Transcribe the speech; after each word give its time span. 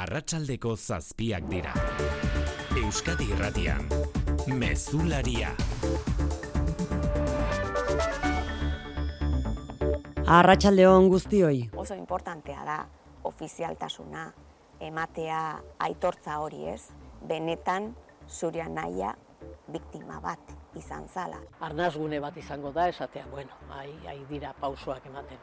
Arratsaldeko 0.00 0.76
zazpiak 0.76 1.48
dira. 1.50 1.72
Euskadi 2.78 3.24
Irratian. 3.34 3.88
Mezularia. 4.46 5.50
Arratsaldeon 10.26 11.08
guztioi. 11.10 11.70
oso 11.76 11.94
importantea 11.94 12.64
da 12.64 12.78
ofizialtasuna 13.24 14.32
ematea 14.80 15.60
aitortza 15.78 16.38
hori 16.38 16.68
ez, 16.68 16.80
benetan 17.26 17.96
zure 18.28 18.68
naia 18.68 19.14
biktima 19.68 20.20
bat 20.20 20.56
izan 20.76 21.08
zala. 21.08 21.42
arnazgune 21.60 22.20
bat 22.20 22.36
izango 22.36 22.72
da 22.72 22.88
esatea, 22.88 23.26
bueno, 23.30 23.50
ai, 23.70 23.92
ai 24.08 24.20
dira 24.30 24.54
pausoak 24.60 25.06
ematen. 25.06 25.38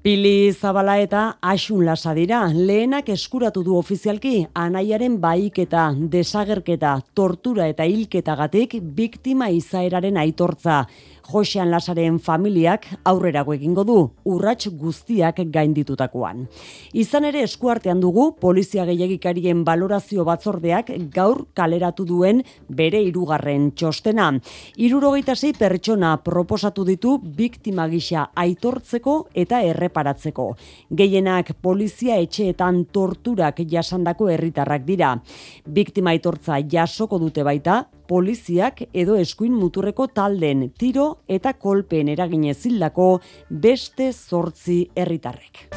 Pili 0.00 0.48
Zabala 0.56 0.94
eta 0.96 1.22
Asun 1.44 1.82
Lasa 1.84 2.14
dira. 2.16 2.38
Lehenak 2.56 3.10
eskuratu 3.12 3.60
du 3.60 3.74
ofizialki 3.76 4.46
anaiaren 4.56 5.18
baiketa, 5.20 5.90
desagerketa, 6.14 6.94
tortura 7.12 7.66
eta 7.68 7.84
hilketagatik 7.84 8.78
biktima 8.96 9.50
izaeraren 9.52 10.16
aitortza. 10.16 10.86
Josean 11.30 11.70
Lasaren 11.70 12.18
familiak 12.18 12.86
aurrerago 13.06 13.54
egingo 13.54 13.84
du, 13.86 13.96
urrats 14.26 14.68
guztiak 14.80 15.38
gainditutakoan. 15.52 16.46
Izan 16.92 17.26
ere 17.28 17.44
eskuartean 17.46 18.00
dugu 18.02 18.30
polizia 18.40 18.84
gehiagikarien 18.88 19.62
balorazio 19.64 20.24
batzordeak 20.26 20.90
gaur 21.14 21.44
kaleratu 21.54 22.06
duen 22.08 22.42
bere 22.68 23.02
hirugarren 23.06 23.70
txostena. 23.76 24.30
Irurogeita 24.76 25.36
sei 25.36 25.52
pertsona 25.54 26.16
proposatu 26.24 26.84
ditu 26.88 27.16
biktima 27.22 27.86
gisa 27.92 28.26
aitortzeko 28.34 29.16
eta 29.44 29.62
erreparatzeko. 29.70 30.48
Gehienak 30.90 31.54
polizia 31.62 32.18
etxeetan 32.18 32.84
torturak 32.90 33.62
jasandako 33.70 34.30
herritarrak 34.34 34.84
dira. 34.88 35.14
Biktima 35.66 36.10
aitortza 36.16 36.58
jasoko 36.66 37.18
dute 37.22 37.46
baita, 37.46 37.84
poliziak 38.10 38.82
edo 38.90 39.14
eskuin 39.22 39.54
muturreko 39.54 40.08
talden 40.16 40.66
tiro 40.82 41.06
eta 41.30 41.54
kolpeen 41.54 42.10
eragine 42.16 42.54
zildako 42.54 43.10
beste 43.66 44.10
zortzi 44.12 44.80
herritarrek. 44.98 45.68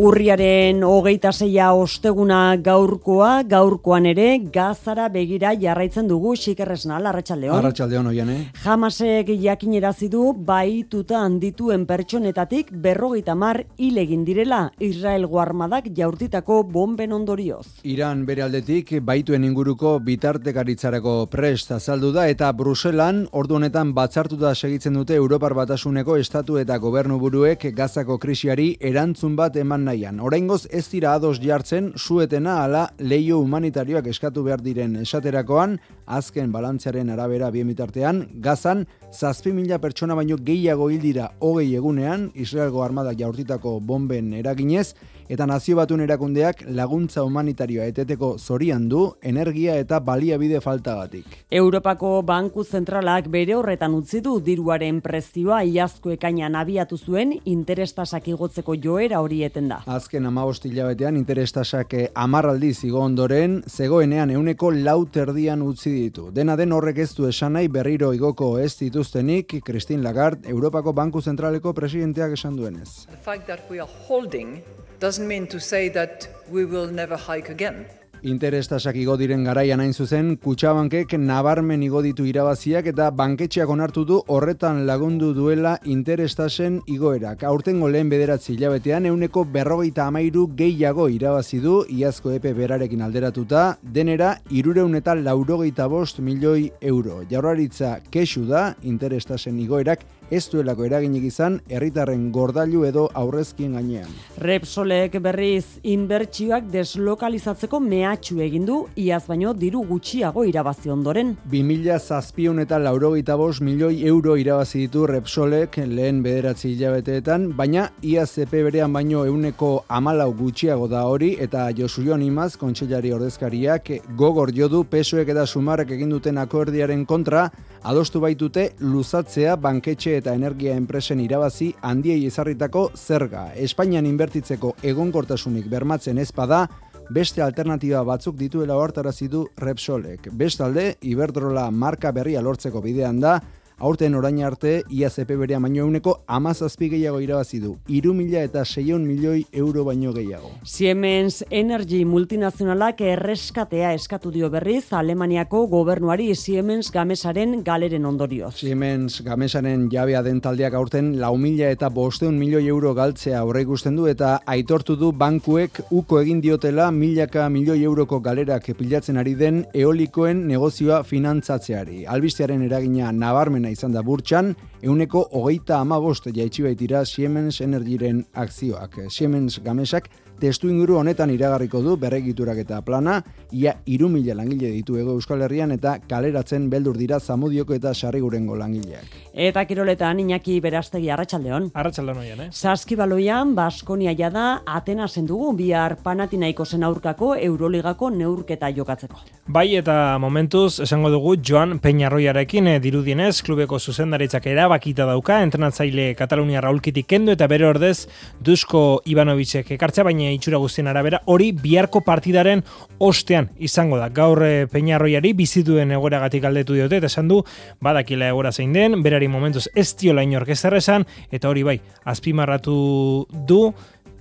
Urriaren 0.00 0.78
hogeita 0.80 1.28
zeia 1.28 1.66
osteguna 1.76 2.54
gaurkoa, 2.64 3.42
gaurkoan 3.44 4.06
ere 4.08 4.38
gazara 4.52 5.10
begira 5.12 5.50
jarraitzen 5.60 6.06
dugu 6.08 6.30
xikerresnal, 6.40 7.04
arratsaldeon. 7.10 7.58
Arratxaldeon 7.58 8.08
oian, 8.08 8.30
eh? 8.32 8.38
Jamasek 8.62 9.28
jakinerazi 9.42 10.08
du 10.08 10.22
baituta 10.32 11.18
handituen 11.20 11.84
pertsonetatik 11.84 12.70
berrogeita 12.86 13.34
mar 13.36 13.60
hil 13.76 14.00
egin 14.00 14.22
direla 14.24 14.62
Israel 14.78 15.26
armadak 15.42 15.90
jaurtitako 15.98 16.62
bomben 16.62 17.12
ondorioz. 17.12 17.66
Iran 17.84 18.24
bere 18.24 18.46
aldetik 18.46 18.94
baituen 19.04 19.44
inguruko 19.44 19.98
bitartekaritzarako 20.00 21.26
prest 21.28 21.76
azaldu 21.76 22.14
da 22.16 22.26
eta 22.32 22.50
Bruselan 22.56 23.26
ordu 23.32 23.60
honetan 23.60 23.92
batzartuta 23.92 24.54
segitzen 24.54 24.96
dute 24.96 25.20
Europar 25.20 25.52
Batasuneko 25.52 26.16
estatu 26.16 26.56
eta 26.56 26.78
gobernu 26.78 27.20
buruek 27.20 27.68
gazako 27.76 28.16
krisiari 28.16 28.72
erantzun 28.80 29.36
bat 29.36 29.60
eman 29.60 29.89
nahian. 29.90 30.20
Oraingoz 30.22 30.66
ez 30.70 30.86
dira 30.90 31.14
ados 31.14 31.38
jartzen 31.42 31.92
suetena 31.96 32.60
ala 32.64 32.86
leio 32.98 33.40
humanitarioak 33.42 34.06
eskatu 34.12 34.44
behar 34.46 34.62
diren 34.62 34.96
esaterakoan, 35.02 35.78
azken 36.06 36.52
balantzearen 36.54 37.10
arabera 37.10 37.50
bien 37.50 37.68
bitartean, 37.70 38.26
gazan 38.42 38.86
zazpi 39.12 39.52
mila 39.52 39.80
pertsona 39.82 40.14
baino 40.18 40.38
gehiago 40.38 40.90
hil 40.90 41.02
dira 41.02 41.30
hogei 41.40 41.74
egunean, 41.76 42.30
Israelgo 42.34 42.84
armadak 42.84 43.18
jaurtitako 43.18 43.78
bomben 43.80 44.32
eraginez, 44.34 44.94
eta 45.30 45.46
nazio 45.46 45.76
batun 45.78 46.00
erakundeak 46.02 46.64
laguntza 46.74 47.22
humanitarioa 47.22 47.84
eteteko 47.92 48.32
zorian 48.38 48.88
du 48.90 49.04
energia 49.22 49.76
eta 49.78 50.00
baliabide 50.02 50.58
faltagatik. 50.60 51.36
Europako 51.54 52.10
Banku 52.26 52.64
Zentralak 52.64 53.28
bere 53.30 53.54
horretan 53.54 53.94
utzi 53.94 54.20
du 54.24 54.40
diruaren 54.42 54.98
prezioa 55.04 55.60
iazko 55.62 56.10
ekainan 56.16 56.58
abiatu 56.58 56.98
zuen 56.98 57.36
interestasak 57.44 58.26
igotzeko 58.34 58.74
joera 58.74 59.20
hori 59.22 59.44
eten 59.46 59.70
da. 59.70 59.80
Azken 59.86 60.26
amabost 60.26 60.66
hilabetean 60.66 61.20
interestasak 61.20 61.94
amarraldi 62.14 62.72
zigo 62.74 63.04
ondoren, 63.04 63.60
zegoenean 63.68 64.34
euneko 64.34 64.72
lau 64.74 65.04
terdian 65.06 65.62
utzi 65.62 65.94
ditu. 65.94 66.30
Dena 66.34 66.58
den 66.58 66.74
horrek 66.74 66.98
ez 67.06 67.12
du 67.14 67.30
esan 67.30 67.54
nahi 67.54 67.70
berriro 67.70 68.10
igoko 68.16 68.56
ez 68.58 68.74
dituztenik, 68.82 69.60
Christine 69.64 70.02
Lagarde, 70.02 70.50
Europako 70.50 70.92
Banku 70.92 71.22
Zentraleko 71.22 71.72
presidenteak 71.74 72.34
esan 72.34 72.58
duenez. 72.58 73.06
The 73.06 73.22
fact 73.22 73.46
that 73.46 73.70
we 73.70 73.78
are 73.78 73.90
holding 74.08 74.58
doesn't 75.00 75.26
mean 75.26 75.46
to 75.46 75.58
say 75.58 75.88
that 75.88 76.28
we 76.50 76.64
will 76.64 76.86
never 76.86 77.16
hike 77.16 77.48
again. 77.48 77.86
Interestasak 78.20 78.98
igo 79.00 79.14
diren 79.16 79.46
garaian 79.48 79.80
hain 79.80 79.94
zuzen, 79.94 80.34
kutsabankek 80.36 81.14
nabarmen 81.16 81.80
igo 81.82 82.02
ditu 82.04 82.26
irabaziak 82.28 82.90
eta 82.92 83.06
banketxeak 83.16 83.72
onartu 83.72 84.04
du 84.04 84.18
horretan 84.28 84.82
lagundu 84.86 85.32
duela 85.32 85.78
interestasen 85.84 86.82
igoerak. 86.86 87.46
Aurtengo 87.48 87.88
lehen 87.88 88.10
bederatzi 88.12 88.52
hilabetean 88.58 89.08
euneko 89.08 89.46
berrogeita 89.48 90.04
amairu 90.12 90.50
gehiago 90.54 91.08
irabazi 91.08 91.62
du 91.64 91.80
iazko 91.88 92.36
epe 92.36 92.52
berarekin 92.52 93.00
alderatuta, 93.00 93.78
denera 93.82 94.34
irureun 94.50 95.00
eta 95.00 95.14
laurogeita 95.16 95.88
bost 95.88 96.20
milioi 96.20 96.70
euro. 96.82 97.22
Jaurlaritza 97.30 98.00
kesu 98.10 98.44
da 98.44 98.74
interestasen 98.82 99.58
igoerak 99.64 100.04
ez 100.30 100.44
duelako 100.50 100.84
eraginik 100.86 101.24
izan 101.26 101.58
herritarren 101.68 102.28
gordailu 102.32 102.84
edo 102.86 103.08
aurrezkien 103.14 103.74
gainean. 103.74 104.10
Repsolek 104.38 105.16
berriz 105.22 105.80
inbertsioak 105.82 106.68
deslokalizatzeko 106.72 107.80
mehatxu 107.82 108.40
egin 108.44 108.66
du 108.68 108.76
iaz 108.96 109.24
baino 109.28 109.52
diru 109.54 109.82
gutxiago 109.88 110.44
irabazi 110.46 110.90
ondoren. 110.90 111.34
2000 111.50 111.98
zazpion 111.98 112.62
eta 112.62 112.78
laurogeita 112.78 113.36
bost 113.36 113.64
milioi 113.66 114.04
euro 114.06 114.36
irabazi 114.36 114.84
ditu 114.86 115.06
Repsolek 115.10 115.80
lehen 115.86 116.22
bederatzi 116.22 116.70
hilabeteetan, 116.74 117.50
baina 117.56 117.88
IAZP 118.02 118.54
berean 118.68 118.92
baino 118.92 119.24
euneko 119.26 119.72
amalau 119.88 120.30
gutxiago 120.36 120.86
da 120.88 121.02
hori 121.08 121.32
eta 121.40 121.66
Josu 121.76 122.04
Jon 122.06 122.22
Imaz, 122.22 122.54
kontseilari 122.60 123.12
ordezkariak, 123.16 123.90
gogor 124.16 124.54
jodu 124.54 124.84
pesoek 124.84 125.28
eta 125.34 125.46
sumarrek 125.46 125.90
egin 125.98 126.14
duten 126.14 126.38
akordiaren 126.38 127.04
kontra, 127.06 127.48
adostu 127.82 128.20
baitute 128.20 128.70
luzatzea 128.80 129.56
banketxe 129.56 130.19
eta 130.20 130.34
energia 130.36 130.76
enpresen 130.76 131.20
irabazi 131.24 131.72
handiei 131.82 132.26
ezarritako 132.28 132.90
zerga. 132.96 133.48
Espainian 133.56 134.06
inbertitzeko 134.06 134.74
egonkortasunik 134.92 135.68
bermatzen 135.72 136.20
ezpada, 136.20 136.66
beste 137.10 137.42
alternatiba 137.42 138.02
batzuk 138.06 138.36
dituela 138.38 138.76
ohartarazi 138.78 139.28
du 139.28 139.46
Repsolek. 139.58 140.28
Bestalde, 140.32 140.94
Iberdrola 141.02 141.70
marka 141.70 142.12
berria 142.14 142.42
lortzeko 142.44 142.82
bidean 142.84 143.18
da, 143.20 143.40
aurten 143.80 144.14
orain 144.14 144.42
arte 144.44 144.82
IAZP 144.92 145.32
berean 145.40 145.64
baino 145.64 145.86
euneko 145.86 146.20
amazazpi 146.26 146.90
gehiago 146.92 147.20
irabazi 147.24 147.60
du. 147.62 147.74
Iru 147.88 148.12
mila 148.14 148.42
eta 148.44 148.64
seion 148.64 149.06
milioi 149.08 149.46
euro 149.52 149.84
baino 149.84 150.12
gehiago. 150.12 150.50
Siemens 150.64 151.42
Energy 151.50 152.04
multinazionalak 152.04 153.00
erreskatea 153.00 153.94
eskatu 153.96 154.30
dio 154.34 154.50
berriz 154.52 154.92
Alemaniako 154.92 155.64
gobernuari 155.72 156.34
Siemens 156.34 156.90
Gamesaren 156.92 157.62
galeren 157.64 158.04
ondorioz. 158.04 158.54
Siemens 158.60 159.22
Gamesaren 159.24 159.88
jabea 159.92 160.22
den 160.22 160.42
taldeak 160.44 160.76
aurten 160.76 161.14
lau 161.20 161.32
mila 161.40 161.70
eta 161.72 161.88
bosteun 161.88 162.38
milioi 162.38 162.66
euro 162.68 162.92
galtzea 162.94 163.40
aurre 163.40 163.64
ikusten 163.64 163.96
du 163.96 164.06
eta 164.10 164.36
aitortu 164.46 164.96
du 165.00 165.12
bankuek 165.12 165.82
uko 165.90 166.20
egin 166.20 166.44
diotela 166.44 166.90
milaka 166.92 167.48
milioi 167.48 167.80
euroko 167.84 168.20
galerak 168.20 168.68
pilatzen 168.76 169.16
ari 169.16 169.34
den 169.34 169.64
eolikoen 169.74 170.44
negozioa 170.48 171.02
finantzatzeari. 171.02 172.04
Albistearen 172.06 172.62
eragina 172.66 173.10
nabarmena 173.12 173.69
izan 173.70 173.92
da 173.94 174.02
burtsan, 174.02 174.54
euneko 174.82 175.24
hogeita 175.32 175.78
amabost 175.80 176.26
jaitsi 176.34 176.64
baitira 176.66 177.04
Siemens 177.04 177.60
Energyren 177.60 178.24
akzioak. 178.34 178.98
Siemens 179.08 179.60
Gamesak 179.64 180.10
testu 180.40 180.70
inguru 180.70 180.96
honetan 180.98 181.30
iragarriko 181.34 181.82
du 181.84 181.96
berregiturak 182.00 182.58
eta 182.62 182.80
plana, 182.82 183.20
ia 183.52 183.74
iru 183.86 184.08
mila 184.08 184.34
langile 184.34 184.70
ditu 184.72 184.96
ego 184.96 185.14
Euskal 185.18 185.42
Herrian 185.42 185.72
eta 185.72 185.98
kaleratzen 186.08 186.68
beldur 186.70 186.96
dira 186.96 187.20
zamudioko 187.20 187.74
eta 187.74 187.92
sarrigurengo 187.94 188.56
langileak. 188.56 189.18
Eta 189.34 189.64
kiroletan 189.64 190.20
Iñaki 190.20 190.60
Berastegi 190.60 191.10
Arratsaldeon. 191.10 191.70
Arratxaldeon 191.74 192.22
oian, 192.22 192.40
eh? 192.46 192.48
Saskibaloian 192.50 193.54
Baskonia 193.54 194.14
jada 194.16 194.62
Atenasen 194.66 195.26
dugu 195.26 195.52
bihar 195.58 195.96
Panatinaikosen 196.02 196.84
aurkako 196.84 197.34
Euroligako 197.36 198.10
neurketa 198.10 198.70
jokatzeko. 198.76 199.20
Bai 199.50 199.74
eta 199.76 200.16
momentuz 200.22 200.80
esango 200.80 201.10
dugu 201.10 201.36
Joan 201.36 201.78
Peñarroiarekin 201.82 202.68
eh, 202.68 202.78
dirudienez 202.80 203.42
klubeko 203.42 203.78
zuzendaritzak 203.78 204.46
era 204.46 204.60
erabakita 204.60 205.06
dauka 205.08 205.40
entrenatzaile 205.42 206.14
Katalunia 206.14 206.60
Raulkitik 206.60 207.08
kendu 207.10 207.32
eta 207.32 207.48
bere 207.50 207.66
ordez 207.66 208.06
Dusko 208.44 209.00
Ivanovicek 209.08 209.72
ekartzea 209.76 210.04
baina 210.04 210.29
itxura 210.34 210.60
guztien 210.62 210.88
arabera 210.90 211.22
hori 211.26 211.50
biharko 211.52 212.02
partidaren 212.06 212.64
ostean 212.98 213.50
izango 213.58 213.98
da. 214.00 214.08
Gaur 214.08 214.42
e, 214.46 214.66
Peñarroiari 214.70 215.32
bizituen 215.36 215.92
egoragatik 215.96 216.42
galdetu 216.42 216.76
diote 216.78 217.00
eta 217.00 217.10
esan 217.10 217.28
du 217.28 217.42
badakila 217.80 218.28
egora 218.28 218.52
zein 218.52 218.72
den, 218.72 219.02
berari 219.02 219.28
momentuz 219.28 219.68
ez 219.74 219.94
diola 219.96 220.22
inork 220.22 220.48
ez 220.48 220.64
esan 220.64 221.06
eta 221.30 221.48
hori 221.48 221.62
bai, 221.62 221.80
azpimarratu 222.04 223.26
du 223.46 223.62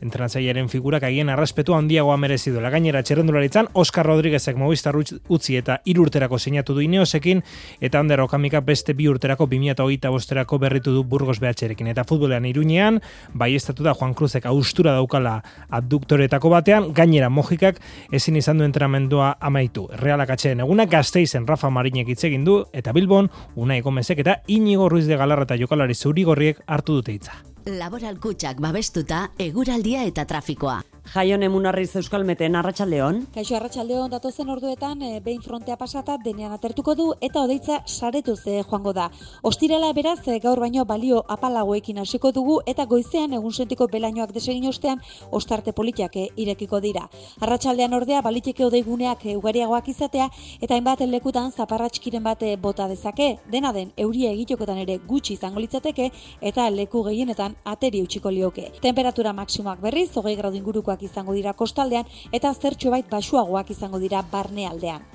entrenatzailearen 0.02 0.70
figurak 0.70 1.04
agien 1.04 1.30
arraspetu 1.30 1.74
handiagoa 1.76 2.18
merezi 2.18 2.52
duela. 2.52 2.70
Gainera 2.70 3.02
txerrendularitzan 3.04 3.70
Oscar 3.74 4.06
Rodríguezek 4.08 4.58
Movistar 4.58 4.96
utzi 4.96 5.58
eta 5.60 5.80
hiru 5.86 6.06
urterako 6.08 6.40
sinatu 6.40 6.76
du 6.78 6.84
Ineosekin 6.86 7.44
eta 7.82 8.00
Ander 8.00 8.22
Okamika 8.22 8.62
beste 8.62 8.94
bi 8.94 9.08
urterako 9.10 9.48
2025 9.50 10.14
bosterako 10.20 10.60
berritu 10.60 10.94
du 10.94 11.04
Burgos 11.04 11.40
BHrekin 11.40 11.88
eta 11.88 12.04
futbolean 12.04 12.46
Iruñean 12.46 13.02
bai 13.34 13.56
da 13.80 13.94
Juan 13.94 14.14
Cruzek 14.14 14.46
austura 14.46 14.94
daukala 14.94 15.44
abduktoretako 15.70 16.50
batean 16.50 16.94
gainera 16.94 17.30
Mojikak 17.30 17.80
ezin 18.12 18.36
izan 18.36 18.58
du 18.58 18.64
entrenamendua 18.64 19.38
amaitu. 19.40 19.88
Realak 19.92 20.30
atxeen 20.30 20.60
eguna 20.60 20.86
Gasteizen 20.86 21.48
Rafa 21.48 21.70
Marinek 21.70 22.08
hitz 22.10 22.24
egin 22.24 22.46
du 22.46 22.64
eta 22.74 22.94
Bilbon 22.94 23.30
Unai 23.56 23.82
Gomezek 23.82 24.20
eta 24.20 24.42
Inigo 24.48 24.90
Ruiz 24.90 25.08
de 25.08 25.18
Galarra 25.18 25.48
eta 25.48 25.58
Jokalari 25.58 25.96
Zurigorriek 25.96 26.62
hartu 26.68 27.00
dute 27.00 27.16
hitza. 27.16 27.49
Laboral 27.68 28.20
kutsak 28.24 28.62
babestuta, 28.64 29.26
eguraldia 29.38 30.06
eta 30.08 30.24
trafikoa. 30.26 30.80
Jaion 31.10 31.42
emunarriz 31.42 31.96
euskalmeten 31.98 32.54
arratsaldeon. 32.60 33.24
Kaixo 33.34 33.56
arratsaldeon 33.58 34.12
datozen 34.14 34.50
orduetan 34.54 35.00
e, 35.02 35.08
behin 35.26 35.40
frontea 35.42 35.74
pasata 35.78 36.20
denean 36.22 36.52
atertuko 36.54 36.94
du 36.94 37.08
eta 37.26 37.42
odeitza 37.48 37.80
saretu 37.88 38.36
ze 38.36 38.60
joango 38.62 38.94
da. 38.94 39.08
Ostirela 39.42 39.90
beraz 39.98 40.20
e, 40.28 40.38
gaur 40.44 40.60
baino 40.62 40.86
balio 40.86 41.24
apalagoekin 41.28 41.98
hasiko 41.98 42.32
dugu 42.32 42.60
eta 42.68 42.86
goizean 42.86 43.34
egun 43.34 43.54
sentiko 43.54 43.88
belainoak 43.88 44.36
desegin 44.36 44.68
ostean 44.70 45.02
ostarte 45.32 45.74
politiak 45.74 46.16
e, 46.16 46.28
irekiko 46.36 46.80
dira. 46.80 47.08
Arratsaldean 47.42 47.98
ordea 47.98 48.22
baliteke 48.22 48.68
odeiguneak 48.68 49.26
e, 49.26 49.36
ugariagoak 49.42 49.90
izatea 49.90 50.30
eta 50.62 50.78
hainbat 50.78 51.02
lekutan 51.10 51.50
zaparratskiren 51.52 52.24
bate 52.24 52.56
bota 52.58 52.88
dezake. 52.88 53.40
Dena 53.50 53.74
den 53.74 53.96
euria 53.98 54.30
egitokotan 54.30 54.78
ere 54.86 55.00
gutxi 55.08 55.34
izango 55.40 55.60
litzateke 55.60 56.12
eta 56.40 56.70
leku 56.70 57.04
gehienetan 57.10 57.58
ateri 57.66 58.06
utziko 58.06 58.30
lioke. 58.30 58.70
Temperatura 58.80 59.34
maksimoak 59.34 59.82
berriz 59.82 60.12
20 60.14 60.38
gradu 60.38 60.62
ingurukoak 60.62 60.99
izango 61.04 61.34
dira 61.34 61.54
kostaldean 61.54 62.06
eta 62.32 62.54
zertxo 62.54 62.92
bait 62.92 63.10
basuagoak 63.10 63.72
izango 63.72 64.00
dira 64.00 64.24
barnealdean. 64.32 65.06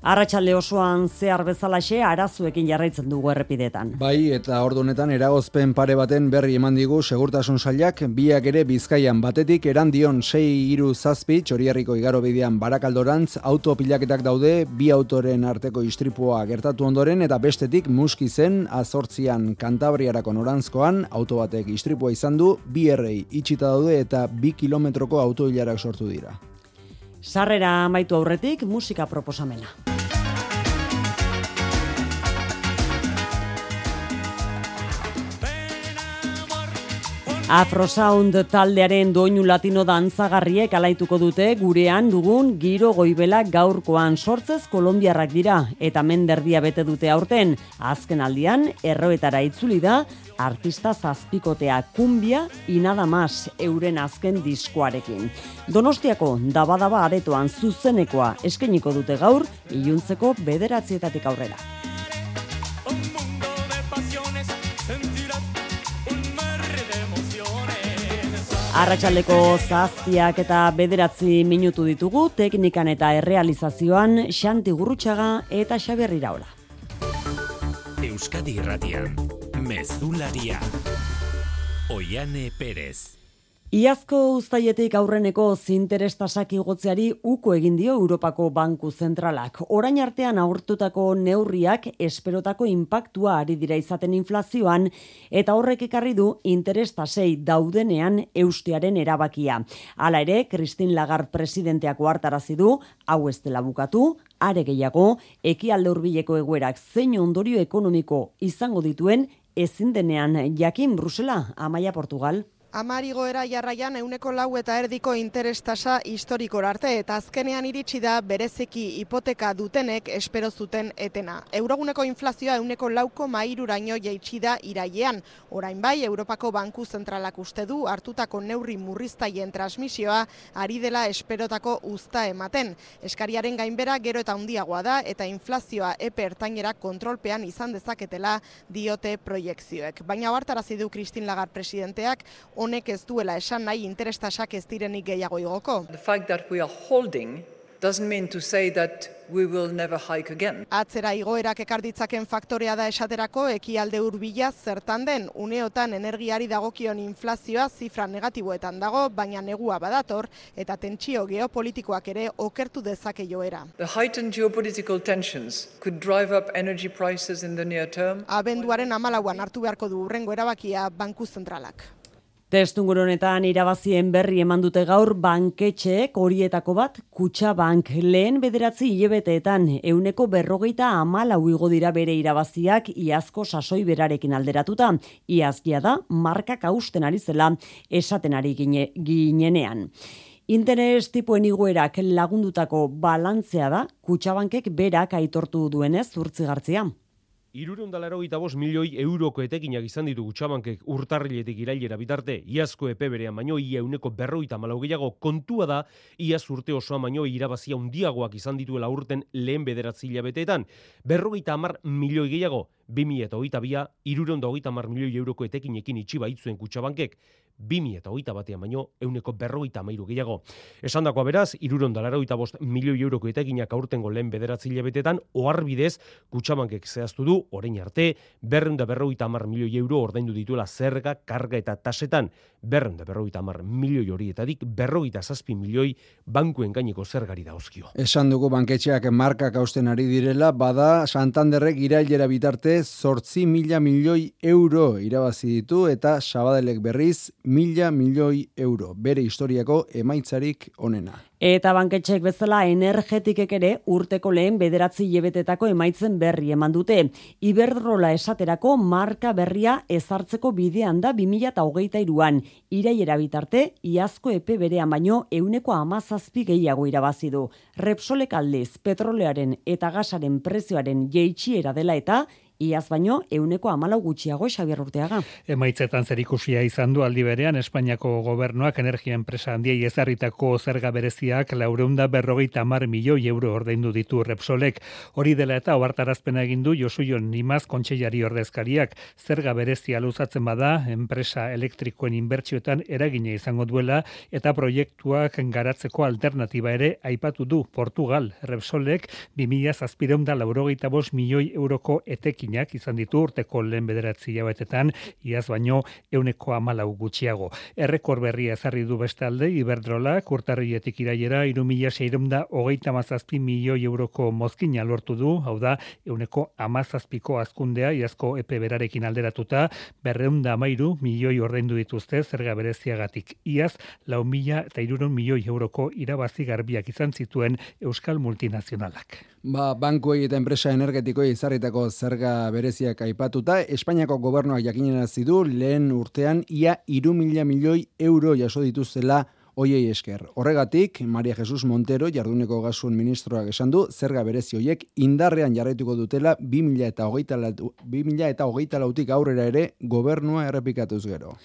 Arratxalde 0.00 0.54
osoan 0.56 1.02
zehar 1.12 1.42
bezalaxe 1.44 1.98
arazuekin 2.00 2.64
jarraitzen 2.70 3.10
dugu 3.12 3.28
errepidetan. 3.34 3.90
Bai, 4.00 4.30
eta 4.32 4.62
ordu 4.64 4.80
honetan 4.80 5.10
eragozpen 5.12 5.74
pare 5.76 5.92
baten 5.98 6.30
berri 6.32 6.56
eman 6.56 6.78
digu 6.78 7.02
segurtasun 7.02 7.58
sailak 7.60 8.00
biak 8.16 8.48
ere 8.48 8.64
bizkaian 8.64 9.20
batetik 9.20 9.68
erandion 9.68 10.22
sei 10.22 10.72
iru 10.72 10.94
zazpi 10.94 11.42
txoriarriko 11.42 11.98
igaro 12.00 12.22
bidean 12.24 12.56
barakaldorantz 12.58 13.36
autopilaketak 13.52 14.24
daude 14.24 14.64
bi 14.64 14.88
autoren 14.90 15.44
arteko 15.44 15.84
istripua 15.84 16.46
gertatu 16.48 16.88
ondoren 16.88 17.20
eta 17.28 17.36
bestetik 17.38 17.88
muski 17.88 18.28
zen 18.28 18.62
azortzian 18.70 19.50
kantabriarako 19.54 20.32
norantzkoan 20.32 21.04
auto 21.10 21.44
batek 21.44 21.68
istripua 21.76 22.16
izan 22.16 22.40
du 22.40 22.54
bi 22.64 22.88
errei 22.88 23.26
itxita 23.30 23.66
daude 23.66 24.00
eta 24.00 24.26
bi 24.32 24.56
kilometroko 24.56 25.20
autoilarak 25.20 25.78
sortu 25.78 26.08
dira. 26.08 26.40
Sarrera 27.20 27.84
amaitu 27.84 28.16
aurretik 28.16 28.62
musika 28.64 29.06
proposamena. 29.06 29.99
Afrosound 37.50 38.36
taldearen 38.46 39.08
doinu 39.10 39.42
latino 39.42 39.82
dantzagarriek 39.82 40.70
alaituko 40.78 41.16
dute 41.18 41.48
gurean 41.58 42.06
dugun 42.12 42.52
giro 42.62 42.92
goibela 42.94 43.40
gaurkoan 43.42 44.14
sortzez 44.14 44.68
kolombiarrak 44.70 45.32
dira 45.32 45.56
eta 45.80 46.04
menderdia 46.06 46.60
bete 46.62 46.84
dute 46.86 47.10
aurten. 47.10 47.56
Azken 47.80 48.22
aldian, 48.22 48.68
erroetara 48.86 49.40
itzuli 49.42 49.80
da, 49.82 50.04
artista 50.38 50.94
zazpikotea 50.94 51.80
kumbia 51.96 52.44
inada 52.68 53.08
mas 53.10 53.50
euren 53.58 53.98
azken 53.98 54.38
diskoarekin. 54.46 55.26
Donostiako 55.66 56.36
dabadaba 56.54 57.02
aretoan 57.08 57.50
zuzenekoa 57.50 58.36
eskeniko 58.46 58.94
dute 58.94 59.18
gaur, 59.18 59.42
iluntzeko 59.74 60.36
bederatzietatik 60.46 61.26
aurrera. 61.26 61.58
Arratxaldeko 68.70 69.58
zaztiak 69.66 70.38
eta 70.44 70.60
bederatzi 70.76 71.40
minutu 71.42 71.82
ditugu, 71.88 72.28
teknikan 72.38 72.88
eta 72.92 73.10
errealizazioan 73.18 74.30
Xanti 74.30 74.70
Gurrutxaga 74.70 75.30
eta 75.50 75.78
Xabier 75.82 76.14
Iraola. 76.14 76.46
Euskadi 78.06 78.60
Irratian, 78.62 79.16
Mezularia, 79.66 80.60
Oiane 81.90 82.50
Perez. 82.58 83.19
Iazko 83.70 84.18
ustaietik 84.34 84.96
aurreneko 84.98 85.44
zinteres 85.54 86.16
tasak 86.18 86.56
igotzeari 86.56 87.04
uko 87.22 87.52
egin 87.54 87.76
dio 87.78 87.92
Europako 87.94 88.48
Banku 88.50 88.90
Zentralak. 88.90 89.60
Orain 89.70 90.00
artean 90.02 90.40
aurtutako 90.42 91.04
neurriak 91.14 91.86
esperotako 92.08 92.66
inpaktua 92.66 93.36
ari 93.44 93.54
dira 93.62 93.78
izaten 93.78 94.18
inflazioan 94.18 94.90
eta 95.30 95.54
horrek 95.54 95.86
ekarri 95.86 96.16
du 96.18 96.26
interes 96.42 96.88
tasei 96.98 97.36
daudenean 97.36 98.18
eustearen 98.34 98.98
erabakia. 98.98 99.62
Hala 99.94 100.26
ere, 100.26 100.48
Christine 100.50 100.98
Lagarde 100.98 101.30
presidenteak 101.30 102.02
hartarazi 102.02 102.58
du, 102.58 102.80
hau 103.06 103.28
ez 103.28 103.38
dela 103.38 103.62
bukatu, 103.62 104.16
are 104.40 104.64
gehiago, 104.66 105.20
ekialde 105.44 105.94
hurbileko 105.94 106.42
egoerak 106.42 106.76
zein 106.76 107.20
ondorio 107.22 107.62
ekonomiko 107.62 108.32
izango 108.40 108.82
dituen 108.82 109.28
ezin 109.54 109.92
denean 109.92 110.56
jakin 110.58 110.96
Brusela, 110.96 111.44
Amaia 111.54 111.92
Portugal. 111.92 112.48
Amarigoera 112.72 113.42
jarraian 113.50 113.96
euneko 113.98 114.30
lau 114.30 114.52
eta 114.54 114.76
erdiko 114.78 115.10
interestasa 115.18 115.96
historikor 116.06 116.62
arte 116.64 116.92
eta 117.00 117.16
azkenean 117.18 117.66
iritsi 117.66 117.98
da 117.98 118.12
berezeki 118.22 118.84
hipoteka 119.00 119.48
dutenek 119.58 120.06
espero 120.14 120.52
zuten 120.54 120.92
etena. 120.96 121.40
Euroguneko 121.50 122.04
inflazioa 122.06 122.60
euneko 122.60 122.88
lauko 122.88 123.26
mairuraino 123.26 123.96
jaitsi 123.98 124.38
da 124.38 124.52
irailean. 124.62 125.18
Orain 125.50 125.80
bai, 125.82 126.04
Europako 126.04 126.52
Banku 126.54 126.84
Zentralak 126.86 127.40
uste 127.42 127.64
du 127.66 127.88
hartutako 127.90 128.40
neurri 128.40 128.76
murriztaien 128.78 129.50
transmisioa 129.50 130.20
ari 130.54 130.78
dela 130.78 131.08
esperotako 131.08 131.80
uzta 131.90 132.28
ematen. 132.30 132.76
Eskariaren 133.02 133.58
gainbera 133.58 133.98
gero 133.98 134.22
eta 134.22 134.38
handiagoa 134.38 134.84
da 134.86 135.00
eta 135.00 135.26
inflazioa 135.26 135.96
epe 135.98 136.28
ertainera 136.30 136.74
kontrolpean 136.74 137.42
izan 137.50 137.74
dezaketela 137.74 138.38
diote 138.68 139.16
proiekzioek. 139.18 140.04
Baina 140.06 140.30
hartarazi 140.30 140.78
du 140.78 140.88
Christine 140.88 141.26
Lagarde 141.26 141.58
presidenteak 141.58 142.22
honek 142.60 142.92
ez 142.92 143.00
duela 143.08 143.38
esan 143.40 143.64
nahi 143.64 143.86
interestasak 143.88 144.54
ez 144.54 144.66
direnik 144.68 145.06
gehiago 145.06 145.38
igoko. 145.40 145.84
The 145.90 146.04
fact 146.10 146.28
that 146.28 146.50
we 146.50 146.60
are 146.60 146.72
holding 146.88 147.40
doesn't 147.80 148.06
mean 148.06 148.28
to 148.28 148.40
say 148.40 148.70
that 148.70 149.08
we 149.30 149.46
will 149.46 149.72
never 149.72 149.96
hike 149.96 150.30
again. 150.32 150.66
Atzera 150.70 151.14
igoerak 151.16 151.60
ekarditzaken 151.64 152.26
faktorea 152.28 152.74
da 152.76 152.86
esaterako 152.90 153.46
ekialde 153.54 154.00
hurbila 154.04 154.50
zertan 154.52 155.06
den 155.06 155.28
uneotan 155.34 155.94
energiari 155.96 156.48
dagokion 156.50 156.98
inflazioa 157.00 157.68
zifra 157.68 158.06
negatiboetan 158.06 158.80
dago, 158.80 159.08
baina 159.08 159.40
negua 159.40 159.78
badator 159.80 160.28
eta 160.56 160.76
tentsio 160.76 161.24
geopolitikoak 161.26 162.08
ere 162.08 162.26
okertu 162.36 162.82
dezake 162.82 163.24
joera. 163.30 163.62
The 163.78 163.86
heightened 163.86 164.34
geopolitical 164.34 165.00
tensions 165.02 165.68
could 165.80 166.00
drive 166.00 166.36
up 166.36 166.50
energy 166.54 166.88
prices 166.88 167.42
in 167.42 167.56
the 167.56 167.64
near 167.64 167.86
term. 167.86 168.24
Abenduaren 168.28 168.92
amalauan 168.92 169.40
hartu 169.40 169.64
beharko 169.64 169.88
du 169.88 170.04
urrengo 170.04 170.36
erabakia 170.36 170.90
banku 170.90 171.26
zentralak. 171.26 171.99
Testungur 172.50 172.98
honetan 172.98 173.44
irabazien 173.46 174.08
berri 174.10 174.40
eman 174.42 174.58
dute 174.64 174.82
gaur 174.82 175.12
banketxeek 175.22 176.16
horietako 176.18 176.72
bat 176.74 176.96
kutsa 177.14 177.52
bank 177.54 177.92
lehen 178.02 178.40
bederatzi 178.42 178.88
hilebeteetan 178.88 179.68
euneko 179.92 180.24
berrogeita 180.32 180.88
amala 180.98 181.36
uigo 181.38 181.68
dira 181.70 181.92
bere 181.94 182.16
irabaziak 182.18 182.88
iazko 182.90 183.44
sasoi 183.44 183.84
berarekin 183.86 184.34
alderatuta. 184.34 184.88
Iazkia 185.30 185.78
da 185.84 185.92
markak 186.08 186.66
hausten 186.66 187.06
ari 187.06 187.20
zela 187.22 187.52
esaten 187.88 188.34
ari 188.34 188.56
gine, 188.58 188.88
ginenean. 188.96 189.84
Interes 190.48 191.12
tipuen 191.14 191.46
iguerak 191.46 192.00
lagundutako 192.02 192.88
balantzea 192.88 193.70
da 193.70 193.84
kutsabankek 194.02 194.72
berak 194.74 195.14
aitortu 195.14 195.68
duenez 195.70 196.08
urtzigartzia. 196.18 196.88
Irureun 197.52 197.90
dalaro 197.90 198.20
bost 198.38 198.54
milioi 198.54 198.94
euroko 199.02 199.42
etekinak 199.42 199.82
izan 199.82 200.06
ditu 200.06 200.22
gutxabankek 200.22 200.84
urtarriletik 200.86 201.58
irailera 201.58 201.96
bitarte, 201.98 202.36
iazko 202.46 202.88
epe 202.88 203.08
berean 203.10 203.34
baino 203.34 203.58
ia 203.58 203.80
euneko 203.80 204.10
berroita 204.10 204.56
malau 204.56 204.78
gehiago. 204.78 205.16
Kontua 205.18 205.66
da, 205.66 205.86
iaz 206.16 206.48
urte 206.48 206.72
osoa 206.72 206.98
baino 206.98 207.26
irabazia 207.26 207.74
undiagoak 207.74 208.36
izan 208.36 208.56
dituela 208.56 208.88
urten 208.88 209.24
lehen 209.32 209.64
bederatzi 209.64 210.06
hilabeteetan. 210.06 210.64
Berrogeita 211.02 211.54
amar 211.54 211.80
milioi 211.82 212.28
gehiago, 212.30 212.68
2000 212.86 213.24
eta 213.24 213.36
hogeita 213.36 213.60
bia, 213.60 213.84
irureun 214.04 214.44
hogeita 214.44 214.68
amar 214.68 214.86
milioi 214.88 215.16
euroko 215.16 215.44
etekinekin 215.44 215.96
itxiba 216.04 216.28
itzuen 216.30 216.56
kutxabankek, 216.56 217.18
2000 217.60 217.98
eta 218.00 218.10
hogeita 218.10 218.32
batean 218.32 218.60
baino, 218.60 218.88
euneko 219.00 219.32
berrogeita 219.32 219.80
amairu 219.80 220.06
gehiago. 220.06 220.40
Esan 220.82 221.04
dakoa 221.04 221.24
beraz, 221.24 221.54
iruron 221.60 221.92
dalara 221.92 222.18
bost 222.36 222.56
milioi 222.60 223.00
euroko 223.00 223.28
etekinak 223.28 223.72
aurtengo 223.72 224.10
lehen 224.10 224.30
bederatzi 224.30 224.70
hilabetetan, 224.70 225.20
oarbidez, 225.34 225.98
kutxabankek 226.30 226.86
zehaztu 226.86 227.24
du, 227.24 227.36
orain 227.50 227.80
arte, 227.80 228.14
berreun 228.42 228.76
da 228.76 228.86
berrogeita 228.86 229.24
amar 229.24 229.46
milioi 229.46 229.76
euro 229.76 230.00
ordaindu 230.00 230.32
dituela 230.32 230.66
zerga, 230.66 231.14
karga 231.24 231.58
eta 231.58 231.76
tasetan, 231.76 232.30
berreun 232.62 232.96
da 232.96 233.04
berrogeita 233.04 233.40
amar 233.40 233.62
milioi 233.62 234.10
horietadik, 234.10 234.64
berrogeita 234.64 235.22
zazpi 235.22 235.54
milioi 235.54 235.94
bankuen 236.26 236.72
gaineko 236.72 237.04
zergari 237.04 237.44
dauzkio. 237.44 237.92
Esan 237.94 238.30
dugu 238.30 238.50
banketxeak 238.52 239.10
markak 239.10 239.56
hausten 239.56 239.88
ari 239.88 240.06
direla, 240.10 240.52
bada 240.52 241.06
Santanderrek 241.06 241.78
irailera 241.80 242.26
bitarte 242.30 242.80
zortzi 242.84 243.46
mila 243.46 243.80
milioi 243.80 244.32
euro 244.42 244.98
irabazi 245.00 245.48
ditu 245.60 245.86
eta 245.88 246.18
Sabadelek 246.20 246.80
berriz 246.84 247.30
mila 247.50 247.90
milioi 247.90 248.44
euro. 248.56 248.94
Bere 248.94 249.22
historiako 249.26 249.82
emaitzarik 249.94 250.68
onena. 250.78 251.16
Eta 251.40 251.72
banketxek 251.72 252.20
bezala 252.22 252.60
energetikek 252.68 253.52
ere 253.56 253.70
urteko 253.90 254.30
lehen 254.36 254.58
bederatzi 254.60 255.06
jebetetako 255.08 255.70
emaitzen 255.72 256.18
berri 256.20 256.52
eman 256.52 256.74
dute. 256.74 256.98
Iberdrola 257.40 258.12
esaterako 258.12 258.76
marka 258.76 259.32
berria 259.32 259.78
ezartzeko 259.88 260.52
bidean 260.52 261.00
da 261.00 261.14
2008 261.16 262.04
iruan. 262.04 262.42
Iraiera 262.70 263.16
bitarte, 263.16 263.64
iazko 263.82 264.30
epe 264.36 264.58
berean 264.60 264.92
baino 264.92 265.24
euneko 265.32 265.72
amazazpi 265.72 266.44
gehiago 266.52 266.86
irabazi 266.86 267.32
du. 267.32 267.48
Repsolek 267.76 268.36
aldiz, 268.36 268.76
petrolearen 268.78 269.56
eta 269.64 269.90
gasaren 269.90 270.38
prezioaren 270.44 271.08
jeitxiera 271.10 271.72
dela 271.72 271.96
eta 271.96 272.26
Iaz 272.60 272.90
baino, 272.92 273.22
euneko 273.32 273.70
amalau 273.72 273.96
gutxiago 274.04 274.44
Xabier 274.52 274.82
Urteaga. 274.82 275.22
Emaitzetan 275.48 276.04
zer 276.04 276.20
ikusia 276.20 276.60
izan 276.60 276.92
du 276.92 277.00
aldi 277.00 277.22
berean, 277.24 277.56
Espainiako 277.56 278.10
gobernuak 278.26 278.76
energia 278.82 279.14
enpresa 279.16 279.54
handiei 279.54 279.78
ezarritako 279.88 280.50
zerga 280.58 280.90
bereziak 280.92 281.54
laureunda 281.56 282.04
berrogeita 282.12 282.66
mar 282.68 282.84
milioi 282.86 283.24
euro 283.32 283.54
ordaindu 283.56 283.94
ditu 283.94 284.20
Repsolek. 284.28 284.82
Hori 285.14 285.32
dela 285.38 285.56
eta 285.56 285.78
oartarazpena 285.80 286.42
egin 286.44 286.60
du 286.66 286.74
Josuion 286.76 287.30
Nimaz 287.30 287.62
kontseilari 287.64 288.20
ordezkariak 288.28 288.92
zerga 289.16 289.56
berezia 289.56 290.04
luzatzen 290.04 290.44
bada 290.44 290.74
enpresa 290.92 291.48
elektrikoen 291.54 292.18
inbertsioetan 292.20 292.84
eragina 292.88 293.32
izango 293.38 293.64
duela 293.64 294.02
eta 294.30 294.52
proiektuak 294.52 295.40
garatzeko 295.56 296.04
alternatiba 296.04 296.76
ere 296.76 296.92
aipatu 297.08 297.48
du 297.48 297.64
Portugal 297.64 298.34
Repsolek 298.52 299.08
2000 299.40 299.72
zazpireunda 299.80 300.36
laurogeita 300.36 300.92
bos 300.92 301.14
milioi 301.14 301.54
euroko 301.56 302.02
etekin 302.04 302.49
etekinak 302.50 302.74
izan 302.74 302.96
ditu 302.96 303.22
urteko 303.22 303.62
lehen 303.62 303.86
bederatzi 303.86 304.34
jabetetan, 304.34 304.92
iaz 305.24 305.46
baino 305.48 305.82
euneko 306.12 306.54
amalau 306.54 306.94
gutxiago. 306.96 307.50
Errekor 307.76 308.20
berria 308.20 308.54
ezarri 308.54 308.84
du 308.84 308.98
bestalde, 308.98 309.50
Iberdrola, 309.50 310.20
kurtarrietik 310.22 311.00
iraiera, 311.00 311.44
irumila 311.46 311.90
seirumda 311.90 312.46
hogeita 312.50 312.92
mazazpi 312.92 313.38
milioi 313.38 313.84
euroko 313.84 314.30
mozkina 314.30 314.84
lortu 314.84 315.16
du, 315.16 315.38
hau 315.44 315.58
da, 315.58 315.76
euneko 316.06 316.52
amazazpiko 316.58 317.38
azkundea, 317.38 317.92
iazko 317.92 318.36
epe 318.38 318.58
berarekin 318.58 319.04
alderatuta, 319.04 319.68
berreunda 320.02 320.54
amairu 320.54 320.96
milioi 321.00 321.38
ordaindu 321.40 321.76
dituzte 321.76 322.22
zerga 322.22 322.54
bereziagatik. 322.54 323.36
Iaz, 323.44 323.76
lau 324.06 324.24
mila 324.24 324.64
eta 324.66 324.82
irurun 324.82 325.12
milioi 325.14 325.42
euroko 325.46 325.90
irabazi 325.94 326.44
garbiak 326.44 326.88
izan 326.88 327.12
zituen 327.12 327.58
Euskal 327.80 328.18
Multinazionalak. 328.18 329.24
Ba, 329.40 329.70
bankuei 329.72 330.26
eta 330.26 330.36
enpresa 330.36 330.68
energetikoi 330.76 331.30
izarritako 331.32 331.86
zerga 331.88 332.32
bereziak 332.54 333.02
aipatuta, 333.04 333.60
Espainiako 333.62 334.16
gobernuak 334.22 334.62
jakinera 334.64 335.06
zidu 335.06 335.42
lehen 335.44 335.90
urtean 335.92 336.44
ia 336.48 336.78
iru 336.86 337.12
mila 337.14 337.44
milioi 337.44 337.84
euro 337.98 338.32
jaso 338.38 338.64
dituzela 338.64 339.26
oiei 339.60 339.90
esker. 339.90 340.24
Horregatik, 340.34 341.02
Maria 341.04 341.34
Jesus 341.36 341.64
Montero, 341.68 342.08
jarduneko 342.08 342.60
gasun 342.64 342.94
ministroak 342.96 343.50
esan 343.52 343.70
du, 343.74 343.86
zerga 343.92 344.22
berezi 344.24 344.56
hoiek 344.56 344.86
indarrean 344.96 345.56
jarraituko 345.56 345.96
dutela 345.98 346.36
2000 346.40 346.86
eta 346.88 347.08
hogeita, 347.10 347.36
2000 347.36 348.30
eta 348.30 348.46
hogeita 348.48 348.80
lautik 348.80 349.10
aurrera 349.10 349.48
ere 349.52 349.66
gobernua 349.80 350.46
errepikatuz 350.48 351.02
gero. 351.06 351.36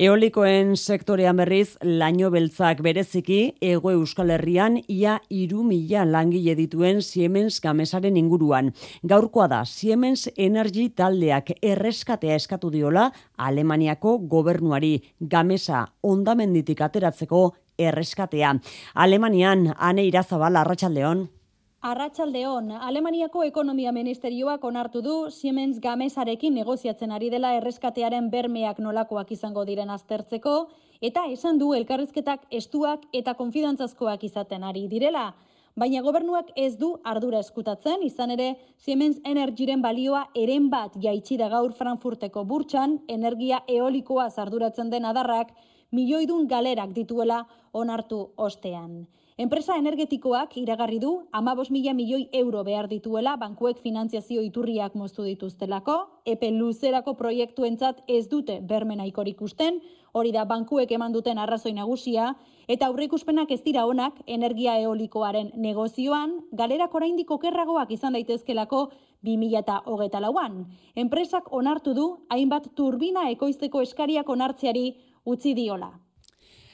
Eolikoen 0.00 0.70
sektorean 0.72 1.36
berriz, 1.36 1.76
laino 1.84 2.30
beltzak 2.32 2.78
bereziki, 2.80 3.58
ego 3.60 3.90
euskal 3.92 4.30
herrian, 4.32 4.78
ia 4.88 5.18
iru 5.28 5.60
mila 5.68 6.06
langile 6.08 6.54
dituen 6.56 7.02
Siemens 7.04 7.58
gamesaren 7.60 8.16
inguruan. 8.16 8.70
Gaurkoa 9.04 9.50
da, 9.52 9.58
Siemens 9.68 10.30
Energy 10.36 10.88
taldeak 10.96 11.52
erreskatea 11.60 12.38
eskatu 12.40 12.70
diola, 12.72 13.10
Alemaniako 13.36 14.16
gobernuari 14.32 14.94
gamesa 15.20 15.84
ondamenditik 16.00 16.80
ateratzeko 16.80 17.44
erreskatea. 17.76 18.56
Alemanian, 18.94 19.74
ane 19.76 20.08
irazabal, 20.08 20.56
arratsaldeon. 20.56 21.26
Arratsaldeon, 21.82 22.68
Alemaniako 22.78 23.40
ekonomia 23.42 23.90
ministerioak 23.92 24.64
onartu 24.64 25.00
du 25.02 25.14
Siemens 25.34 25.80
Gamesarekin 25.82 26.54
negoziatzen 26.54 27.10
ari 27.10 27.26
dela 27.32 27.48
erreskatearen 27.56 28.28
bermeak 28.30 28.76
nolakoak 28.78 29.32
izango 29.34 29.64
diren 29.66 29.90
aztertzeko 29.90 30.52
eta 31.08 31.24
esan 31.32 31.56
du 31.58 31.72
elkarrizketak 31.74 32.44
estuak 32.58 33.08
eta 33.20 33.34
konfidantzazkoak 33.34 34.22
izaten 34.28 34.62
ari 34.68 34.84
direla. 34.92 35.24
Baina 35.74 36.04
gobernuak 36.06 36.52
ez 36.54 36.76
du 36.78 36.92
ardura 37.02 37.40
eskutatzen, 37.42 38.04
izan 38.06 38.30
ere 38.30 38.46
Siemens 38.78 39.18
Energyren 39.24 39.82
balioa 39.82 40.28
eren 40.44 40.68
bat 40.70 40.94
jaitsi 41.06 41.40
da 41.40 41.48
gaur 41.48 41.74
Frankfurteko 41.80 42.44
burtsan, 42.44 43.00
energia 43.08 43.58
eolikoa 43.66 44.28
zarduratzen 44.30 44.94
den 44.94 45.10
adarrak, 45.10 45.50
milioidun 45.90 46.46
galerak 46.46 46.94
dituela 46.94 47.42
onartu 47.72 48.28
ostean. 48.36 49.00
Enpresa 49.42 49.74
energetikoak 49.74 50.52
iragarri 50.60 51.00
du 51.02 51.08
amabos 51.34 51.70
mila 51.74 51.92
milioi 51.98 52.28
euro 52.40 52.60
behar 52.62 52.86
dituela 52.86 53.32
bankuek 53.40 53.80
finantziazio 53.82 54.42
iturriak 54.46 54.94
moztu 54.94 55.24
dituztelako, 55.26 55.96
epe 56.32 56.50
luzerako 56.54 57.16
proiektuentzat 57.18 58.04
ez 58.06 58.28
dute 58.28 58.60
bermena 58.60 59.04
ikusten, 59.04 59.80
hori 60.12 60.30
da 60.30 60.44
bankuek 60.44 60.92
eman 60.92 61.12
duten 61.12 61.38
arrazoi 61.38 61.72
nagusia, 61.72 62.36
eta 62.68 62.86
aurreikuspenak 62.86 63.50
ez 63.50 63.62
dira 63.64 63.84
onak 63.86 64.22
energia 64.26 64.78
eolikoaren 64.78 65.50
negozioan, 65.56 66.38
galerak 66.52 66.94
oraindik 66.94 67.30
okerragoak 67.30 67.90
izan 67.90 68.12
daitezkelako 68.12 68.92
2008 69.22 70.20
lauan. 70.20 70.66
Enpresak 70.94 71.50
onartu 71.50 71.94
du 71.94 72.06
hainbat 72.28 72.70
turbina 72.76 73.28
ekoizteko 73.30 73.82
eskariak 73.82 74.28
onartzeari 74.28 74.94
utzi 75.24 75.54
diola. 75.54 76.01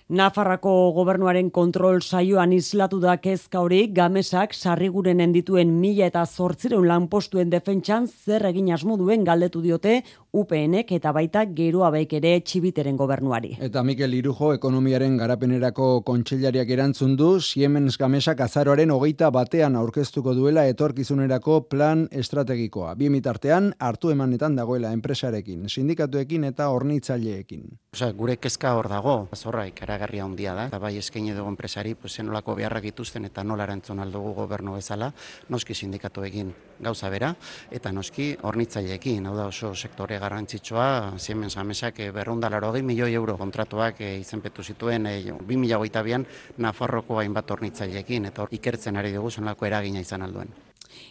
Nafarrako 0.08 0.70
gobernuaren 0.96 1.50
kontrol 1.52 1.98
saioan 2.00 2.54
islatu 2.56 2.96
da 3.02 3.18
kezka 3.20 3.60
hori 3.60 3.82
gamesak 3.92 4.54
sarrigurenen 4.56 5.34
dituen 5.34 5.74
mila 5.82 6.06
eta 6.08 6.22
zortzireun 6.24 6.86
lanpostuen 6.88 7.50
defentsan 7.52 8.06
zer 8.08 8.46
egin 8.48 8.70
asmo 8.72 8.96
duen 8.96 9.26
galdetu 9.28 9.60
diote 9.60 9.98
UPNek 10.32 10.92
eta 10.92 11.12
baita 11.16 11.42
geroa 11.56 11.88
baik 11.90 12.12
ere 12.18 12.34
txibiteren 12.44 12.96
gobernuari. 13.00 13.54
Eta 13.64 13.82
Mikel 13.82 14.14
Irujo 14.14 14.52
ekonomiaren 14.54 15.16
garapenerako 15.18 15.88
kontxellariak 16.06 16.70
erantzun 16.76 17.16
du 17.16 17.30
Siemens 17.40 17.96
gamesak 17.98 18.40
azaroaren 18.44 18.92
hogeita 18.94 19.30
batean 19.34 19.76
aurkeztuko 19.80 20.34
duela 20.36 20.66
etorkizunerako 20.68 21.62
plan 21.72 22.06
estrategikoa. 22.12 22.94
Bi 22.94 23.08
mitartean 23.10 23.72
hartu 23.78 24.12
emanetan 24.14 24.54
dagoela 24.56 24.92
enpresarekin, 24.92 25.68
sindikatuekin 25.68 26.44
eta 26.52 26.68
hornitzaileekin. 26.70 27.64
Osa, 27.96 28.12
gure 28.12 28.36
kezka 28.36 28.76
hor 28.76 28.92
dago, 28.92 29.18
zorra 29.34 29.66
ikara 29.66 29.98
ikaragarria 29.98 30.24
handia 30.24 30.54
da. 30.54 30.68
Eta 30.68 30.78
bai 30.78 30.96
eskaini 31.00 31.32
dugu 31.32 31.48
enpresari, 31.48 31.94
pues 31.94 32.14
zenolako 32.20 32.54
beharrak 32.54 32.84
dituzten 32.90 33.24
eta 33.24 33.44
nola 33.44 33.64
erantzun 33.64 34.00
aldugu 34.04 34.34
gobernu 34.42 34.76
bezala, 34.76 35.14
noski 35.48 35.74
sindikatu 35.74 36.24
egin 36.28 36.52
gauza 36.80 37.10
bera, 37.10 37.34
eta 37.70 37.92
noski 37.92 38.30
hornitzaileekin, 38.42 39.26
hau 39.26 39.34
da 39.36 39.48
oso 39.50 39.74
sektore 39.74 40.18
garrantzitsua, 40.18 41.14
Siemens 41.18 41.56
Amesak 41.56 42.00
berrundalaro 42.14 42.72
milioi 42.82 43.14
euro 43.14 43.36
kontratuak 43.36 44.00
e, 44.00 44.18
izenpetu 44.20 44.62
zituen 44.62 45.06
e, 45.06 45.18
eh, 45.18 45.32
2008an 45.32 46.24
Nafarroko 46.58 47.18
hainbat 47.18 47.50
hornitzaileekin, 47.50 48.26
eta 48.26 48.46
ikertzen 48.50 48.96
ari 48.96 49.12
dugu 49.12 49.30
zenolako 49.30 49.66
eragina 49.66 50.00
izan 50.00 50.22
alduen. 50.22 50.54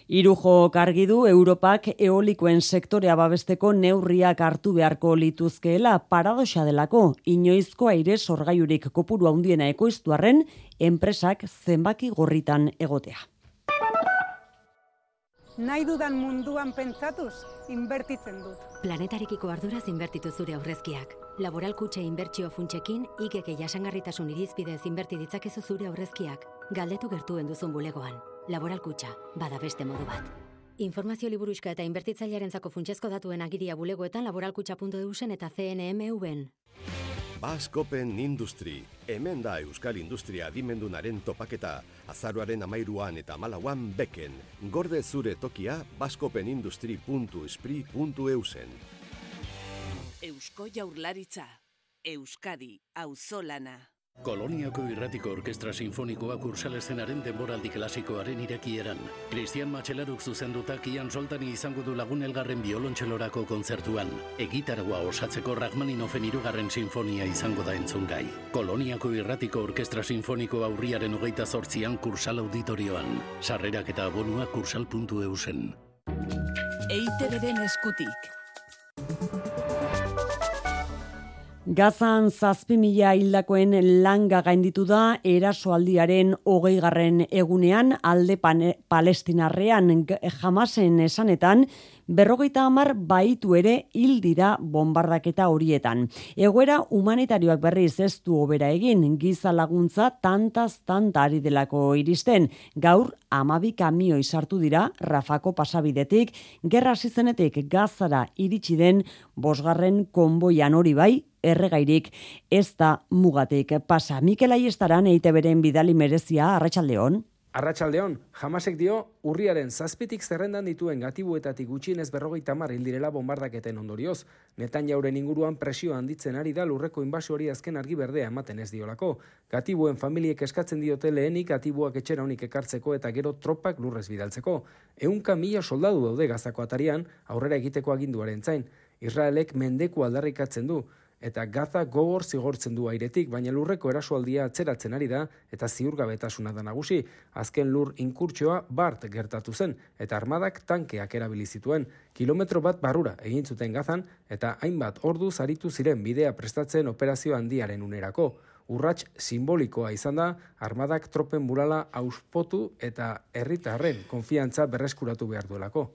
Irujo 0.07 0.69
kargi 0.71 1.05
du 1.09 1.17
Europak 1.27 1.89
eolikoen 1.97 2.61
sektorea 2.61 3.15
babesteko 3.19 3.73
neurriak 3.73 4.41
hartu 4.41 4.73
beharko 4.77 5.15
lituzkeela 5.19 5.97
paradoxa 6.13 6.65
delako 6.65 7.03
inoizko 7.25 7.91
aire 7.93 8.17
sorgaiurik 8.17 8.89
kopuru 8.99 9.27
handiena 9.31 9.69
ekoiztuarren 9.75 10.45
enpresak 10.79 11.45
zenbaki 11.47 12.09
gorritan 12.09 12.71
egotea. 12.79 13.19
Nahi 15.57 15.85
dudan 15.85 16.15
munduan 16.15 16.71
pentsatuz, 16.73 17.33
inbertitzen 17.69 18.41
dut. 18.43 18.57
Planetarikiko 18.81 19.49
arduraz 19.49 19.87
inbertitu 19.87 20.31
zure 20.31 20.53
aurrezkiak. 20.53 21.15
Laboral 21.39 21.75
kutxe 21.75 22.01
inbertsio 22.01 22.49
funtsekin, 22.49 23.05
ikeke 23.25 23.55
jasangarritasun 23.59 24.29
irizpidez 24.33 24.81
inberti 24.85 25.17
ditzakezu 25.17 25.61
zure 25.61 25.87
aurrezkiak. 25.87 26.45
Galdetu 26.71 27.09
gertuen 27.09 27.47
duzun 27.47 27.73
bulegoan. 27.73 28.19
Laboral 28.47 28.81
kutxa, 28.81 29.13
bada 29.35 29.59
beste 29.59 29.85
modu 29.85 30.05
bat. 30.05 30.23
Informazio 30.77 31.29
liburuxka 31.29 31.71
eta 31.73 31.83
inbertitzailearen 31.83 32.51
zako 32.51 32.69
funtsezko 32.69 33.09
datuen 33.09 33.41
agiria 33.41 33.75
bulegoetan 33.75 34.23
laboralkutxa.eusen 34.29 35.31
eta 35.33 35.49
CNMV-en. 35.49 36.51
Baskopen 37.37 38.17
Industri, 38.19 38.83
hemen 39.05 39.43
da 39.45 39.59
Euskal 39.61 39.97
Industria 40.01 40.47
adimendunaren 40.49 41.19
topaketa, 41.21 41.83
azaruaren 42.09 42.65
amairuan 42.65 43.13
eta 43.21 43.37
malauan 43.37 43.93
beken, 43.97 44.33
gorde 44.73 45.03
zure 45.03 45.35
tokia 45.37 45.85
baskopenindustri.espri.eusen. 45.99 48.69
Eusko 50.25 50.67
Jaurlaritza, 50.73 51.45
Euskadi, 52.03 52.81
Auzolana. 52.95 53.96
Koloniako 54.23 54.81
irratiko 54.89 55.29
orkestra 55.37 55.71
sinfonikoa 55.71 56.35
kursalezenaren 56.41 57.19
denboraldi 57.23 57.69
klasikoaren 57.69 58.39
irekieran. 58.41 58.97
Cristian 59.29 59.69
Matxelaruk 59.69 60.21
zuzendutak 60.21 60.87
Ian 60.89 61.11
Soltani 61.11 61.51
izango 61.53 61.83
du 61.85 61.93
lagun 61.95 62.23
elgarren 62.25 62.63
biolontxelorako 62.65 63.45
kontzertuan. 63.45 64.09
Egitaragua 64.41 65.03
osatzeko 65.11 65.55
Rachmaninofen 65.55 66.25
irugarren 66.25 66.71
sinfonia 66.73 67.27
izango 67.29 67.63
da 67.63 67.75
entzungai. 67.77 68.25
Koloniako 68.51 69.13
irratiko 69.19 69.63
orkestra 69.69 70.03
sinfoniko 70.03 70.63
aurriaren 70.65 71.13
hogeita 71.13 71.45
zortzian 71.45 71.97
kursal 71.97 72.41
auditorioan. 72.43 73.21
Sarrerak 73.41 73.93
eta 73.93 74.09
abonua 74.09 74.49
kursal.eusen. 74.51 75.67
Eite 76.89 77.29
beren 77.29 77.61
eskutik. 77.63 78.33
Gazan 81.67 82.29
zazpi 82.31 82.77
mila 82.79 83.09
hildakoen 83.11 83.73
langa 84.03 84.39
gainditu 84.39 84.85
da 84.87 85.17
erasoaldiaren 85.27 86.29
hogeigarren 86.47 87.25
egunean 87.27 87.91
alde 88.07 88.37
palestinarrean 88.39 89.89
jamasen 90.37 91.01
esanetan 91.03 91.65
berrogeita 92.07 92.65
hamar 92.65 92.93
baitu 92.95 93.55
ere 93.55 93.87
hil 93.93 94.19
dira 94.21 94.55
bombardaketa 94.59 95.49
horietan. 95.51 96.07
Egoera 96.35 96.79
humanitarioak 96.89 97.61
berriz 97.61 97.99
ez 97.99 98.21
du 98.23 98.39
obera 98.41 98.71
egin, 98.71 99.17
giza 99.19 99.53
laguntza 99.53 100.09
tantaz 100.21 100.79
tantari 100.85 101.39
delako 101.43 101.95
iristen. 101.95 102.49
Gaur, 102.75 103.13
amabi 103.29 103.73
kamioi 103.73 104.23
sartu 104.23 104.59
dira 104.59 104.87
Rafako 104.99 105.53
pasabidetik, 105.53 106.33
gerra 106.63 106.95
zizenetik 106.95 107.59
gazara 107.69 108.25
iritsi 108.35 108.77
den 108.77 109.03
bosgarren 109.35 110.05
konboian 110.11 110.73
hori 110.73 110.93
bai, 110.93 111.13
erregairik 111.43 112.11
ez 112.51 112.75
da 112.77 112.97
mugatik 113.09 113.73
pasa. 113.87 114.21
Mikel 114.21 114.51
Aiestaran 114.51 115.07
eite 115.07 115.31
beren 115.31 115.61
bidali 115.61 115.93
merezia, 115.93 116.55
arratsaldeon. 116.55 117.23
Arratxaldeon, 117.57 118.19
jamasek 118.37 118.75
dio, 118.77 118.95
urriaren 119.25 119.71
zazpitik 119.73 120.21
zerrendan 120.21 120.67
dituen 120.69 120.99
gatibuetatik 121.01 121.65
gutxienez 121.71 122.11
berrogeita 122.13 122.53
mar 122.53 122.69
hildirela 122.69 123.09
bombardaketen 123.15 123.79
ondorioz. 123.81 124.27
Netan 124.61 124.85
jauren 124.91 125.17
inguruan 125.17 125.57
presio 125.57 125.95
handitzen 125.95 126.37
ari 126.37 126.51
da 126.53 126.67
lurreko 126.69 127.01
inbasio 127.01 127.39
azken 127.51 127.77
argi 127.81 127.95
berdea 127.95 128.27
ematen 128.27 128.59
ez 128.59 128.69
diolako. 128.69 129.17
Gatibuen 129.49 129.97
familiek 129.97 130.41
eskatzen 130.41 130.81
diote 130.81 131.09
lehenik 131.11 131.47
gatibuak 131.47 131.95
etxera 131.95 132.23
honik 132.23 132.43
ekartzeko 132.43 132.93
eta 132.93 133.11
gero 133.11 133.33
tropak 133.33 133.79
lurrez 133.79 134.07
bidaltzeko. 134.09 134.63
Eunka 135.09 135.35
mila 135.35 135.63
soldadu 135.63 136.05
daude 136.05 136.27
gazako 136.27 136.61
atarian, 136.61 137.07
aurrera 137.25 137.55
egiteko 137.55 137.91
aginduaren 137.91 138.43
zain. 138.43 138.69
Israelek 139.01 139.55
mendeku 139.55 140.03
aldarrikatzen 140.03 140.67
du 140.67 140.83
eta 141.21 141.45
Gaza 141.45 141.83
gogor 141.85 142.23
zigortzen 142.23 142.75
du 142.75 142.87
airetik, 142.89 143.29
baina 143.29 143.51
lurreko 143.51 143.89
erasoaldia 143.89 144.45
atzeratzen 144.45 144.93
ari 144.93 145.07
da 145.07 145.23
eta 145.51 145.67
ziurgabetasuna 145.67 146.53
da 146.53 146.63
nagusi. 146.63 146.99
Azken 147.33 147.71
lur 147.71 147.93
inkurtsoa 147.97 148.63
bart 148.69 149.07
gertatu 149.11 149.53
zen 149.53 149.75
eta 149.99 150.17
armadak 150.17 150.61
tankeak 150.65 151.15
erabili 151.15 151.45
zituen. 151.45 151.87
Kilometro 152.13 152.61
bat 152.61 152.81
barrura 152.81 153.15
egin 153.23 153.45
zuten 153.45 153.73
Gazan 153.73 154.05
eta 154.29 154.57
hainbat 154.61 154.99
ordu 155.03 155.31
zaritu 155.31 155.71
ziren 155.71 156.03
bidea 156.03 156.33
prestatzen 156.33 156.87
operazio 156.87 157.35
handiaren 157.35 157.81
unerako. 157.81 158.35
Urrats 158.67 159.05
simbolikoa 159.15 159.93
izan 159.95 160.17
da, 160.19 160.25
armadak 160.59 161.07
tropen 161.07 161.45
burala 161.47 161.85
auspotu 161.95 162.73
eta 162.83 163.13
herritarren 163.33 164.01
konfiantza 164.11 164.65
berreskuratu 164.67 165.27
behar 165.31 165.47
duelako. 165.47 165.85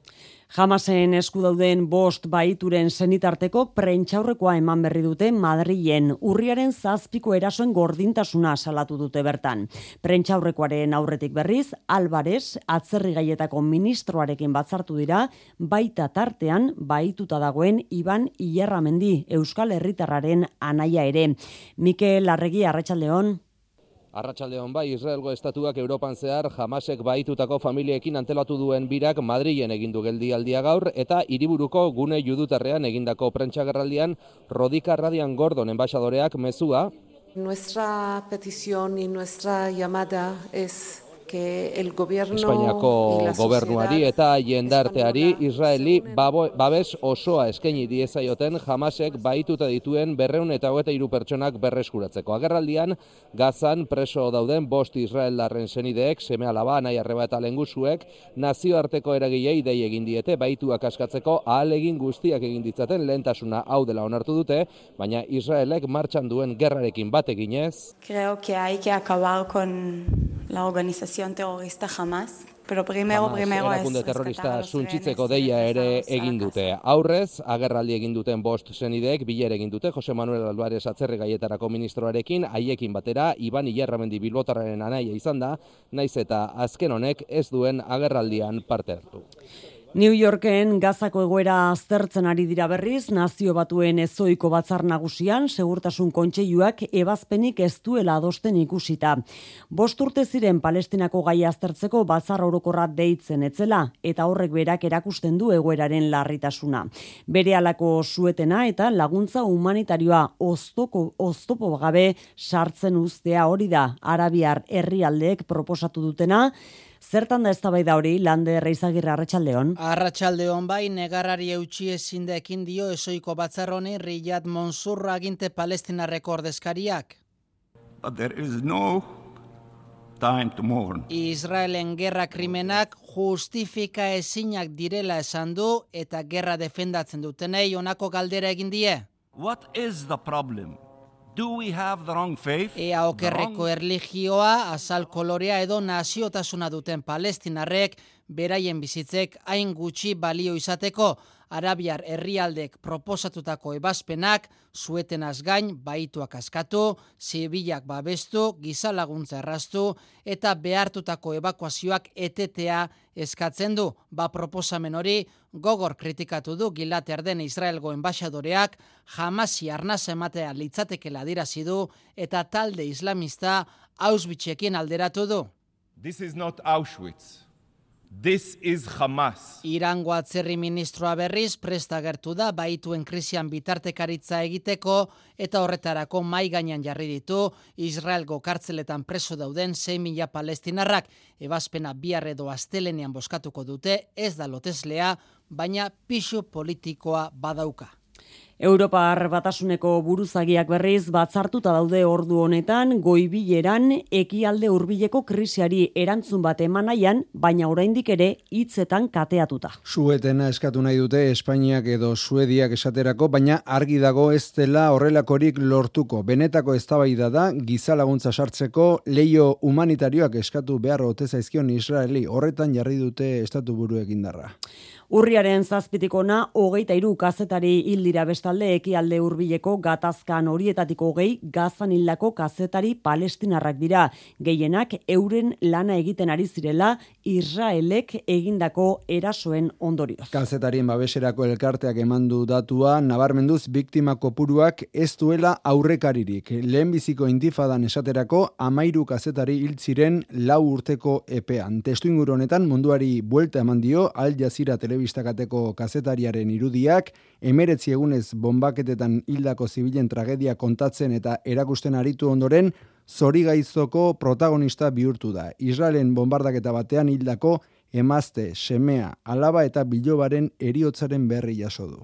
Jamasen 0.52 1.14
esku 1.16 1.40
dauden 1.40 1.86
bost 1.88 2.26
baituren 2.28 2.90
zenitarteko 2.92 3.62
prentxaurrekoa 3.72 4.58
eman 4.58 4.82
berri 4.84 5.00
dute 5.00 5.30
Madrilen 5.32 6.10
urriaren 6.20 6.74
zazpiko 6.76 7.32
erasoen 7.32 7.70
gordintasuna 7.72 8.50
salatu 8.60 8.98
dute 9.00 9.22
bertan. 9.24 9.62
Prentxaurrekoaren 10.04 10.92
aurretik 10.92 11.32
berriz, 11.32 11.70
Alvarez 11.88 12.58
atzerri 12.68 13.14
gaietako 13.16 13.62
ministroarekin 13.64 14.52
batzartu 14.52 14.98
dira, 15.00 15.22
baita 15.56 16.10
tartean 16.12 16.74
baituta 16.76 17.38
dagoen 17.40 17.80
Iban 17.88 18.28
Ierramendi 18.36 19.14
Euskal 19.32 19.72
Herritarraren 19.72 20.44
anaia 20.60 21.08
ere. 21.08 21.30
Mikel 21.78 22.28
Arregi 22.28 22.66
Arratsaldeon. 22.68 23.32
Arratxaldeon 24.12 24.74
bai, 24.76 24.90
Israelgo 24.92 25.30
estatuak 25.32 25.78
Europan 25.80 26.12
zehar 26.12 26.50
jamasek 26.52 27.00
baitutako 27.00 27.56
familiekin 27.58 28.18
antelatu 28.20 28.58
duen 28.60 28.84
birak 28.90 29.22
Madrilen 29.24 29.72
egindu 29.72 30.02
geldi 30.04 30.34
aldia 30.36 30.60
gaur 30.60 30.90
eta 30.92 31.22
hiriburuko 31.24 31.86
gune 31.96 32.18
judutarrean 32.26 32.84
egindako 32.84 33.30
prentxagerraldian 33.32 34.18
Rodika 34.50 34.98
Radian 35.00 35.32
Gordon 35.34 35.72
enbaixadoreak 35.72 36.36
mezua. 36.36 36.90
Nuestra 37.34 38.26
petición 38.28 38.98
y 38.98 39.08
nuestra 39.08 39.70
llamada 39.70 40.36
es 40.52 41.11
que 41.32 41.80
el 41.80 41.94
gobierno 41.94 42.36
Espainiako 42.36 43.32
gobernuari 43.38 44.02
eta 44.04 44.34
jendarteari 44.44 45.38
Israeli 45.46 45.94
babes 46.12 46.90
osoa 47.00 47.46
eskaini 47.48 47.86
diezaioten 47.88 48.58
jamasek 48.60 49.16
baituta 49.22 49.64
dituen 49.70 50.12
berreun 50.18 50.52
eta 50.52 50.68
hogeta 50.74 50.92
iru 50.92 51.08
pertsonak 51.08 51.56
berreskuratzeko. 51.62 52.34
Agerraldian, 52.36 52.92
gazan 53.32 53.86
preso 53.88 54.26
dauden 54.34 54.66
bost 54.68 54.98
Israeldarren 55.00 55.70
senideek, 55.72 56.20
seme 56.20 56.50
alaba, 56.50 56.82
nahi 56.84 56.98
arreba 57.00 57.24
eta 57.24 57.40
lengusuek, 57.40 58.04
nazioarteko 58.36 59.16
eragilei 59.16 59.62
dei 59.64 59.78
egin 59.86 60.04
diete 60.04 60.36
baituak 60.36 60.84
askatzeko 60.90 61.38
ahalegin 61.46 61.96
guztiak 62.02 62.44
egin 62.44 62.60
ditzaten 62.66 63.06
lehentasuna 63.08 63.64
hau 63.64 63.86
dela 63.88 64.04
onartu 64.04 64.36
dute, 64.42 64.66
baina 65.00 65.24
Israelek 65.28 65.88
martxan 65.88 66.28
duen 66.28 66.58
gerrarekin 66.60 67.10
bat 67.10 67.32
eginez. 67.32 67.96
Creo 68.06 68.36
que 68.38 68.54
hay 68.54 68.76
que 68.84 68.92
acabar 68.92 69.48
con 69.48 70.04
la 70.52 70.66
organización 70.66 71.21
terrorista 71.30 71.88
jamás. 71.88 72.46
Pero 72.66 72.84
primero, 72.84 73.26
Hamas, 73.26 73.40
primero 73.40 73.72
es 73.72 74.04
terrorista 74.04 74.62
suntzitzeko 74.62 75.26
deia 75.28 75.58
ere 75.66 76.02
egin 76.06 76.38
dute. 76.38 76.68
Aurrez, 76.82 77.42
agerraldi 77.44 77.96
egin 77.96 78.14
duten 78.14 78.42
bost 78.42 78.70
zenideek, 78.72 79.24
bilere 79.26 79.58
egin 79.58 79.70
dute, 79.70 79.90
Jose 79.90 80.14
Manuel 80.14 80.46
Alvarez 80.46 80.84
atzerri 80.86 81.18
gaietarako 81.18 81.68
ministroarekin, 81.68 82.46
haiekin 82.54 82.94
batera, 82.94 83.32
Iban 83.36 83.66
Ilerramendi 83.66 84.22
Bilbotararen 84.22 84.82
anaia 84.82 85.12
izan 85.12 85.42
da, 85.42 85.56
naiz 85.90 86.14
eta 86.16 86.44
azken 86.54 86.94
honek 86.94 87.26
ez 87.28 87.48
duen 87.50 87.82
agerraldian 87.82 88.62
parte 88.68 89.00
hartu. 89.00 89.24
New 89.94 90.14
Yorken 90.16 90.78
gazako 90.80 91.20
egoera 91.26 91.54
aztertzen 91.68 92.24
ari 92.24 92.46
dira 92.48 92.64
berriz, 92.64 93.10
nazio 93.12 93.52
batuen 93.52 93.98
ezoiko 94.00 94.48
batzar 94.48 94.86
nagusian, 94.88 95.50
segurtasun 95.52 96.08
kontseiluak 96.16 96.78
ebazpenik 96.88 97.58
ez 97.60 97.74
duela 97.84 98.14
adosten 98.16 98.56
ikusita. 98.56 99.18
Bost 99.68 99.98
urte 100.00 100.22
ziren 100.24 100.62
palestinako 100.64 101.20
gai 101.26 101.42
aztertzeko 101.44 102.06
batzar 102.08 102.40
orokorra 102.40 102.86
deitzen 102.88 103.44
etzela, 103.44 103.82
eta 104.02 104.24
horrek 104.30 104.54
berak 104.54 104.86
erakusten 104.88 105.36
du 105.36 105.50
egoeraren 105.52 106.06
larritasuna. 106.14 106.86
Bere 107.26 107.52
alako 107.58 107.90
suetena 108.02 108.62
eta 108.70 108.88
laguntza 108.88 109.42
humanitarioa 109.44 110.22
oztoko, 110.40 111.10
oztopo 111.18 111.74
gabe 111.76 112.14
sartzen 112.38 112.96
uztea 112.96 113.44
hori 113.44 113.68
da, 113.68 113.90
arabiar 114.00 114.62
herrialdeek 114.70 115.44
proposatu 115.44 116.00
dutena, 116.06 116.46
Zertan 117.02 117.42
da 117.42 117.50
ez 117.50 117.60
da 117.60 117.96
hori, 117.96 118.18
lande 118.18 118.60
reizagirre 118.60 119.10
arratsaldeon. 119.10 119.74
Arratsaldeon 119.76 120.66
bai, 120.66 120.88
negarrari 120.88 121.50
eutxi 121.52 121.90
ezin 121.90 122.28
ekin 122.28 122.64
dio 122.64 122.90
esoiko 122.90 123.34
batzarroni 123.34 123.98
Riyad 123.98 124.46
Monsurra 124.46 125.14
aginte 125.14 125.50
palestina 125.50 126.06
rekordezkariak. 126.06 127.16
But 128.00 128.16
there 128.16 128.34
is 128.40 128.62
no 128.62 129.02
time 130.20 130.50
to 130.56 130.62
mourn. 130.62 131.04
Israelen 131.08 131.96
gerra 131.96 132.26
krimenak 132.26 132.94
justifika 133.14 134.06
ezinak 134.14 134.70
direla 134.78 135.18
esan 135.18 135.54
du 135.54 135.82
eta 135.92 136.22
gerra 136.22 136.56
defendatzen 136.56 137.22
dutenei 137.22 137.74
honako 137.74 138.10
galdera 138.10 138.48
egin 138.48 138.70
die. 138.70 138.94
What 139.34 139.66
is 139.76 140.06
the 140.06 140.16
problem? 140.16 140.78
Do 141.34 141.56
we 141.56 141.70
have 141.70 142.04
the 142.04 142.12
wrong 142.12 142.36
faith? 142.36 142.76
Ea 142.76 143.06
okerreko 143.08 143.64
erligioa, 143.72 144.74
azal 144.74 145.06
kolorea 145.08 145.62
edo 145.64 145.78
naziotasuna 145.80 146.68
duten 146.68 147.00
palestinarrek 147.00 147.96
beraien 148.28 148.82
bizitzek 148.82 149.38
hain 149.48 149.72
gutxi 149.72 150.12
balio 150.12 150.52
izateko, 150.60 151.14
Arabiar 151.52 152.00
herrialdek 152.08 152.78
proposatutako 152.80 153.74
ebazpenak 153.76 154.46
zuetenaz 154.72 155.42
gain 155.44 155.74
baituak 155.84 156.34
askatu, 156.38 156.96
zibilak 157.20 157.84
babestu, 157.84 158.54
gizalaguntza 158.62 159.42
erraztu 159.42 159.82
eta 160.24 160.54
behartutako 160.54 161.34
evakuazioak 161.36 162.08
etetea 162.16 162.86
eskatzen 163.14 163.76
du. 163.76 163.90
Ba 164.10 164.30
proposamen 164.32 164.96
hori 164.96 165.18
gogor 165.52 165.94
kritikatu 166.00 166.56
du 166.56 166.70
gilater 166.72 167.22
den 167.22 167.44
Israelgo 167.44 167.92
enbaixadoreak 167.92 168.78
jamasi 169.16 169.70
arnaz 169.70 170.08
ematea 170.08 170.54
litzatekela 170.56 171.24
dirazi 171.28 171.64
du 171.68 171.86
eta 172.16 172.44
talde 172.44 172.88
islamista 172.88 173.66
Auschwitzekin 173.98 174.76
alderatu 174.76 175.26
du. 175.26 175.44
This 176.02 176.20
is 176.20 176.34
not 176.34 176.60
Auschwitz. 176.64 177.51
This 178.20 178.58
is 178.60 178.86
Hamas. 178.98 179.60
Irango 179.64 180.12
atzerri 180.12 180.56
ministroa 180.60 181.14
berriz 181.16 181.56
prestagertu 181.56 182.34
da 182.36 182.50
baituen 182.52 183.06
krisian 183.08 183.48
bitartekaritza 183.50 184.42
egiteko 184.44 184.96
eta 185.38 185.62
horretarako 185.64 186.20
mai 186.22 186.44
gainean 186.52 186.84
jarri 186.84 187.08
ditu 187.08 187.40
Israelgo 187.76 188.40
kartzeletan 188.40 189.06
preso 189.08 189.38
dauden 189.40 189.72
6.000 189.72 190.28
palestinarrak 190.28 191.08
ebazpena 191.40 191.94
bihar 191.94 192.28
edo 192.34 192.50
astelenean 192.52 193.16
boskatuko 193.16 193.64
dute 193.64 193.96
ez 194.14 194.36
da 194.36 194.46
loteslea 194.46 195.16
baina 195.48 195.88
pisu 196.06 196.42
politikoa 196.42 197.30
badauka. 197.32 198.01
Europar 198.62 199.18
batasuneko 199.26 199.96
buruzagiak 200.06 200.68
berriz 200.70 201.08
batzartuta 201.10 201.72
daude 201.74 202.04
ordu 202.06 202.36
honetan 202.44 203.00
goibileran 203.02 203.88
ekialde 204.14 204.68
hurbileko 204.70 205.24
krisiari 205.26 205.80
erantzun 205.98 206.44
bat 206.44 206.62
emanaian, 206.62 207.24
baina 207.34 207.66
oraindik 207.66 208.12
ere 208.14 208.28
hitzetan 208.54 209.08
kateatuta. 209.10 209.72
Suetena 209.82 210.46
eskatu 210.54 210.84
nahi 210.86 211.00
dute 211.02 211.24
Espainiak 211.32 211.90
edo 211.96 212.12
Suediak 212.14 212.76
esaterako, 212.78 213.32
baina 213.34 213.58
argi 213.66 213.98
dago 213.98 214.28
ez 214.30 214.44
dela 214.54 214.86
horrelakorik 214.94 215.58
lortuko. 215.58 216.22
Benetako 216.22 216.78
eztabaida 216.78 217.32
da 217.34 217.50
giza 217.52 217.98
laguntza 217.98 218.30
sartzeko 218.30 218.88
leio 219.10 219.56
humanitarioak 219.60 220.38
eskatu 220.38 220.78
behar 220.78 221.02
ote 221.02 221.26
zaizkion 221.26 221.74
Israeli. 221.74 222.28
Horretan 222.30 222.78
jarri 222.78 223.02
dute 223.02 223.34
estatu 223.42 223.74
buruek 223.74 224.14
indarra. 224.14 224.54
Urriaren 225.12 225.60
zazpitikona, 225.60 226.38
hogeita 226.56 226.94
iru 226.96 227.10
kazetari 227.20 227.72
hildira 227.92 228.22
bestalde 228.52 228.74
ekialde 228.76 229.18
hurbileko 229.20 229.76
gatazkan 229.80 230.48
horietatik 230.48 231.00
hogei 231.00 231.38
gazan 231.42 231.90
hildako 231.92 232.32
kazetari 232.34 232.94
palestinarrak 232.94 233.78
dira. 233.78 234.10
Gehienak 234.38 234.94
euren 235.08 235.54
lana 235.62 235.96
egiten 235.96 236.30
ari 236.30 236.46
zirela 236.46 236.98
Israelek 237.24 238.22
egindako 238.26 239.02
erasoen 239.08 239.70
ondorioz. 239.80 240.28
Kazetarien 240.30 240.86
babeserako 240.86 241.46
elkarteak 241.46 241.96
emandu 241.96 242.44
datua, 242.46 243.00
nabarmenduz 243.00 243.68
biktima 243.68 244.16
kopuruak 244.16 244.84
ez 244.92 245.16
duela 245.16 245.54
aurrekaririk. 245.64 246.50
Lehenbiziko 246.62 247.28
intifadan 247.28 247.84
esaterako, 247.84 248.54
amairu 248.58 249.06
kazetari 249.06 249.58
hiltziren 249.62 250.22
lau 250.30 250.60
urteko 250.72 251.22
epean. 251.26 251.80
Testu 251.82 252.08
honetan 252.12 252.68
munduari 252.68 253.22
buelta 253.22 253.60
eman 253.60 253.80
dio, 253.80 254.10
al 254.14 254.34
telebizioa 254.36 254.76
telebistakateko 254.76 255.72
kazetariaren 255.74 256.50
irudiak, 256.50 257.12
emeretzi 257.40 257.92
egunez 257.92 258.31
bombaketetan 258.34 259.20
hildako 259.26 259.68
zibilen 259.68 260.08
tragedia 260.08 260.54
kontatzen 260.54 261.12
eta 261.12 261.36
erakusten 261.44 261.94
aritu 261.94 262.30
ondoren, 262.30 262.72
zori 263.08 263.42
gaizoko 263.42 264.14
protagonista 264.14 264.90
bihurtu 264.90 265.32
da. 265.32 265.50
Israelen 265.58 266.14
bombardaketa 266.14 266.72
batean 266.72 267.08
hildako 267.08 267.58
emazte, 267.92 268.52
semea, 268.54 269.12
alaba 269.24 269.64
eta 269.64 269.84
bilobaren 269.84 270.50
eriotzaren 270.60 271.28
berri 271.28 271.58
jaso 271.60 271.86
du. 271.86 272.02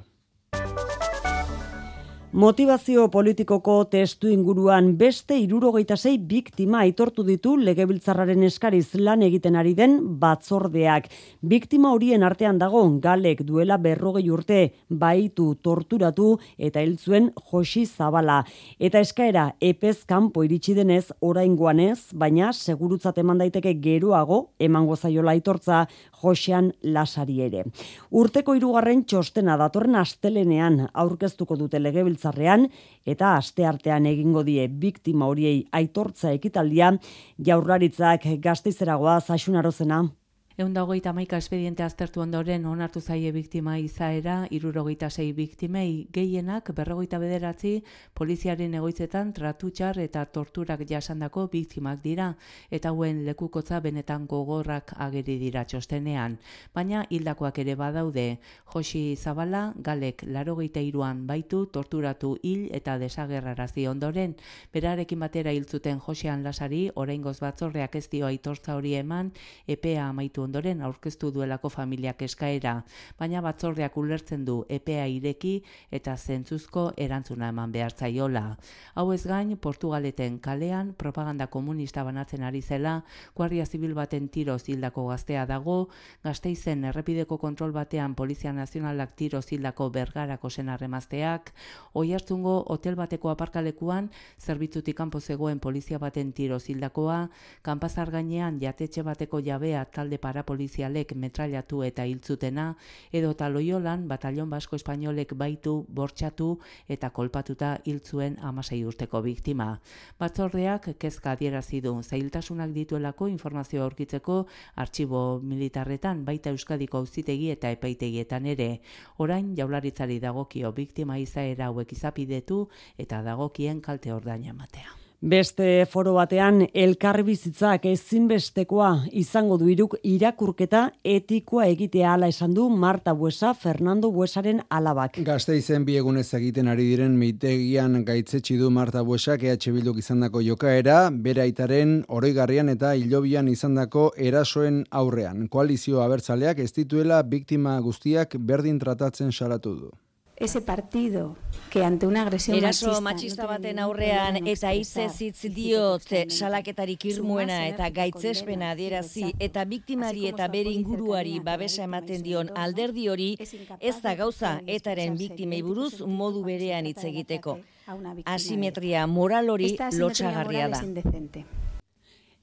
Motivazio 2.29 3.07
politikoko 3.09 3.87
testu 3.89 4.29
inguruan 4.29 4.91
beste 5.01 5.39
irurogeita 5.41 5.97
zei 5.97 6.19
biktima 6.21 6.83
aitortu 6.85 7.23
ditu 7.25 7.55
legebiltzarraren 7.57 8.43
eskariz 8.45 8.91
lan 9.01 9.23
egiten 9.25 9.57
ari 9.57 9.73
den 9.73 9.95
batzordeak. 10.21 11.07
Biktima 11.41 11.89
horien 11.97 12.23
artean 12.23 12.59
dago 12.61 12.83
galek 13.01 13.41
duela 13.49 13.79
berrogei 13.79 14.29
urte 14.29 14.59
baitu 14.91 15.55
torturatu 15.63 16.35
eta 16.59 16.83
hiltzuen 16.85 17.31
josi 17.49 17.87
zabala. 17.87 18.45
Eta 18.79 19.01
eskaera 19.01 19.55
epez 19.59 20.05
kanpo 20.05 20.45
iritsi 20.45 20.75
denez 20.77 21.07
orain 21.23 21.57
guanez, 21.57 22.13
baina 22.13 22.53
segurutzat 22.53 23.17
eman 23.25 23.39
daiteke 23.39 23.73
geroago 23.81 24.51
emango 24.61 24.97
zaiola 24.97 25.31
aitortza 25.33 25.87
josean 26.21 26.75
lasari 26.83 27.41
ere. 27.41 27.65
Urteko 28.11 28.53
hirugarren 28.53 29.07
txostena 29.07 29.57
datorren 29.57 29.97
astelenean 29.97 30.91
aurkeztuko 30.93 31.57
dute 31.57 31.81
legebiltzararen 31.81 32.18
legebiltzarrean 32.19 32.69
eta 33.07 33.37
asteartean 33.37 34.07
egingo 34.07 34.43
die 34.45 34.69
biktima 34.69 35.27
horiei 35.27 35.67
aitortza 35.73 36.33
ekitaldia 36.33 36.93
jaurlaritzak 37.39 38.23
gazteizeragoa 38.41 39.21
zaxunarozena. 39.21 40.03
Egun 40.59 40.73
da 40.75 40.83
hogeita 40.83 41.13
maika 41.15 41.39
espediente 41.39 41.85
aztertu 41.85 42.19
ondoren 42.19 42.65
onartu 42.67 42.99
zaie 42.99 43.31
biktima 43.31 43.77
izaera, 43.79 44.41
irurogeita 44.51 45.07
sei 45.09 45.29
biktimei 45.33 46.09
gehienak 46.11 46.73
berrogeita 46.75 47.21
bederatzi 47.23 47.85
poliziaren 48.19 48.75
egoitzetan 48.75 49.31
tratutxar 49.37 50.01
eta 50.03 50.25
torturak 50.35 50.83
jasandako 50.89 51.45
biktimak 51.53 52.01
dira, 52.03 52.33
eta 52.75 52.91
hauen 52.91 53.21
lekukotza 53.29 53.79
benetan 53.85 54.25
gogorrak 54.27 54.97
ageri 55.07 55.37
dira 55.39 55.63
txostenean. 55.63 56.35
Baina 56.75 57.05
hildakoak 57.09 57.63
ere 57.63 57.79
badaude, 57.79 58.27
Josi 58.75 59.15
Zabala, 59.15 59.63
galek 59.77 60.27
larogeita 60.27 60.83
iruan 60.83 61.23
baitu, 61.31 61.67
torturatu 61.67 62.33
hil 62.43 62.67
eta 62.75 62.99
desagerrarazi 62.99 63.87
ondoren, 63.87 64.35
berarekin 64.75 65.23
batera 65.23 65.55
hiltzuten 65.55 66.03
Josean 66.03 66.43
Lasari, 66.43 66.89
oraingoz 66.97 67.39
batzorreak 67.47 67.95
ez 67.95 68.09
dio 68.11 68.27
aitortza 68.27 68.75
hori 68.75 68.99
eman, 69.05 69.31
epea 69.69 70.11
amaitu 70.11 70.48
ondoren 70.49 70.81
aurkeztu 70.83 71.31
duelako 71.35 71.69
familiak 71.69 72.23
eskaera, 72.25 72.75
baina 73.21 73.43
batzordeak 73.45 73.97
ulertzen 74.01 74.47
du 74.49 74.63
EPA 74.69 75.07
ireki 75.13 75.55
eta 75.95 76.17
zentzuzko 76.17 76.93
erantzuna 76.97 77.51
eman 77.53 77.73
behar 77.73 77.93
zaiola. 77.93 78.57
Hau 78.95 79.11
ez 79.13 79.25
gain, 79.29 79.55
Portugaleten 79.59 80.39
kalean 80.41 80.95
propaganda 80.99 81.49
komunista 81.53 82.05
banatzen 82.05 82.43
ari 82.49 82.63
zela, 82.63 83.03
Guardia 83.37 83.67
Zibil 83.67 83.95
baten 83.95 84.29
tiro 84.29 84.59
zildako 84.59 85.09
gaztea 85.11 85.45
dago, 85.47 85.89
gazteizen 86.25 86.85
errepideko 86.89 87.39
kontrol 87.39 87.73
batean 87.77 88.15
Polizia 88.15 88.53
Nazionalak 88.53 89.15
tiro 89.17 89.43
zildako 89.43 89.91
bergarako 89.91 90.51
senarremazteak, 90.51 91.53
oi 91.95 92.13
hartzungo 92.15 92.63
hotel 92.73 92.97
bateko 92.97 93.31
aparkalekuan, 93.35 94.11
zerbitzutik 94.39 94.97
kanpo 94.97 95.21
zegoen 95.21 95.61
polizia 95.61 95.99
baten 95.99 96.33
tiro 96.33 96.59
zildakoa, 96.59 97.29
kanpazar 97.63 98.11
gainean 98.11 98.61
jatetxe 98.63 99.03
bateko 99.03 99.43
jabea 99.45 99.85
talde 99.85 100.19
para 100.19 100.38
polizialek 100.43 101.15
metrailatu 101.15 101.83
eta 101.87 102.05
hiltzutena, 102.05 102.75
edo 103.13 103.33
taloiolan 103.35 104.07
batalion 104.09 104.51
basko 104.51 104.77
espainolek 104.77 105.35
baitu, 105.35 105.85
bortxatu 105.89 106.59
eta 106.89 107.11
kolpatuta 107.11 107.79
hiltzuen 107.85 108.39
amasei 108.43 108.85
urteko 108.85 109.23
biktima. 109.23 109.69
Batzordeak 110.21 110.93
kezka 110.99 111.33
adierazi 111.33 111.81
du 111.81 111.95
zailtasunak 112.03 112.73
dituelako 112.77 113.29
informazioa 113.29 113.85
aurkitzeko 113.85 114.39
artxibo 114.77 115.41
militarretan 115.43 116.25
baita 116.25 116.51
Euskadiko 116.51 116.99
auzitegi 116.99 117.51
eta 117.51 117.71
epaitegietan 117.71 118.47
ere. 118.47 118.71
Orain 119.19 119.55
jaularitzari 119.57 120.21
dagokio 120.21 120.73
biktima 120.73 121.19
izaera 121.19 121.73
hauek 121.73 121.93
izapidetu 121.93 122.65
eta 122.99 123.23
dagokien 123.23 123.81
kalte 123.81 124.13
ordaina 124.13 124.53
matea. 124.53 125.08
Beste 125.21 125.85
foro 125.91 126.13
batean 126.15 126.61
elkarbizitzak 126.79 127.89
ezinbestekoa 127.91 129.09
izango 129.19 129.57
du 129.59 129.67
iruk 129.73 129.97
irakurketa 130.07 130.85
etikoa 131.03 131.67
egitea 131.73 132.13
ala 132.13 132.29
esan 132.31 132.55
du 132.55 132.69
Marta 132.71 133.17
Buesa 133.19 133.51
Fernando 133.53 134.13
Buesaren 134.15 134.63
alabak. 134.71 135.19
Gazteizen 135.27 135.85
biegunez 135.85 136.29
egiten 136.39 136.71
ari 136.71 136.87
diren 136.93 137.19
meitegian 137.19 138.05
gaitzetsi 138.05 138.61
du 138.63 138.71
Marta 138.71 139.03
Buesa 139.03 139.35
EH 139.35 139.73
Bilduk 139.75 139.99
izandako 139.99 140.41
jokaera, 140.41 141.11
bera 141.11 141.51
itaren 141.51 142.05
oroigarrian 142.07 142.69
eta 142.69 142.95
hilobian 142.95 143.49
izandako 143.49 144.13
erasoen 144.17 144.85
aurrean. 144.93 145.49
Koalizio 145.49 146.01
abertzaleak 146.01 146.61
ez 146.61 146.73
dituela 146.73 147.25
biktima 147.25 147.81
guztiak 147.81 148.39
berdin 148.39 148.79
tratatzen 148.79 149.33
salatu 149.33 149.75
du 149.75 149.97
ese 150.39 150.61
partido 150.61 151.37
que 151.71 151.85
ante 151.85 152.07
una 152.07 152.23
agresión 152.23 152.57
Eraso 152.57 153.01
machista, 153.01 153.47
baten 153.47 153.79
aurrean 153.79 154.47
eta 154.47 154.73
hitze 154.73 155.09
hitz 155.19 155.43
diot 155.55 156.07
salaketarik 156.29 157.05
irmuena 157.11 157.67
eta 157.67 157.91
gaitzespena 157.91 158.71
adierazi 158.71 159.35
eta 159.39 159.65
biktimari 159.65 160.29
eta 160.29 160.49
bere 160.49 160.71
inguruari 160.71 161.39
babesa 161.41 161.85
ematen 161.85 162.23
dion 162.23 162.53
alderdi 162.55 163.09
hori 163.09 163.31
ez 163.81 163.97
da 164.03 164.15
gauza 164.15 164.61
etaren 164.67 165.19
biktimei 165.19 165.63
buruz 165.63 166.01
modu 166.07 166.45
berean 166.45 166.87
hitz 166.87 167.05
egiteko. 167.05 167.59
Asimetria 168.25 169.07
moral 169.07 169.51
hori 169.51 169.75
lotsagarria 169.93 170.69
da. 170.69 170.83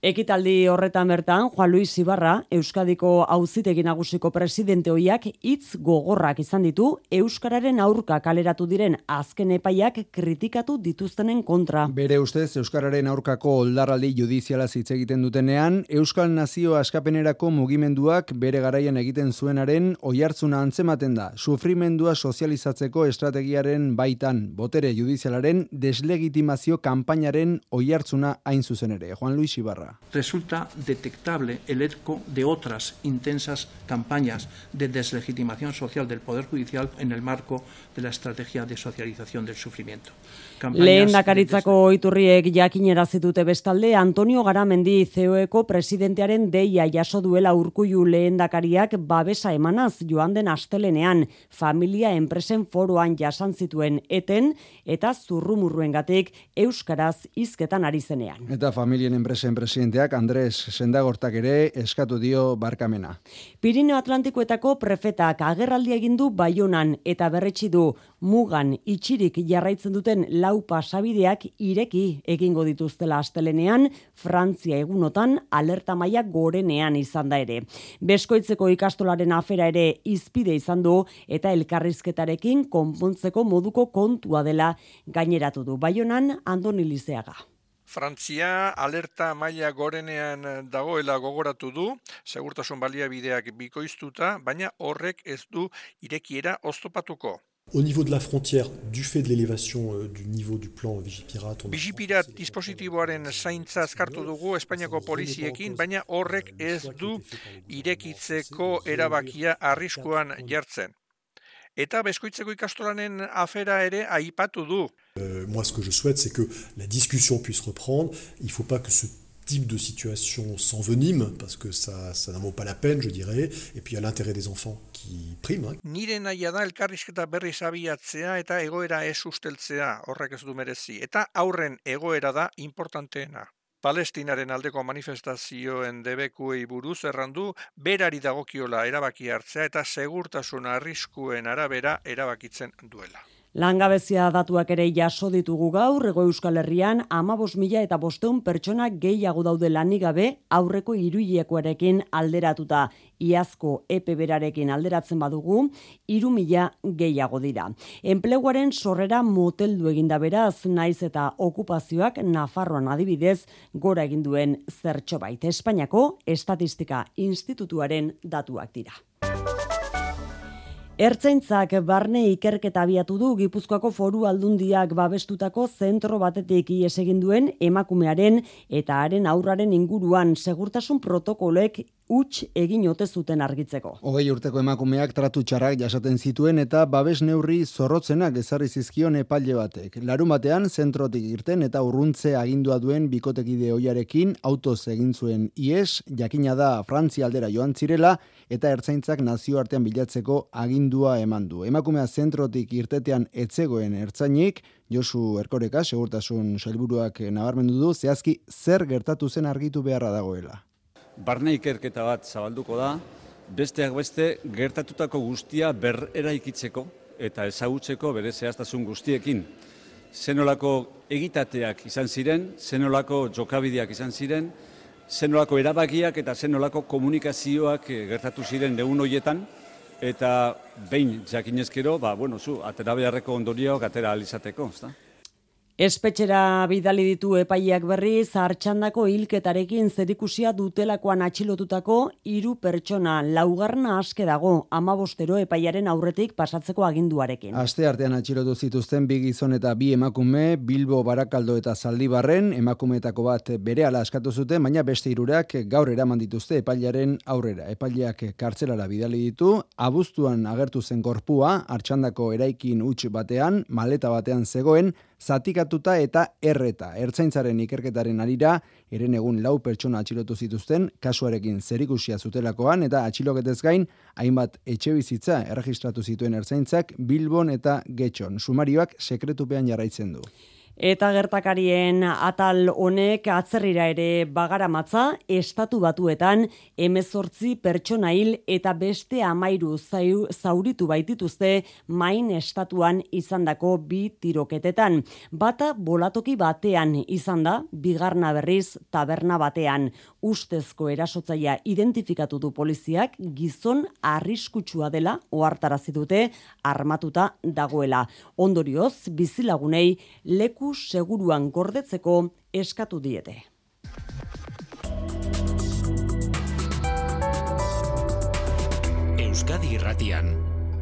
Ekitaldi 0.05 0.67
horretan 0.69 1.09
bertan, 1.09 1.47
Juan 1.49 1.71
Luis 1.71 1.95
Ibarra, 1.97 2.35
Euskadiko 2.53 3.23
auzitegi 3.25 3.81
nagusiko 3.81 4.29
presidente 4.29 4.91
hoiak 4.93 5.23
hitz 5.41 5.79
gogorrak 5.81 6.43
izan 6.43 6.67
ditu 6.67 6.91
Euskararen 7.09 7.81
aurka 7.81 8.19
kaleratu 8.21 8.67
diren 8.69 8.99
azken 9.09 9.55
epaiak 9.55 9.97
kritikatu 10.13 10.75
dituztenen 10.77 11.41
kontra. 11.47 11.87
Bere 11.89 12.19
ustez, 12.21 12.51
Euskararen 12.61 13.09
aurkako 13.09 13.55
oldarraldi 13.63 14.11
judiziala 14.19 14.67
hitz 14.69 14.91
egiten 14.93 15.25
dutenean, 15.25 15.81
Euskal 15.89 16.29
Nazio 16.29 16.77
askapenerako 16.77 17.49
mugimenduak 17.57 18.35
bere 18.45 18.61
garaian 18.61 19.01
egiten 19.01 19.33
zuenaren 19.33 19.95
oihartzuna 20.05 20.61
antzematen 20.67 21.17
da, 21.17 21.31
sufrimendua 21.35 22.13
sozializatzeko 22.13 23.07
estrategiaren 23.09 23.95
baitan, 23.97 24.51
botere 24.53 24.93
judizialaren 24.93 25.65
deslegitimazio 25.71 26.77
kanpainaren 26.77 27.57
oihartzuna 27.73 28.37
hain 28.45 28.61
zuzen 28.61 28.99
ere. 28.99 29.15
Juan 29.17 29.33
Luis 29.33 29.57
Ibarra 29.57 29.94
resulta 30.13 30.69
detectable 30.75 31.59
el 31.67 31.81
eco 31.81 32.21
de 32.27 32.45
otras 32.45 32.95
intensas 33.03 33.67
campañas 33.85 34.47
de 34.71 34.87
deslegitimación 34.87 35.73
social 35.73 36.07
del 36.07 36.21
Poder 36.21 36.45
Judicial 36.45 36.89
en 36.97 37.11
el 37.11 37.21
marco 37.21 37.63
de 37.95 38.01
la 38.01 38.09
estrategia 38.09 38.65
de 38.65 38.77
socialización 38.77 39.45
del 39.45 39.55
sufrimiento. 39.55 40.11
Lehen 40.73 41.11
dakaritzako 41.13 41.91
iturriek 41.93 42.47
jakinera 42.55 43.05
zitute 43.05 43.43
bestalde, 43.45 43.93
Antonio 43.95 44.43
Garamendi 44.43 45.05
CEOeko 45.05 45.65
presidentearen 45.69 46.49
deia 46.51 46.87
jaso 46.91 47.21
duela 47.21 47.53
urkuiu 47.53 48.05
lehen 48.05 48.37
dakariak 48.37 48.95
babesa 48.97 49.53
emanaz 49.53 49.99
joan 50.09 50.33
den 50.33 50.47
astelenean, 50.47 51.25
familia 51.49 52.11
enpresen 52.15 52.65
foroan 52.65 53.15
jasan 53.19 53.53
zituen 53.53 53.99
eten 54.09 54.53
eta 54.85 55.13
zurrumurruen 55.13 55.91
gatik 55.91 56.31
Euskaraz 56.55 57.27
izketan 57.35 57.85
ari 57.85 58.01
zenean. 58.01 58.47
Eta 58.49 58.71
familien 58.71 59.13
enpresen 59.13 59.55
presidenteak 59.55 60.13
Andres 60.13 60.55
Sendagortak 60.73 61.35
ere 61.35 61.71
eskatu 61.75 62.17
dio 62.19 62.55
barkamena. 62.55 63.19
Pirineo 63.61 63.97
Atlantikoetako 63.99 64.77
prefetak 64.81 65.41
agerraldia 65.41 65.95
egin 65.99 66.17
du 66.17 66.29
Baionan 66.31 66.95
eta 67.05 67.29
berretsi 67.29 67.69
du 67.69 67.91
mugan 68.21 68.73
itxirik 68.85 69.37
jarraitzen 69.47 69.93
duten 69.93 70.25
lau 70.29 70.54
pasabideak 70.63 71.45
ireki 71.59 72.21
egingo 72.35 72.63
dituztela 72.67 73.19
astelenean 73.19 73.89
Frantzia 74.13 74.77
egunotan 74.81 75.39
alerta 75.51 75.95
maila 75.95 76.23
gorenean 76.23 76.95
izan 76.95 77.29
da 77.29 77.39
ere. 77.43 77.61
Beskoitzeko 78.01 78.69
ikastolaren 78.73 79.31
afera 79.31 79.67
ere 79.73 79.87
izpide 80.03 80.55
izan 80.55 80.83
du 80.83 80.95
eta 81.27 81.51
elkarrizketarekin 81.51 82.69
konpontzeko 82.69 83.43
moduko 83.43 83.89
kontua 83.91 84.43
dela 84.43 84.75
gaineratu 85.07 85.63
du. 85.63 85.77
Baionan 85.77 86.39
Andoni 86.45 86.85
Lizeaga. 86.85 87.35
Frantzia 87.85 88.69
alerta 88.85 89.33
maila 89.37 89.69
gorenean 89.71 90.69
dagoela 90.73 91.17
gogoratu 91.21 91.69
du, 91.71 91.85
segurtasun 92.25 92.79
baliabideak 92.81 93.51
bikoiztuta, 93.59 94.37
baina 94.47 94.71
horrek 94.79 95.21
ez 95.25 95.43
du 95.51 95.69
irekiera 96.01 96.57
oztopatuko. 96.63 97.37
Au 97.73 97.81
niveau 97.81 98.03
de 98.03 98.11
la 98.11 98.19
frontière, 98.19 98.69
du 98.91 99.03
fait 99.03 99.23
de 99.23 99.27
l'élévation 99.27 99.95
euh, 99.95 100.07
du 100.07 100.27
niveau 100.27 100.57
du 100.57 100.69
plan 100.69 100.99
Vigipirat... 100.99 101.57
Vigipirat 101.65 102.23
dispositiboaren 102.37 103.25
zaintza 103.31 103.81
azkartu 103.81 104.21
dugu 104.23 104.53
Espainiako 104.55 105.01
poliziekin, 105.01 105.73
baina 105.73 106.03
horrek 106.07 106.53
ez 106.59 106.83
du 106.99 107.15
irekitzeko 107.67 108.69
erabakia 108.85 109.57
arriskuan 109.59 110.35
jartzen. 110.45 110.93
Eta 111.75 112.03
beskoitzeko 112.05 112.53
ikastolanen 112.53 113.25
afera 113.33 113.81
ere 113.83 114.05
aipatu 114.19 114.67
du. 114.69 114.83
Euh, 115.17 115.47
moi, 115.47 115.63
ce 115.63 115.73
que 115.73 115.81
je 115.81 115.89
souhaite, 115.89 116.19
c'est 116.19 116.29
que 116.29 116.47
la 116.77 116.85
discussion 116.85 117.39
puisse 117.39 117.61
reprendre. 117.61 118.11
Il 118.41 118.45
ne 118.45 118.51
faut 118.51 118.63
pas 118.63 118.77
que 118.77 118.91
ce 118.91 119.07
type 119.45 119.67
de 119.67 119.77
situation 119.77 120.57
s'envenime, 120.57 121.31
parce 121.37 121.55
que 121.55 121.71
ça, 121.71 122.13
ça 122.13 122.31
n'en 122.31 122.39
vaut 122.39 122.51
pas 122.51 122.65
la 122.65 122.75
peine, 122.75 123.01
je 123.01 123.09
dirais. 123.09 123.49
Et 123.75 123.81
puis, 123.81 123.93
il 123.93 123.95
y 123.95 123.97
a 123.97 124.01
l'intérêt 124.01 124.33
des 124.33 124.47
enfants 124.47 124.81
qui 124.91 125.37
prime. 125.41 125.65
Hein. 125.65 125.75
Nire 125.83 126.19
naia 126.19 126.51
da 126.51 126.63
elkarrizketa 126.65 127.27
berriz 127.29 127.61
abiatzea 127.61 128.39
eta 128.41 128.57
egoera 128.63 129.03
ez 129.05 129.19
usteltzea 129.29 129.91
horrek 130.07 130.33
ez 130.37 130.41
du 130.45 130.55
merezi. 130.57 130.97
Eta 131.01 131.27
aurren 131.33 131.77
egoera 131.85 132.31
da 132.33 132.49
importanteena. 132.57 133.45
Palestinaren 133.85 134.49
aldeko 134.49 134.81
manifestazioen 134.83 136.01
debekuei 136.01 136.65
buruz 136.65 137.03
errandu, 137.05 137.51
berari 137.77 138.19
dagokiola 138.23 138.85
erabaki 138.89 139.29
hartzea 139.29 139.69
eta 139.69 139.85
segurtasun 139.85 140.65
arriskuen 140.65 141.45
arabera 141.47 141.99
erabakitzen 142.03 142.73
duela. 142.81 143.21
Langabezia 143.55 144.25
datuak 144.35 144.73
ere 144.73 144.89
jaso 144.91 145.29
ditugu 145.31 145.69
gaur, 145.71 146.03
ego 146.09 146.25
euskal 146.27 146.57
herrian, 146.59 147.05
ama 147.09 147.37
mila 147.55 147.81
eta 147.81 147.95
bosteun 147.95 148.41
pertsona 148.41 148.89
gehiago 148.89 149.43
daude 149.43 149.69
lanik 149.69 150.01
gabe 150.01 150.39
aurreko 150.49 150.93
iruilekoarekin 150.93 152.03
alderatuta. 152.11 152.89
Iazko 153.17 153.85
epe 153.87 154.15
berarekin 154.15 154.69
alderatzen 154.69 155.19
badugu, 155.19 155.69
iru 156.05 156.31
mila 156.31 156.73
gehiago 156.83 157.39
dira. 157.39 157.69
Enpleguaren 158.03 158.73
sorrera 158.73 159.23
moteldu 159.23 159.87
eginda 159.87 160.17
beraz, 160.19 160.65
naiz 160.65 161.01
eta 161.01 161.31
okupazioak 161.37 162.17
Nafarroan 162.23 162.89
adibidez, 162.89 163.45
gora 163.73 164.03
egin 164.03 164.21
duen 164.21 164.65
zertxo 164.69 165.17
baita 165.17 165.47
Espainiako 165.47 166.19
Estatistika 166.25 167.05
Institutuaren 167.15 168.17
datuak 168.21 168.73
dira. 168.73 168.91
Ertzaintzak 170.95 171.73
barne 171.83 172.21
ikerketa 172.31 172.85
abiatu 172.85 173.17
du 173.19 173.33
Gipuzkoako 173.35 173.89
Foru 173.91 174.21
Aldundiak 174.29 174.93
babestutako 174.95 175.65
zentro 175.67 176.15
batetik 176.21 176.69
ies 176.71 176.93
egin 177.03 177.19
duen 177.19 177.49
emakumearen 177.59 178.39
eta 178.69 179.01
haren 179.03 179.27
aurraren 179.27 179.73
inguruan 179.75 180.31
segurtasun 180.39 181.01
protokolek 181.03 181.81
huts 182.07 182.45
egin 182.55 182.85
ote 182.87 183.07
zuten 183.07 183.41
argitzeko. 183.41 183.97
Hogei 184.07 184.29
urteko 184.31 184.61
emakumeak 184.61 185.11
tratu 185.17 185.43
txarrak 185.43 185.75
jasaten 185.81 186.15
zituen 186.17 186.63
eta 186.63 186.85
babes 186.85 187.17
neurri 187.21 187.65
zorrotzenak 187.65 188.37
ezarri 188.39 188.69
zizkion 188.69 189.19
epaile 189.19 189.57
batek. 189.59 189.99
Larun 190.01 190.31
batean 190.31 190.69
zentrotik 190.69 191.27
irten 191.27 191.67
eta 191.67 191.83
urruntze 191.83 192.37
agindua 192.39 192.79
duen 192.79 193.09
bikotekide 193.11 193.73
hoiarekin 193.75 194.35
autoz 194.43 194.87
egin 194.87 195.11
zuen 195.13 195.49
IES, 195.57 196.03
jakina 196.07 196.55
da 196.55 196.71
Frantzia 196.87 197.25
aldera 197.25 197.51
joan 197.51 197.75
zirela 197.75 198.15
eta 198.49 198.69
ertzaintzak 198.75 199.21
nazioartean 199.25 199.83
bilatzeko 199.83 200.37
agindua 200.51 201.17
eman 201.21 201.47
du. 201.49 201.63
Emakumea 201.65 202.05
zentrotik 202.07 202.73
irtetean 202.73 203.27
etzegoen 203.33 203.95
ertzainik, 203.97 204.61
Josu 204.89 205.39
Erkoreka, 205.41 205.83
segurtasun 205.83 206.59
sailburuak 206.59 207.21
nabarmendu 207.33 207.79
du, 207.79 207.93
zehazki 207.93 208.39
zer 208.51 208.85
gertatu 208.85 209.29
zen 209.29 209.45
argitu 209.49 209.81
beharra 209.83 210.11
dagoela. 210.13 210.61
Barne 211.17 211.55
ikerketa 211.55 212.03
bat 212.03 212.25
zabalduko 212.27 212.77
da, 212.77 212.95
besteak 213.55 213.93
beste 213.95 214.37
gertatutako 214.43 215.19
guztia 215.21 215.71
berreraikitzeko 215.73 216.85
eta 217.17 217.45
ezagutzeko 217.47 218.11
bere 218.13 218.31
zehaztasun 218.31 218.85
guztiekin. 218.85 219.43
Zenolako 220.15 220.71
egitateak 221.11 221.85
izan 221.87 222.07
ziren, 222.07 222.51
zenolako 222.59 223.27
jokabideak 223.35 223.91
izan 223.91 224.11
ziren, 224.11 224.51
zenolako 225.09 225.59
erabakiak 225.59 226.17
eta 226.17 226.33
zenolako 226.35 226.81
komunikazioak 226.89 227.89
eh, 227.89 228.05
gertatu 228.09 228.43
ziren 228.43 228.79
egun 228.79 228.99
hoietan, 228.99 229.45
eta 230.01 230.55
behin 230.89 231.21
jakinezkero, 231.29 231.97
ba, 231.99 232.15
bueno, 232.15 232.39
zu, 232.39 232.59
atera 232.63 232.95
beharreko 232.95 233.33
ondorioak 233.33 233.83
atera 233.83 234.11
alizateko, 234.11 234.69
ezta? 234.73 234.91
Espetxera 235.75 236.63
bidali 236.71 237.03
ditu 237.03 237.33
epaileak 237.35 237.83
berri 237.83 238.21
zartxandako 238.23 239.09
hilketarekin 239.11 239.89
zerikusia 239.91 240.53
dutelakoan 240.55 241.19
atxilotutako 241.25 241.97
hiru 242.31 242.53
pertsona 242.63 243.17
laugarna 243.21 243.97
aske 243.99 244.23
dago 244.23 244.53
amabostero 244.71 245.35
epaiaren 245.35 245.89
aurretik 245.91 246.31
pasatzeko 246.37 246.85
aginduarekin. 246.87 247.57
Aste 247.59 247.83
artean 247.89 248.15
atxilotu 248.15 248.55
zituzten 248.55 249.03
bi 249.09 249.17
gizon 249.25 249.57
eta 249.57 249.73
bi 249.75 249.89
emakume 249.97 250.45
Bilbo 250.55 251.01
Barakaldo 251.03 251.57
eta 251.59 251.73
Zaldibarren 251.75 252.53
emakumeetako 252.55 253.25
bat 253.27 253.51
bere 253.59 253.83
ala 253.83 253.99
askatu 254.07 254.31
zuten, 254.31 254.63
baina 254.63 254.83
beste 254.83 255.11
hirurak 255.11 255.57
gaur 255.67 255.91
eraman 255.91 256.23
dituzte 256.23 256.61
epailearen 256.63 257.17
aurrera. 257.25 257.67
Epaileak 257.75 258.23
kartzelara 258.37 258.87
bidali 258.87 259.19
ditu, 259.25 259.57
abuztuan 259.75 260.47
agertu 260.47 260.81
zen 260.81 261.03
korpua, 261.03 261.65
hartxandako 261.67 262.31
eraikin 262.39 262.79
huts 262.79 263.11
batean, 263.11 263.65
maleta 263.67 264.15
batean 264.15 264.45
zegoen, 264.45 264.95
zatikatuta 265.21 265.97
eta 266.01 266.25
erreta. 266.41 266.91
Ertzaintzaren 266.97 267.59
ikerketaren 267.65 268.19
arira, 268.19 268.55
eren 268.91 269.15
egun 269.17 269.41
lau 269.43 269.57
pertsona 269.59 270.01
atxilotu 270.03 270.35
zituzten, 270.35 270.89
kasuarekin 271.01 271.61
zerikusia 271.61 272.17
zutelakoan, 272.19 272.83
eta 272.83 273.05
atxiloketez 273.05 273.59
gain, 273.61 273.87
hainbat 274.15 274.59
etxe 274.65 274.93
bizitza 274.93 275.41
erregistratu 275.49 276.03
zituen 276.03 276.33
ertzaintzak 276.33 276.93
Bilbon 276.97 277.49
eta 277.49 277.81
Getxon. 277.87 278.39
Sumarioak 278.39 278.95
sekretupean 278.99 279.67
jarraitzen 279.67 280.13
du. 280.13 280.21
Eta 280.75 281.13
gertakarien 281.15 282.01
atal 282.03 282.67
honek 282.67 283.29
atzerrira 283.31 283.85
ere 283.93 284.25
bagara 284.27 284.67
matza, 284.67 285.13
estatu 285.31 285.79
batuetan 285.79 286.43
emezortzi 286.75 287.53
pertsona 287.55 288.11
hil 288.11 288.33
eta 288.45 288.73
beste 288.75 289.21
amairu 289.23 289.77
zauritu 289.79 290.87
baitituzte 290.87 291.63
main 291.87 292.27
estatuan 292.35 292.99
izandako 293.11 293.77
bi 293.77 294.09
tiroketetan. 294.19 294.99
Bata 295.31 295.71
bolatoki 295.73 296.35
batean 296.35 296.97
izan 297.07 297.43
da, 297.47 297.55
bigarna 297.71 298.33
berriz 298.33 298.75
taberna 298.91 299.37
batean. 299.39 299.91
Ustezko 300.21 300.89
erasotzaia 300.89 301.55
identifikatu 301.63 302.37
du 302.37 302.51
poliziak 302.51 303.15
gizon 303.33 303.85
arriskutsua 304.01 304.89
dela 304.89 305.21
ohartarazi 305.31 305.95
dute 305.95 306.31
armatuta 306.63 307.31
dagoela. 307.41 308.03
Ondorioz, 308.35 309.07
bizilagunei 309.15 309.95
leku 310.25 310.64
seguruan 310.73 311.51
gordetzeko 311.51 312.33
eskatu 312.53 312.99
diete. 312.99 313.43
Euskadi 319.19 319.75
Irratian, 319.75 320.31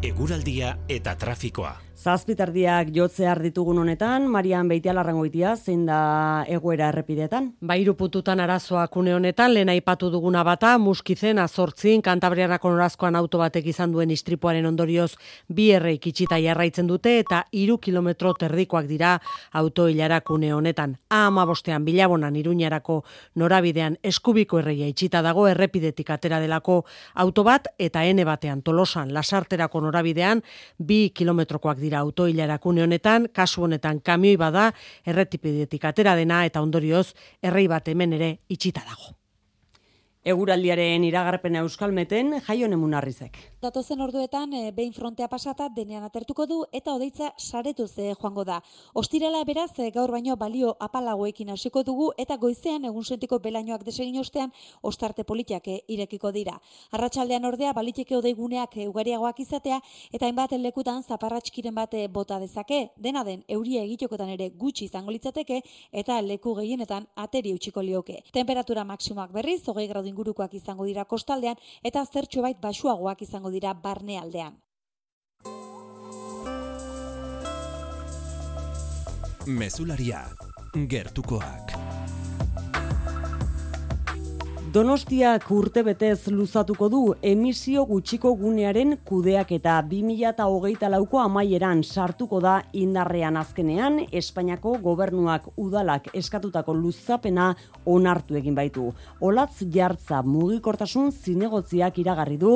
eguraldia 0.06 0.78
eta 0.88 1.16
trafikoa. 1.18 1.74
Zazpitardiak 2.04 2.90
jotze 2.92 3.30
ditugun 3.40 3.78
honetan, 3.80 4.26
Marian 4.28 4.68
Beitia 4.68 4.92
larrangoitia, 4.92 5.54
zein 5.56 5.86
da 5.88 6.44
egoera 6.52 6.90
errepidetan? 6.92 7.46
Bairu 7.64 7.94
pututan 7.96 8.42
arazoa 8.44 8.90
kune 8.92 9.14
honetan, 9.16 9.54
lehen 9.54 9.70
aipatu 9.72 10.10
duguna 10.12 10.42
bata, 10.44 10.74
muskizen, 10.84 11.40
azortzin, 11.40 12.02
kantabrianako 12.04 12.74
norazkoan 12.74 13.16
auto 13.16 13.40
batek 13.40 13.70
izan 13.72 13.94
duen 13.96 14.12
istripuaren 14.12 14.68
ondorioz 14.68 15.14
bi 15.48 15.70
erreik 15.72 16.10
itxita 16.12 16.42
jarraitzen 16.44 16.90
dute, 16.92 17.14
eta 17.22 17.46
iru 17.54 17.78
kilometro 17.78 18.34
terdikoak 18.34 18.92
dira 18.92 19.14
auto 19.54 19.88
kune 20.26 20.54
honetan. 20.54 20.98
Ama 21.10 21.46
bostean, 21.46 21.86
bilabonan 21.86 22.36
iruñarako 22.36 23.04
norabidean 23.36 23.98
eskubiko 24.04 24.60
erreia 24.60 24.88
itxita 24.88 25.22
dago, 25.22 25.48
errepidetik 25.48 26.10
atera 26.10 26.42
delako 26.42 26.84
auto 27.16 27.44
bat, 27.44 27.68
eta 27.78 28.04
ene 28.04 28.26
batean 28.26 28.62
tolosan, 28.62 29.14
lasarterako 29.14 29.80
norabidean, 29.80 30.44
bi 30.78 31.10
kilometrokoak 31.16 31.78
dira 31.80 31.93
dira 31.94 32.02
autoilarakune 32.02 32.84
honetan, 32.84 33.28
kasu 33.34 33.64
honetan 33.68 34.02
kamioi 34.02 34.38
bada, 34.38 34.72
erretipidetik 35.06 35.86
atera 35.86 36.16
dena 36.16 36.44
eta 36.46 36.62
ondorioz 36.62 37.14
errei 37.42 37.68
bat 37.68 37.88
hemen 37.88 38.14
ere 38.18 38.38
itxita 38.50 38.82
dago. 38.82 39.23
Eguraldiaren 40.24 41.04
iragarpena 41.04 41.60
euskalmeten, 41.66 42.38
jaio 42.46 42.68
nemunarrizek. 42.72 43.36
Datozen 43.60 44.00
orduetan, 44.00 44.54
e, 44.56 44.72
behin 44.72 44.94
frontea 44.96 45.28
pasata 45.28 45.66
denean 45.68 46.06
atertuko 46.08 46.46
du 46.48 46.62
eta 46.72 46.94
odeitza 46.96 47.34
saretu 47.38 47.90
ze 47.90 48.14
joango 48.14 48.46
da. 48.46 48.62
Ostirela 48.94 49.44
beraz, 49.44 49.78
e, 49.80 49.90
gaur 49.92 50.12
baino 50.12 50.38
balio 50.38 50.78
apalagoekin 50.80 51.50
hasiko 51.50 51.84
dugu 51.84 52.14
eta 52.18 52.38
goizean 52.38 52.86
egun 52.86 53.04
sentiko 53.04 53.40
belainoak 53.40 53.84
desegin 53.84 54.18
ostean, 54.22 54.54
ostarte 54.82 55.26
politiak 55.26 55.68
e, 55.68 55.82
irekiko 55.90 56.32
dira. 56.32 56.56
Arratxaldean 56.92 57.44
ordea, 57.44 57.74
baliteke 57.74 58.16
odeiguneak 58.16 58.78
ugariagoak 58.88 59.44
izatea 59.44 59.82
eta 60.14 60.26
hainbat 60.26 60.54
lekutan 60.54 61.04
zaparratxkiren 61.04 61.76
bate 61.76 62.08
bota 62.08 62.40
dezake, 62.40 62.94
dena 62.96 63.26
den 63.26 63.44
euria 63.50 63.84
egitekotan 63.84 64.30
ere 64.30 64.52
gutxi 64.52 64.86
izango 64.86 65.12
litzateke 65.12 65.60
eta 65.92 66.22
leku 66.22 66.56
gehienetan 66.56 67.12
ateri 67.18 67.52
utxiko 67.54 67.82
lioke. 67.82 68.22
Temperatura 68.32 68.86
maksimoak 68.86 69.34
berriz, 69.34 69.60
hogei 69.68 69.88
gradu 69.88 70.13
ingurukoak 70.14 70.54
izango 70.62 70.86
dira 70.90 71.06
kostaldean 71.10 71.58
eta 71.84 72.06
zertxo 72.06 72.46
bait 72.46 72.62
basuagoak 72.62 73.26
izango 73.26 73.52
dira 73.58 73.74
barnealdean. 73.74 74.62
Mesularia, 79.46 80.24
gertukoak. 80.88 81.83
Donostiak 84.74 85.44
urte 85.54 85.84
betez 85.86 86.32
luzatuko 86.34 86.88
du 86.90 87.00
emisio 87.32 87.84
gutxiko 87.86 88.32
gunearen 88.40 88.96
kudeak 89.06 89.52
eta 89.54 89.76
2008 89.86 90.88
lauko 90.90 91.20
amaieran 91.22 91.84
sartuko 91.84 92.40
da 92.42 92.54
indarrean 92.84 93.38
azkenean 93.38 94.00
Espainiako 94.22 94.72
gobernuak 94.82 95.46
udalak 95.62 96.10
eskatutako 96.18 96.74
luzapena 96.74 97.52
onartu 97.86 98.40
egin 98.40 98.56
baitu. 98.58 98.88
Olatz 99.22 99.62
jartza 99.78 100.24
mugikortasun 100.26 101.12
zinegotziak 101.12 102.02
iragarri 102.02 102.40
du 102.42 102.56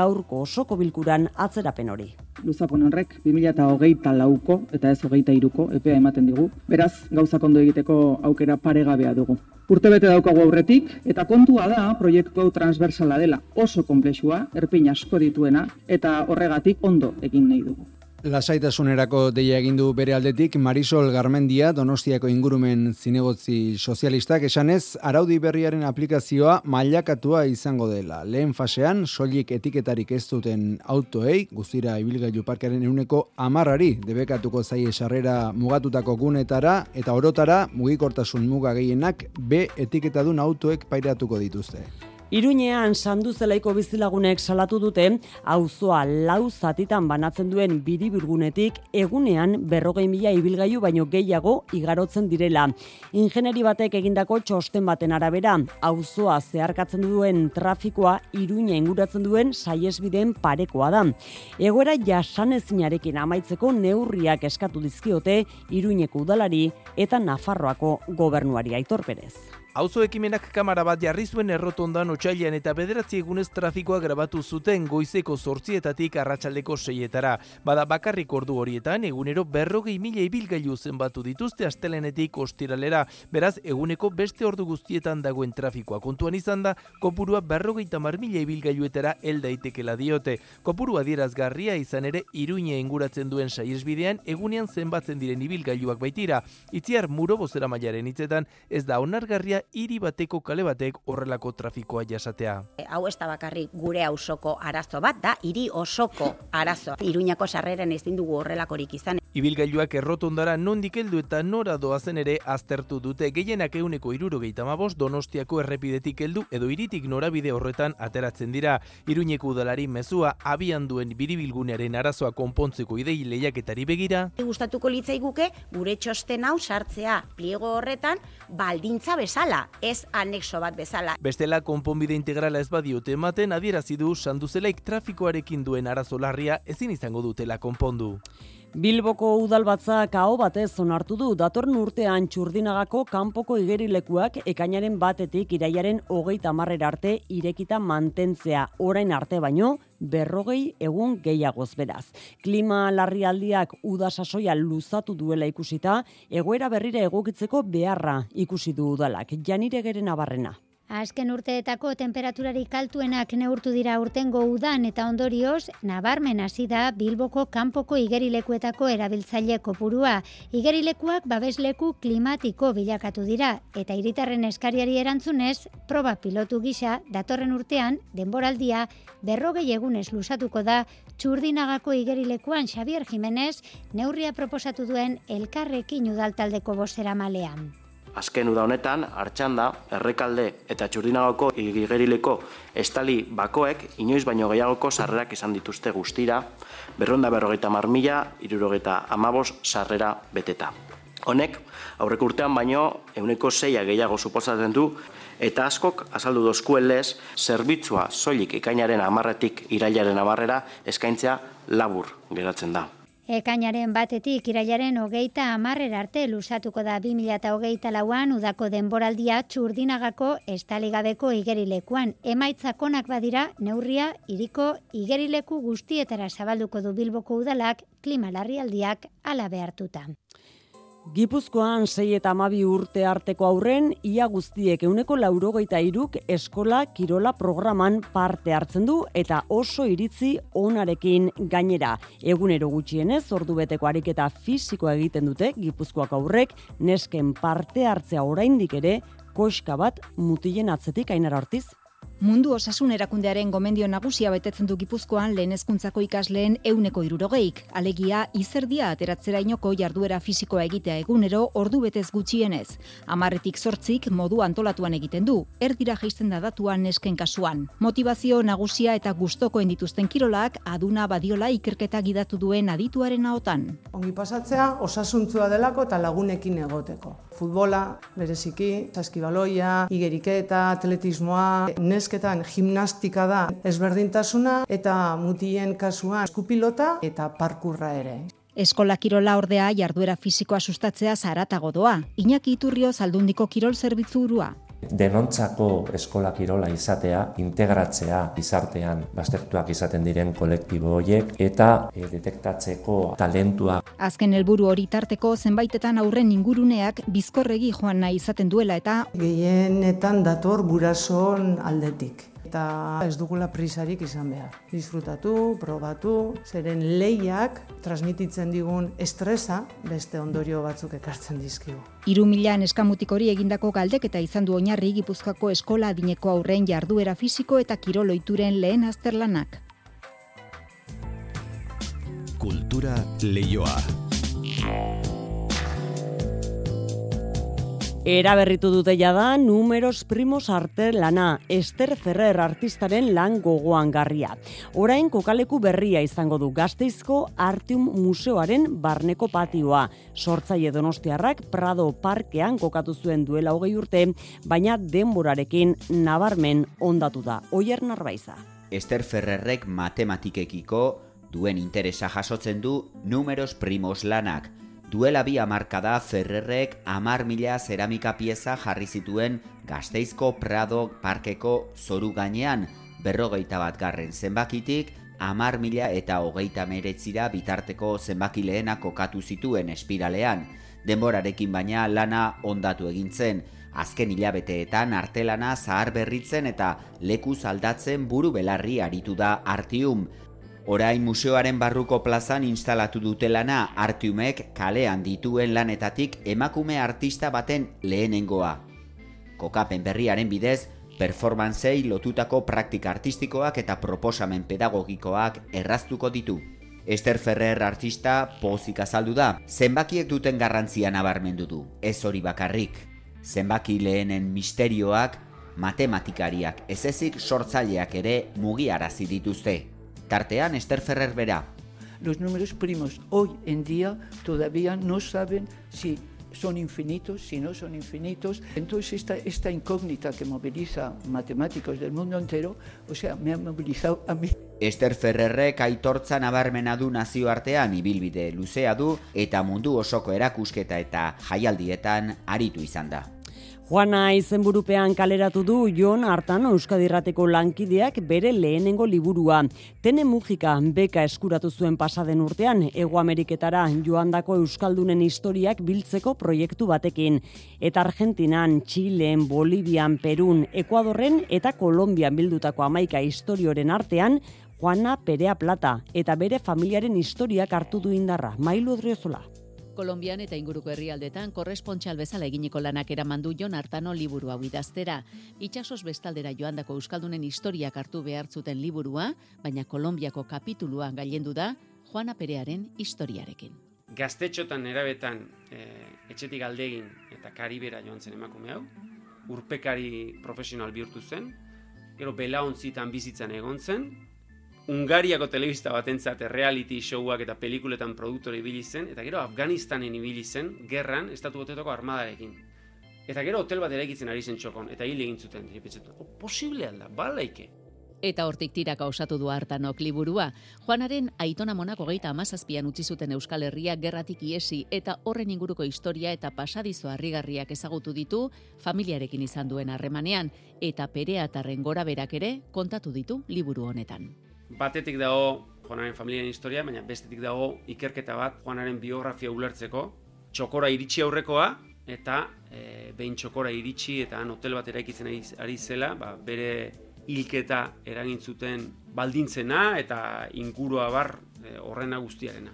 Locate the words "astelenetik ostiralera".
81.68-83.04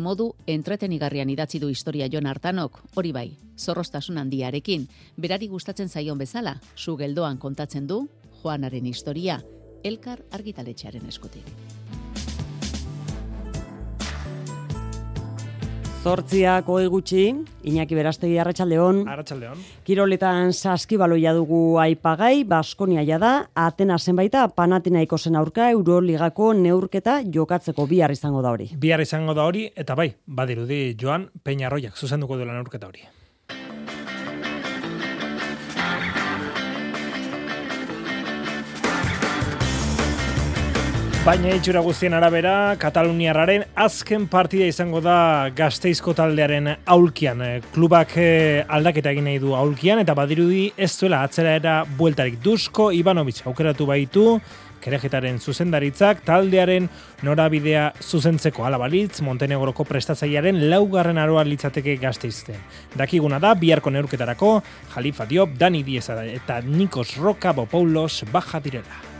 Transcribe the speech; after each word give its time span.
Modu 0.00 0.30
entretenigarrian 0.48 1.28
idatzi 1.28 1.60
du 1.60 1.68
historia 1.68 2.08
Jon 2.12 2.26
Artanok, 2.26 2.80
hori 2.96 3.12
bai, 3.12 3.28
zorrostasun 3.56 4.18
handiarekin, 4.18 4.86
berari 5.16 5.48
gustatzen 5.48 5.88
zaion 5.88 6.18
bezala, 6.18 6.56
zu 6.76 6.96
geldoan 6.96 7.38
kontatzen 7.38 7.86
du 7.86 8.06
Juanaren 8.42 8.86
historia, 8.86 9.42
elkar 9.84 10.24
argitaletxearen 10.32 11.06
eskutik. 11.08 11.44
Zortziak 16.04 16.66
hoi 16.68 16.84
gutxi, 16.92 17.22
Iñaki 17.64 17.96
Berastegi 17.96 18.36
Arratsaldeon. 18.36 18.98
Arratsaldeon. 19.08 19.62
Kiroletan 19.88 20.52
saskibaloia 20.52 21.32
dugu 21.32 21.78
aipagai, 21.80 22.44
Baskonia 22.44 23.00
ja 23.08 23.16
da, 23.18 23.32
Atena 23.56 23.96
zenbaita 23.96 24.44
Panatinaiko 24.52 25.16
zen 25.16 25.40
aurka 25.40 25.70
Euroligako 25.72 26.52
neurketa 26.60 27.22
jokatzeko 27.24 27.88
bihar 27.88 28.12
izango 28.12 28.44
da 28.44 28.52
hori. 28.52 28.68
Bihar 28.76 29.00
izango 29.00 29.32
da 29.32 29.48
hori 29.48 29.70
eta 29.74 29.96
bai, 29.96 30.10
badirudi 30.26 30.90
Joan 31.00 31.30
Peñarroiak 31.42 31.96
zuzenduko 31.96 32.36
duela 32.36 32.52
neurketa 32.52 32.92
hori. 32.92 33.08
Baina 41.24 41.54
itxura 41.56 41.80
guztien 41.80 42.12
arabera, 42.12 42.74
Kataluniarraren 42.76 43.62
azken 43.80 44.26
partida 44.28 44.66
izango 44.68 45.00
da 45.00 45.48
gazteizko 45.56 46.12
taldearen 46.18 46.68
aulkian. 46.84 47.40
Klubak 47.72 48.12
eh, 48.20 48.60
aldaketa 48.68 49.14
egin 49.14 49.24
nahi 49.24 49.38
du 49.40 49.54
aulkian, 49.56 50.02
eta 50.02 50.12
badirudi 50.18 50.66
ez 50.76 50.90
duela 51.00 51.22
atzera 51.24 51.54
era 51.56 51.78
bueltarik. 51.96 52.36
Dusko 52.44 52.90
Ivanovic 52.92 53.40
aukeratu 53.48 53.86
baitu, 53.88 54.26
kerejetaren 54.84 55.40
zuzendaritzak, 55.40 56.20
taldearen 56.28 56.90
norabidea 57.24 57.86
zuzentzeko 58.04 58.68
alabalitz, 58.68 59.22
Montenegroko 59.24 59.88
prestatzailearen 59.88 60.60
laugarren 60.68 61.22
aroa 61.24 61.46
litzateke 61.48 61.96
gazteizten. 62.04 62.60
Dakiguna 63.00 63.40
da, 63.40 63.56
biharko 63.56 63.96
neurketarako, 63.96 64.58
Jalifa 64.92 65.24
Diop, 65.32 65.56
Dani 65.56 65.80
Dieza 65.88 66.20
eta 66.28 66.60
Nikos 66.68 67.14
Roka 67.16 67.56
Bopoulos 67.56 68.26
baja 68.28 68.60
direla. 68.60 69.13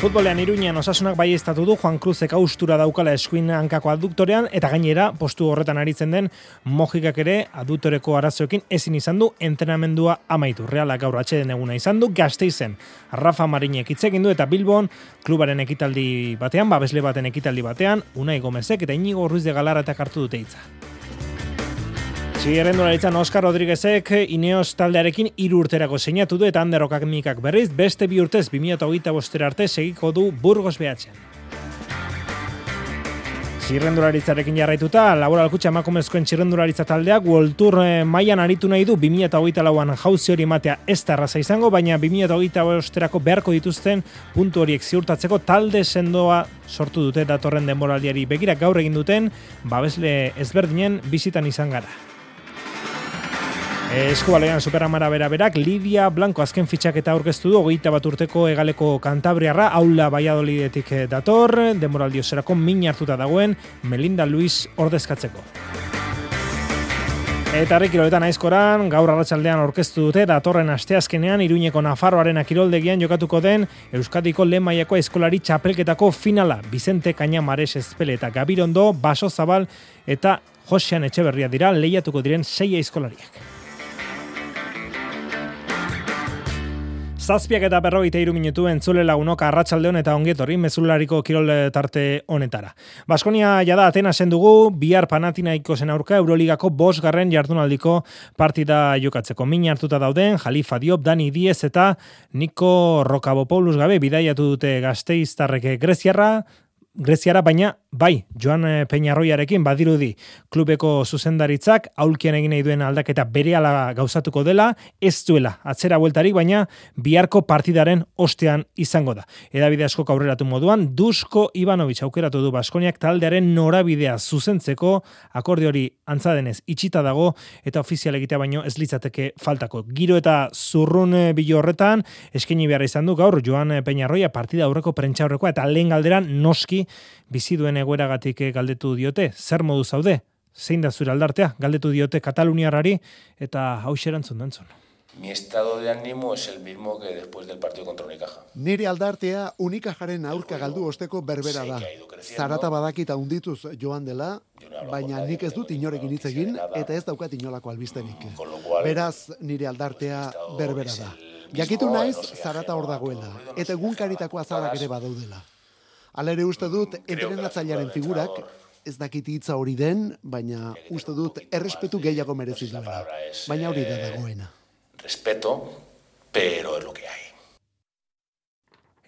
Futbolean 0.00 0.38
iruñean 0.40 0.78
osasunak 0.80 1.12
bai 1.12 1.34
estatu 1.36 1.66
du 1.68 1.74
Juan 1.76 1.98
Cruzek 2.00 2.32
austura 2.32 2.78
daukala 2.80 3.12
eskuin 3.12 3.50
hankako 3.52 3.90
aduktorean 3.92 4.46
eta 4.56 4.70
gainera 4.72 5.10
postu 5.12 5.50
horretan 5.52 5.76
aritzen 5.76 6.14
den 6.14 6.30
mojikak 6.64 7.18
ere 7.20 7.34
aduktoreko 7.62 8.14
arazoekin 8.16 8.62
ezin 8.70 8.94
izan 8.96 9.18
du 9.20 9.28
entrenamendua 9.38 10.14
amaitu. 10.26 10.64
Reala 10.66 10.96
gaur 10.96 11.18
atxeden 11.20 11.52
eguna 11.52 11.76
izan 11.76 12.00
du 12.00 12.08
gazteizen 12.16 12.78
Rafa 13.12 13.46
Marinek 13.46 13.90
itzekin 13.92 14.24
du 14.24 14.32
eta 14.32 14.46
Bilbon 14.46 14.88
klubaren 15.22 15.60
ekitaldi 15.60 16.38
batean, 16.40 16.70
babesle 16.72 17.04
baten 17.04 17.28
ekitaldi 17.28 17.60
batean, 17.68 18.00
Unai 18.14 18.38
Gomezek 18.40 18.88
eta 18.88 18.96
Inigo 18.96 19.28
Ruiz 19.28 19.44
de 19.44 19.52
Galara 19.52 19.84
eta 19.84 19.92
kartu 20.00 20.24
dute 20.24 20.40
itza. 20.40 20.64
Zigeren 22.40 22.78
dolaritzan 22.78 23.16
Oskar 23.20 23.44
Rodriguezek 23.44 24.14
Ineos 24.32 24.70
taldearekin 24.72 25.26
iru 25.44 25.58
urterako 25.60 25.98
seinatu 26.00 26.38
du 26.40 26.46
eta 26.48 26.62
handerokak 26.64 27.04
mikak 27.04 27.42
berriz, 27.44 27.66
beste 27.76 28.08
bi 28.08 28.16
urtez 28.22 28.46
2008 28.48 29.12
bostera 29.12 29.50
arte 29.50 29.66
segiko 29.68 30.08
du 30.16 30.30
Burgos 30.32 30.78
behatzen. 30.80 31.12
Txirrendularitzarekin 33.66 34.56
jarraituta, 34.56 35.04
laboral 35.20 35.52
kutsa 35.52 35.68
emakumezkoen 35.68 36.24
txirrendularitza 36.24 36.88
taldeak 36.88 37.28
World 37.28 37.58
Tour 37.60 37.76
eh, 37.84 38.02
mailan 38.08 38.40
aritu 38.40 38.72
nahi 38.72 38.88
du 38.88 38.96
2008 38.96 39.60
lauan 39.68 39.92
jauzi 40.00 40.32
hori 40.32 40.48
matea 40.48 40.78
ez 40.86 41.04
da 41.04 41.20
izango, 41.36 41.68
baina 41.70 41.98
2008 41.98 42.64
bosterako 42.64 43.20
beharko 43.20 43.52
dituzten 43.52 44.02
puntu 44.32 44.64
horiek 44.64 44.82
ziurtatzeko 44.82 45.44
talde 45.44 45.84
sendoa 45.84 46.46
sortu 46.66 47.02
dute 47.02 47.26
datorren 47.26 47.66
denboraldiari 47.66 48.24
begira 48.24 48.54
gaur 48.54 48.80
egin 48.80 48.94
duten, 48.94 49.30
babesle 49.62 50.32
ezberdinen 50.38 51.02
bizitan 51.10 51.44
izan 51.46 51.68
gara. 51.68 52.09
Eskubalean 53.90 54.60
superamara 54.60 55.08
bera 55.10 55.26
berak, 55.26 55.56
Lidia 55.58 56.04
Blanco 56.14 56.44
azken 56.44 56.68
fitxak 56.70 57.00
eta 57.00 57.10
aurkeztu 57.10 57.50
du, 57.50 57.56
hogeita 57.58 57.90
bat 57.90 58.04
urteko 58.06 58.44
egaleko 58.46 58.92
kantabriarra, 59.02 59.66
aula 59.74 60.06
baiadolidetik 60.14 60.92
eh, 60.94 61.00
dator, 61.10 61.56
demoraldio 61.74 62.22
zerako 62.22 62.54
min 62.54 62.84
hartuta 62.86 63.16
dagoen, 63.18 63.56
Melinda 63.82 64.28
Luis 64.30 64.68
ordezkatzeko. 64.78 65.42
Eta 67.50 67.82
kiroletan 67.82 68.22
aizkoran, 68.22 68.86
gaur 68.88 69.10
arratsaldean 69.10 69.58
orkestu 69.58 70.06
dute, 70.06 70.22
datorren 70.22 70.70
asteazkenean, 70.70 71.42
iruñeko 71.42 71.82
Nafarroaren 71.82 72.38
akiroldegian 72.38 73.02
jokatuko 73.02 73.40
den 73.42 73.66
Euskadiko 73.90 74.46
lehen 74.46 74.62
maiako 74.62 75.02
eskolari 75.02 75.40
txapelketako 75.42 76.12
finala, 76.14 76.60
Vicente 76.70 77.12
Kaina 77.18 77.42
Mares 77.42 77.74
Espele 77.74 78.14
eta 78.14 78.30
Gabirondo, 78.30 78.92
Baso 78.92 79.28
Zabal 79.28 79.66
eta 80.06 80.38
Josean 80.70 81.10
Etxeberria 81.10 81.50
dira 81.50 81.72
lehiatuko 81.74 82.22
diren 82.22 82.46
sei 82.46 82.76
eskolariak. 82.78 83.49
Zazpiak 87.30 87.62
eta 87.62 87.78
berrogeita 87.78 88.18
iru 88.18 88.32
minutu 88.34 88.64
entzule 88.66 89.04
lagunok 89.06 89.44
arratsaldeon 89.46 90.00
eta 90.00 90.16
ongetorri 90.18 90.56
mezulariko 90.58 91.20
kirol 91.22 91.52
tarte 91.70 92.24
honetara. 92.26 92.72
Baskonia 93.06 93.52
jada 93.62 93.84
atena 93.86 94.10
dugu 94.26 94.72
bihar 94.74 95.06
panatinaiko 95.06 95.76
zen 95.76 95.90
aurka 95.94 96.16
Euroligako 96.16 96.70
bosgarren 96.70 97.30
jardunaldiko 97.30 98.02
partida 98.36 98.96
jokatzeko. 98.98 99.46
Min 99.46 99.68
hartuta 99.70 100.00
dauden, 100.00 100.38
Jalifa 100.38 100.80
Diop, 100.80 101.04
Dani 101.04 101.30
Diez 101.30 101.62
eta 101.62 101.94
Niko 102.32 103.04
Rokabopoulos 103.06 103.76
gabe 103.76 104.00
bidaiatu 104.00 104.50
dute 104.56 104.80
gazteiztarreke 104.80 105.76
Greziarra, 105.78 106.42
Greziara, 106.98 107.38
baina 107.40 107.76
bai, 107.92 108.24
Joan 108.34 108.64
eh, 108.66 108.86
Peñarroiarekin 108.90 109.62
badirudi 109.62 110.08
klubeko 110.50 111.04
zuzendaritzak 111.06 111.84
aulkian 112.02 112.34
egin 112.34 112.50
nahi 112.50 112.64
duen 112.66 112.82
aldaketa 112.82 113.22
berehala 113.30 113.92
gauzatuko 113.94 114.42
dela, 114.42 114.72
ez 114.98 115.22
duela 115.26 115.52
atzera 115.62 116.00
bueltarik, 116.02 116.34
baina 116.34 116.64
biharko 116.98 117.44
partidaren 117.46 118.02
ostean 118.18 118.64
izango 118.74 119.14
da. 119.14 119.22
Edabide 119.54 119.86
asko 119.86 120.02
aurreratu 120.10 120.44
moduan, 120.44 120.88
Dusko 120.98 121.44
Ivanovic 121.54 122.02
aukeratu 122.02 122.42
du 122.42 122.50
Baskoniak 122.50 122.98
taldearen 122.98 123.52
norabidea 123.54 124.16
zuzentzeko 124.18 124.96
akorde 125.38 125.70
hori 125.70 125.84
antzadenez 126.10 126.58
itxita 126.66 127.04
dago 127.06 127.36
eta 127.62 127.84
ofizial 127.86 128.18
egitea 128.18 128.42
baino 128.42 128.64
ez 128.66 128.74
litzateke 128.82 129.32
faltako. 129.38 129.84
Giro 129.94 130.18
eta 130.18 130.48
zurrun 130.50 131.14
eh, 131.14 131.32
bilo 131.38 131.62
horretan 131.62 132.02
eskaini 132.34 132.66
behar 132.66 132.82
izan 132.82 133.06
du 133.06 133.14
gaur 133.14 133.38
Joan 133.46 133.78
Peñarroia 133.86 134.34
partida 134.34 134.66
aurreko 134.66 134.92
prentza 134.92 135.28
aurrekoa 135.28 135.54
eta 135.54 135.70
lehen 135.70 135.94
galderan 135.94 136.26
noski 136.42 136.79
bizi 137.28 137.56
duen 137.56 137.76
egoeragatik 137.76 138.40
eh, 138.40 138.52
galdetu 138.52 138.94
diote, 138.94 139.30
zer 139.36 139.62
modu 139.62 139.84
zaude? 139.84 140.20
Zein 140.56 140.80
da 140.82 140.90
zure 140.90 141.12
aldartea? 141.12 141.54
Galdetu 141.58 141.90
diote 141.94 142.20
Kataluniarrari 142.20 142.98
eta 143.38 143.80
hau 143.84 143.96
xerantzun 143.96 144.38
dantzun. 144.38 144.66
Mi 145.18 145.30
estado 145.30 145.80
de 145.80 145.90
ánimo 145.90 146.34
es 146.34 146.48
el 146.48 146.60
mismo 146.60 147.00
que 147.00 147.14
después 147.14 147.46
del 147.46 147.58
partido 147.58 147.84
contra 147.84 148.06
Unicaja. 148.06 148.40
Nire 148.54 148.86
aldartea 148.86 149.54
Unikajaren 149.58 150.24
aurka 150.24 150.56
galdu 150.56 150.86
osteko 150.86 151.20
berbera 151.20 151.64
da. 151.64 151.80
Zarata 152.22 152.68
badakita 152.70 153.16
undituz 153.16 153.66
joan 153.80 154.04
dela, 154.04 154.40
baina 154.90 155.24
nik 155.26 155.42
ez 155.42 155.52
dut 155.52 155.70
inorekin 155.74 156.14
hitz 156.14 156.24
egin 156.30 156.56
eta 156.78 156.94
ez 156.94 157.04
daukat 157.04 157.34
inolako 157.34 157.70
albistenik. 157.74 158.22
Beraz, 158.84 159.32
nire 159.40 159.66
aldartea 159.66 160.30
berbera 160.56 160.94
da. 160.94 161.12
Jakitu 161.58 161.90
naiz 161.90 162.16
zarata 162.38 162.76
hor 162.78 162.86
dagoela 162.86 163.32
eta 163.56 163.74
egunkaritako 163.74 164.38
azalak 164.38 164.78
ere 164.78 164.86
badaudela. 164.86 165.42
Hala 166.12 166.34
ere 166.34 166.44
uste 166.48 166.68
dut 166.72 166.96
entrenatzailearen 167.06 167.90
figurak 167.94 168.42
ez 168.86 168.96
dakit 168.98 169.28
hitza 169.28 169.56
hori 169.60 169.76
den, 169.78 170.08
baina 170.22 170.74
uste 170.90 171.14
dut 171.14 171.40
errespetu 171.52 172.00
gehiago 172.02 172.34
merezi 172.34 172.70
duela. 172.72 173.04
Baina 173.46 173.70
hori 173.70 173.86
da 173.86 173.96
dagoena. 174.08 174.50
Respeto, 175.04 175.56
pero 176.32 176.78
es 176.78 176.84
lo 176.84 176.92
que 176.92 177.06
hay. 177.06 177.19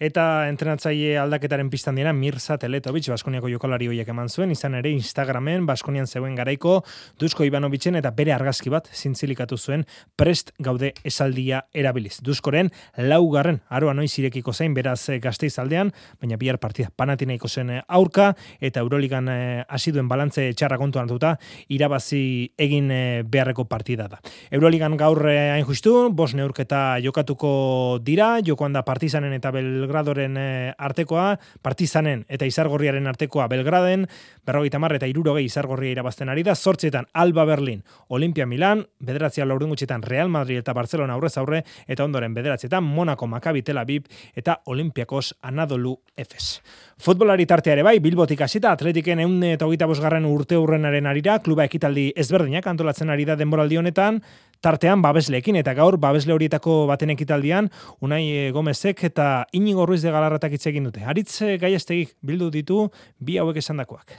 Eta 0.03 0.49
entrenatzaile 0.51 1.13
aldaketaren 1.15 1.69
pistan 1.71 1.95
dira 1.95 2.11
Mirza 2.11 2.57
Teletovic, 2.59 3.05
Baskoniako 3.07 3.47
jokalari 3.53 3.87
hoiek 3.87 4.09
eman 4.11 4.27
zuen, 4.27 4.51
izan 4.51 4.73
ere 4.75 4.89
Instagramen 4.91 5.63
Baskonian 5.63 6.09
zeuen 6.11 6.33
garaiko 6.35 6.81
Dusko 7.21 7.45
Ivanovicen 7.47 7.95
eta 7.95 8.11
bere 8.11 8.33
argazki 8.35 8.73
bat 8.73 8.89
zintzilikatu 8.91 9.55
zuen 9.55 9.85
prest 10.19 10.51
gaude 10.59 10.89
esaldia 11.07 11.61
erabiliz. 11.71 12.17
Duskoren 12.19 12.71
laugarren 12.97 13.61
aroa 13.69 13.93
noiz 13.95 14.09
irekiko 14.19 14.51
zain 14.51 14.75
beraz 14.75 14.97
gazteiz 15.23 15.53
aldean, 15.63 15.93
baina 16.19 16.35
bihar 16.41 16.59
partida 16.59 16.91
panatinaiko 16.97 17.47
zen 17.47 17.71
aurka 17.87 18.33
eta 18.59 18.83
Euroligan 18.83 19.31
eh, 19.31 19.63
hasi 19.69 19.95
duen 19.95 20.11
balantze 20.11 20.49
txarra 20.51 20.81
kontu 20.83 20.99
hartuta 20.99 21.37
irabazi 21.71 22.51
egin 22.59 22.91
eh, 22.91 23.23
beharreko 23.23 23.69
partida 23.71 24.09
da. 24.11 24.19
Euroligan 24.51 24.99
gaur 24.99 25.23
eh, 25.31 25.53
hain 25.55 25.63
justu, 25.63 25.95
bos 26.11 26.33
neurketa 26.35 26.99
jokatuko 27.07 27.55
dira, 28.03 28.33
jokoan 28.43 28.75
da 28.75 28.83
partizanen 28.83 29.39
eta 29.39 29.55
bel 29.55 29.92
Belgradoren 29.93 30.37
eh, 30.37 30.73
artekoa, 30.77 31.37
Partizanen 31.61 32.23
eta 32.31 32.47
Izargorriaren 32.49 33.05
artekoa 33.07 33.45
Belgraden, 33.51 34.07
berrogeita 34.45 34.79
mar 34.81 34.95
eta 34.97 35.05
irurogei 35.07 35.45
Izargorria 35.45 35.93
irabazten 35.93 36.31
ari 36.33 36.43
da, 36.43 36.55
sortzietan 36.55 37.05
Alba 37.13 37.45
Berlin, 37.45 37.83
Olimpia 38.09 38.47
Milan, 38.49 38.81
bederatzia 38.99 39.45
laurden 39.45 39.69
gutxetan 39.69 40.01
Real 40.01 40.31
Madrid 40.33 40.63
eta 40.63 40.73
Barcelona 40.73 41.13
aurrez 41.13 41.35
aurre, 41.37 41.61
eta 41.87 42.03
ondoren 42.03 42.33
bederatzietan 42.33 42.83
Monaco 42.83 43.27
Maccabi 43.27 43.61
Tel 43.61 43.77
Aviv 43.77 44.09
eta 44.35 44.59
Olimpiakos 44.65 45.35
Anadolu 45.41 45.93
Efes. 46.17 46.63
Futbolari 46.97 47.45
tartea 47.45 47.77
ere 47.77 47.85
bai, 47.85 47.99
Bilbotik 48.01 48.41
hasita 48.41 48.71
Atletiken 48.73 49.21
eun 49.21 49.37
eta 49.45 49.67
hogeita 49.67 49.85
bosgarren 49.89 50.25
urte 50.25 50.57
urrenaren 50.57 51.05
arira, 51.05 51.37
kluba 51.45 51.67
ekitaldi 51.69 52.09
ezberdinak 52.17 52.65
antolatzen 52.67 53.13
ari 53.13 53.29
da 53.29 53.37
denboraldi 53.37 53.77
honetan, 53.77 54.23
tartean 54.63 55.01
babesleekin 55.03 55.57
eta 55.59 55.73
gaur 55.75 55.97
babesle 55.99 56.33
horietako 56.33 56.83
baten 56.87 57.11
ekitaldian 57.13 57.69
Unai 58.01 58.23
eh, 58.31 58.51
Gomezek 58.55 59.03
eta 59.09 59.45
Inigo 59.51 59.85
Ruiz 59.85 60.01
de 60.01 60.11
Galarratak 60.11 60.55
hitz 60.55 60.65
egin 60.71 60.87
dute. 60.87 61.03
Aritz 61.03 61.41
eh, 61.41 61.57
Gaiestegik 61.59 62.15
bildu 62.23 62.49
ditu 62.53 62.87
bi 63.19 63.37
hauek 63.41 63.59
esandakoak. 63.59 64.15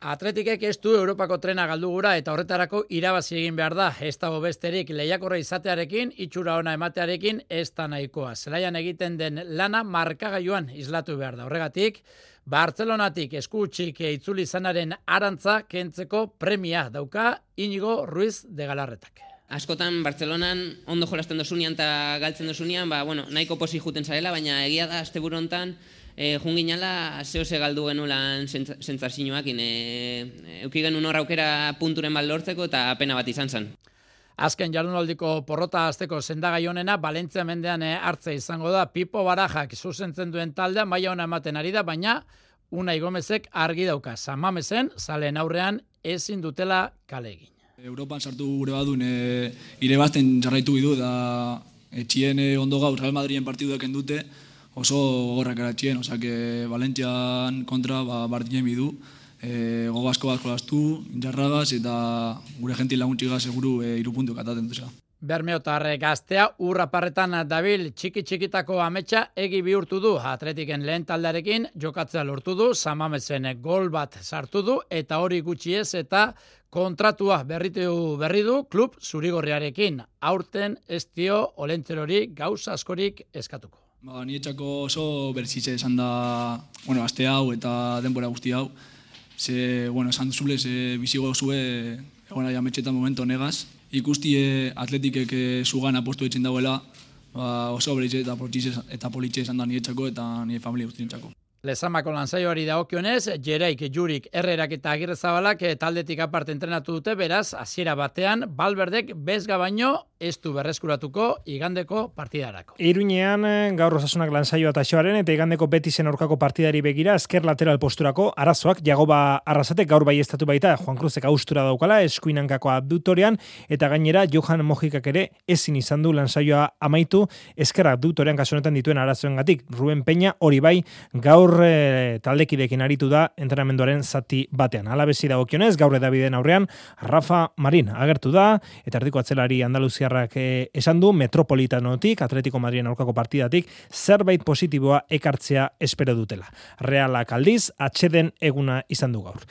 Atletikek 0.00 0.62
ez 0.64 0.78
du 0.80 0.94
Europako 0.96 1.36
trena 1.42 1.66
galdu 1.68 1.90
gura 1.92 2.14
eta 2.16 2.32
horretarako 2.32 2.86
irabazi 2.88 3.36
egin 3.42 3.58
behar 3.58 3.74
da. 3.76 3.90
Ez 4.00 4.14
dago 4.22 4.38
besterik 4.40 4.88
lehiakorra 4.96 5.36
izatearekin, 5.42 6.14
itxura 6.24 6.54
ona 6.56 6.72
ematearekin 6.78 7.42
ez 7.50 7.68
da 7.76 7.88
nahikoa. 7.90 8.32
Zelaian 8.34 8.78
egiten 8.80 9.18
den 9.20 9.42
lana 9.58 9.82
markagailuan 9.84 10.70
islatu 10.72 11.18
behar 11.20 11.36
da. 11.36 11.48
Horregatik, 11.50 12.00
Bartzelonatik 12.50 13.34
eskutxik 13.42 14.00
itzuli 14.08 14.46
zanaren 14.46 14.94
arantza 15.06 15.60
kentzeko 15.68 16.28
premia 16.38 16.88
dauka 16.88 17.34
Inigo 17.60 18.06
Ruiz 18.08 18.46
de 18.48 18.70
Galarretak 18.70 19.29
askotan 19.50 20.02
Bartzelonan 20.06 20.62
ondo 20.86 21.06
jolasten 21.10 21.38
dosunean 21.42 21.74
eta 21.74 22.18
galtzen 22.22 22.46
dosunean, 22.46 22.88
ba, 22.88 23.02
bueno, 23.02 23.26
nahiko 23.34 23.58
posi 23.58 23.80
juten 23.82 24.06
zarela, 24.06 24.30
baina 24.30 24.64
egia 24.66 24.86
da, 24.86 25.00
azte 25.02 25.20
burontan, 25.20 25.74
e, 26.16 26.38
junginala, 26.38 27.22
zeo 27.24 27.44
ze 27.44 27.58
galdu 27.58 27.88
genulan 27.88 28.46
sentzazioak, 28.48 29.50
e, 29.50 29.56
e, 29.58 30.62
euki 30.62 30.84
genuen 30.86 31.06
horra 31.10 31.24
aukera 31.24 31.74
punturen 31.80 32.14
baldortzeko 32.14 32.70
eta 32.70 32.86
pena 32.98 33.18
bat 33.18 33.28
izan 33.28 33.50
zen. 33.50 33.68
Azken 34.40 34.72
jardunaldiko 34.72 35.42
porrota 35.44 35.88
azteko 35.88 36.22
zendagai 36.22 36.64
honena, 36.70 36.96
Valentzia 36.96 37.44
mendean 37.44 37.82
hartze 37.82 38.32
izango 38.34 38.70
da, 38.72 38.86
Pipo 38.86 39.24
Barajak 39.26 39.74
zuzentzen 39.74 40.30
duen 40.30 40.54
taldea, 40.54 40.86
maila 40.86 41.12
hona 41.12 41.26
ematen 41.28 41.58
ari 41.60 41.74
da, 41.74 41.82
baina 41.82 42.22
Unai 42.70 43.00
Gomezek 43.02 43.50
argi 43.50 43.84
dauka, 43.84 44.14
Samamezen, 44.16 44.92
zalen 44.96 45.36
aurrean 45.36 45.82
ezin 46.04 46.40
dutela 46.40 46.92
kale. 47.10 47.36
Europan 47.84 48.20
sartu 48.20 48.46
gure 48.58 48.72
badun 48.72 49.00
e, 49.02 49.52
ire 49.80 49.96
jarraitu 49.96 50.72
bidu 50.74 50.96
da 50.96 51.62
etxien 51.92 52.38
e, 52.38 52.56
ondo 52.58 52.78
gaur 52.78 52.98
Real 52.98 53.12
Madriden 53.12 53.44
partiduak 53.44 53.84
dute 53.92 54.24
oso 54.74 54.96
gorrak 55.36 55.58
eratxien, 55.58 55.98
osak 55.98 56.20
Valentian 56.68 57.64
kontra 57.64 58.04
ba, 58.04 58.28
partien 58.28 58.64
bidu 58.64 58.94
e, 59.42 59.88
gogasko 59.88 60.28
bat 60.28 60.42
jolastu, 60.42 61.02
jarragaz 61.22 61.72
eta 61.72 62.40
gure 62.60 62.74
jenti 62.74 62.96
laguntxiga 62.96 63.40
seguru 63.40 63.82
e, 63.82 63.98
irupuntu 63.98 64.34
kataten 64.34 64.68
duzea. 64.68 64.88
Bermeotar 65.20 65.84
gaztea 66.00 66.46
urraparretan 66.64 67.42
dabil 67.44 67.90
txiki 67.92 68.22
txikitako 68.24 68.78
ametsa 68.80 69.26
egi 69.36 69.60
bihurtu 69.60 69.98
du 70.00 70.14
atletiken 70.16 70.86
lehen 70.86 71.04
taldarekin 71.04 71.66
jokatzea 71.76 72.24
lortu 72.24 72.54
du, 72.56 72.70
samamezen 72.74 73.50
gol 73.60 73.90
bat 73.90 74.16
sartu 74.22 74.62
du 74.62 74.78
eta 74.88 75.18
hori 75.20 75.42
gutxi 75.44 75.74
ez 75.82 75.94
eta 75.94 76.30
kontratua 76.70 77.42
berritu 77.44 78.16
berri 78.18 78.42
du 78.46 78.64
klub 78.70 78.94
zurigorriarekin. 79.02 80.00
Aurten 80.20 80.78
ez 80.88 81.04
dio 81.16 81.42
olentzerori 81.56 82.28
gauza 82.34 82.72
askorik 82.78 83.26
eskatuko. 83.34 83.78
Ba, 84.00 84.22
ni 84.24 84.38
etxako 84.38 84.86
oso 84.86 85.02
berzitze 85.36 85.74
esan 85.76 85.98
da, 85.98 86.60
bueno, 86.86 87.02
aste 87.04 87.26
hau 87.28 87.50
eta 87.52 88.00
denbora 88.00 88.30
guzti 88.32 88.54
hau. 88.56 88.70
Ze, 89.36 89.88
bueno, 89.88 90.10
esan 90.10 90.30
duzule, 90.30 90.56
ze 90.58 90.96
bizigo 91.00 91.34
zue, 91.34 91.98
egon 92.30 92.46
aia 92.46 92.62
metxetan 92.62 92.94
momento 92.94 93.26
negaz. 93.26 93.66
Ikusti 93.90 94.32
atletikek 94.76 95.34
zugan 95.66 95.96
apostu 95.96 96.24
etxen 96.24 96.46
dauela, 96.46 96.78
ba, 97.34 97.70
oso 97.74 97.96
berzitze 97.98 98.22
eta, 98.22 99.10
politxe 99.10 99.42
esan 99.42 99.58
da 99.58 99.66
ni 99.66 99.76
etxako 99.82 100.08
eta 100.14 100.30
ni 100.46 100.62
familia 100.62 100.86
guztien 100.86 101.10
etxako. 101.10 101.34
Lezamako 101.60 102.14
lanzaioari 102.14 102.62
daokionez, 102.64 103.34
Jereik, 103.44 103.82
Jurik, 103.92 104.30
Herrerak 104.32 104.70
eta 104.78 104.94
Agirrezabalak 104.94 105.60
eh, 105.68 105.74
taldetik 105.76 106.22
aparte 106.24 106.54
entrenatu 106.54 106.94
dute, 106.96 107.12
beraz, 107.20 107.52
hasiera 107.52 107.92
batean, 108.00 108.46
Balberdek 108.56 109.10
bezga 109.28 109.58
baino 109.60 109.90
ez 110.20 110.38
du 110.40 110.54
berreskuratuko 110.54 111.26
igandeko 111.48 112.06
partidarako. 112.16 112.78
Iruñean, 112.80 113.44
eh, 113.44 113.72
gaur 113.76 113.98
osasunak 113.98 114.32
lanzaioa 114.32 114.72
eta 114.72 114.84
xoaren, 114.88 115.18
eta 115.20 115.34
igandeko 115.36 115.68
betisen 115.68 116.08
aurkako 116.08 116.38
partidari 116.40 116.80
begira, 116.80 117.18
esker 117.20 117.44
lateral 117.44 117.78
posturako, 117.78 118.30
arazoak, 118.40 118.80
jagoba 118.84 119.42
arrasatek 119.44 119.88
gaur 119.92 120.08
bai 120.08 120.16
estatu 120.20 120.48
baita, 120.48 120.78
Juan 120.80 120.96
Cruzek 120.96 121.28
austura 121.28 121.66
daukala, 121.68 122.00
eskuinankako 122.08 122.72
abdutorian, 122.72 123.36
eta 123.68 123.92
gainera, 123.92 124.24
Johan 124.32 124.64
Mojikak 124.64 125.12
ere 125.12 125.28
ezin 125.46 125.76
izan 125.76 126.00
du 126.00 126.16
lanzaioa 126.16 126.70
amaitu, 126.80 127.26
esker 127.56 127.92
abdutorian 127.92 128.40
kasunetan 128.40 128.80
dituen 128.80 128.96
arazoen 128.96 129.36
gatik. 129.36 129.66
Ruben 129.68 130.04
Peña, 130.08 130.36
hori 130.40 130.60
bai, 130.64 130.76
gaur 131.12 131.49
gaur 131.50 131.64
e, 131.64 132.20
taldekidekin 132.22 132.82
aritu 132.84 133.08
da 133.10 133.24
entrenamenduaren 133.40 134.02
zati 134.04 134.44
batean. 134.54 134.88
Hala 134.90 135.06
bezi 135.08 135.28
dagokionez, 135.30 135.74
gaur 135.80 135.96
edabideen 135.96 136.36
aurrean, 136.38 136.68
Rafa 137.02 137.48
Marin 137.56 137.90
agertu 137.90 138.30
da, 138.34 138.60
eta 138.86 139.00
erdiko 139.00 139.18
atzelari 139.20 139.62
Andaluziarrak 139.66 140.36
e, 140.36 140.46
esan 140.74 141.00
du, 141.02 141.12
Metropolitanotik, 141.12 142.22
Atletico 142.22 142.60
Madrien 142.62 142.86
aurkako 142.86 143.14
partidatik, 143.16 143.68
zerbait 143.90 144.44
positiboa 144.46 145.04
ekartzea 145.10 145.72
espero 145.80 146.14
dutela. 146.14 146.46
Realak 146.86 147.34
aldiz, 147.34 147.70
atxeden 147.78 148.32
eguna 148.40 148.82
izan 148.88 149.12
du 149.16 149.24
gaur. 149.26 149.42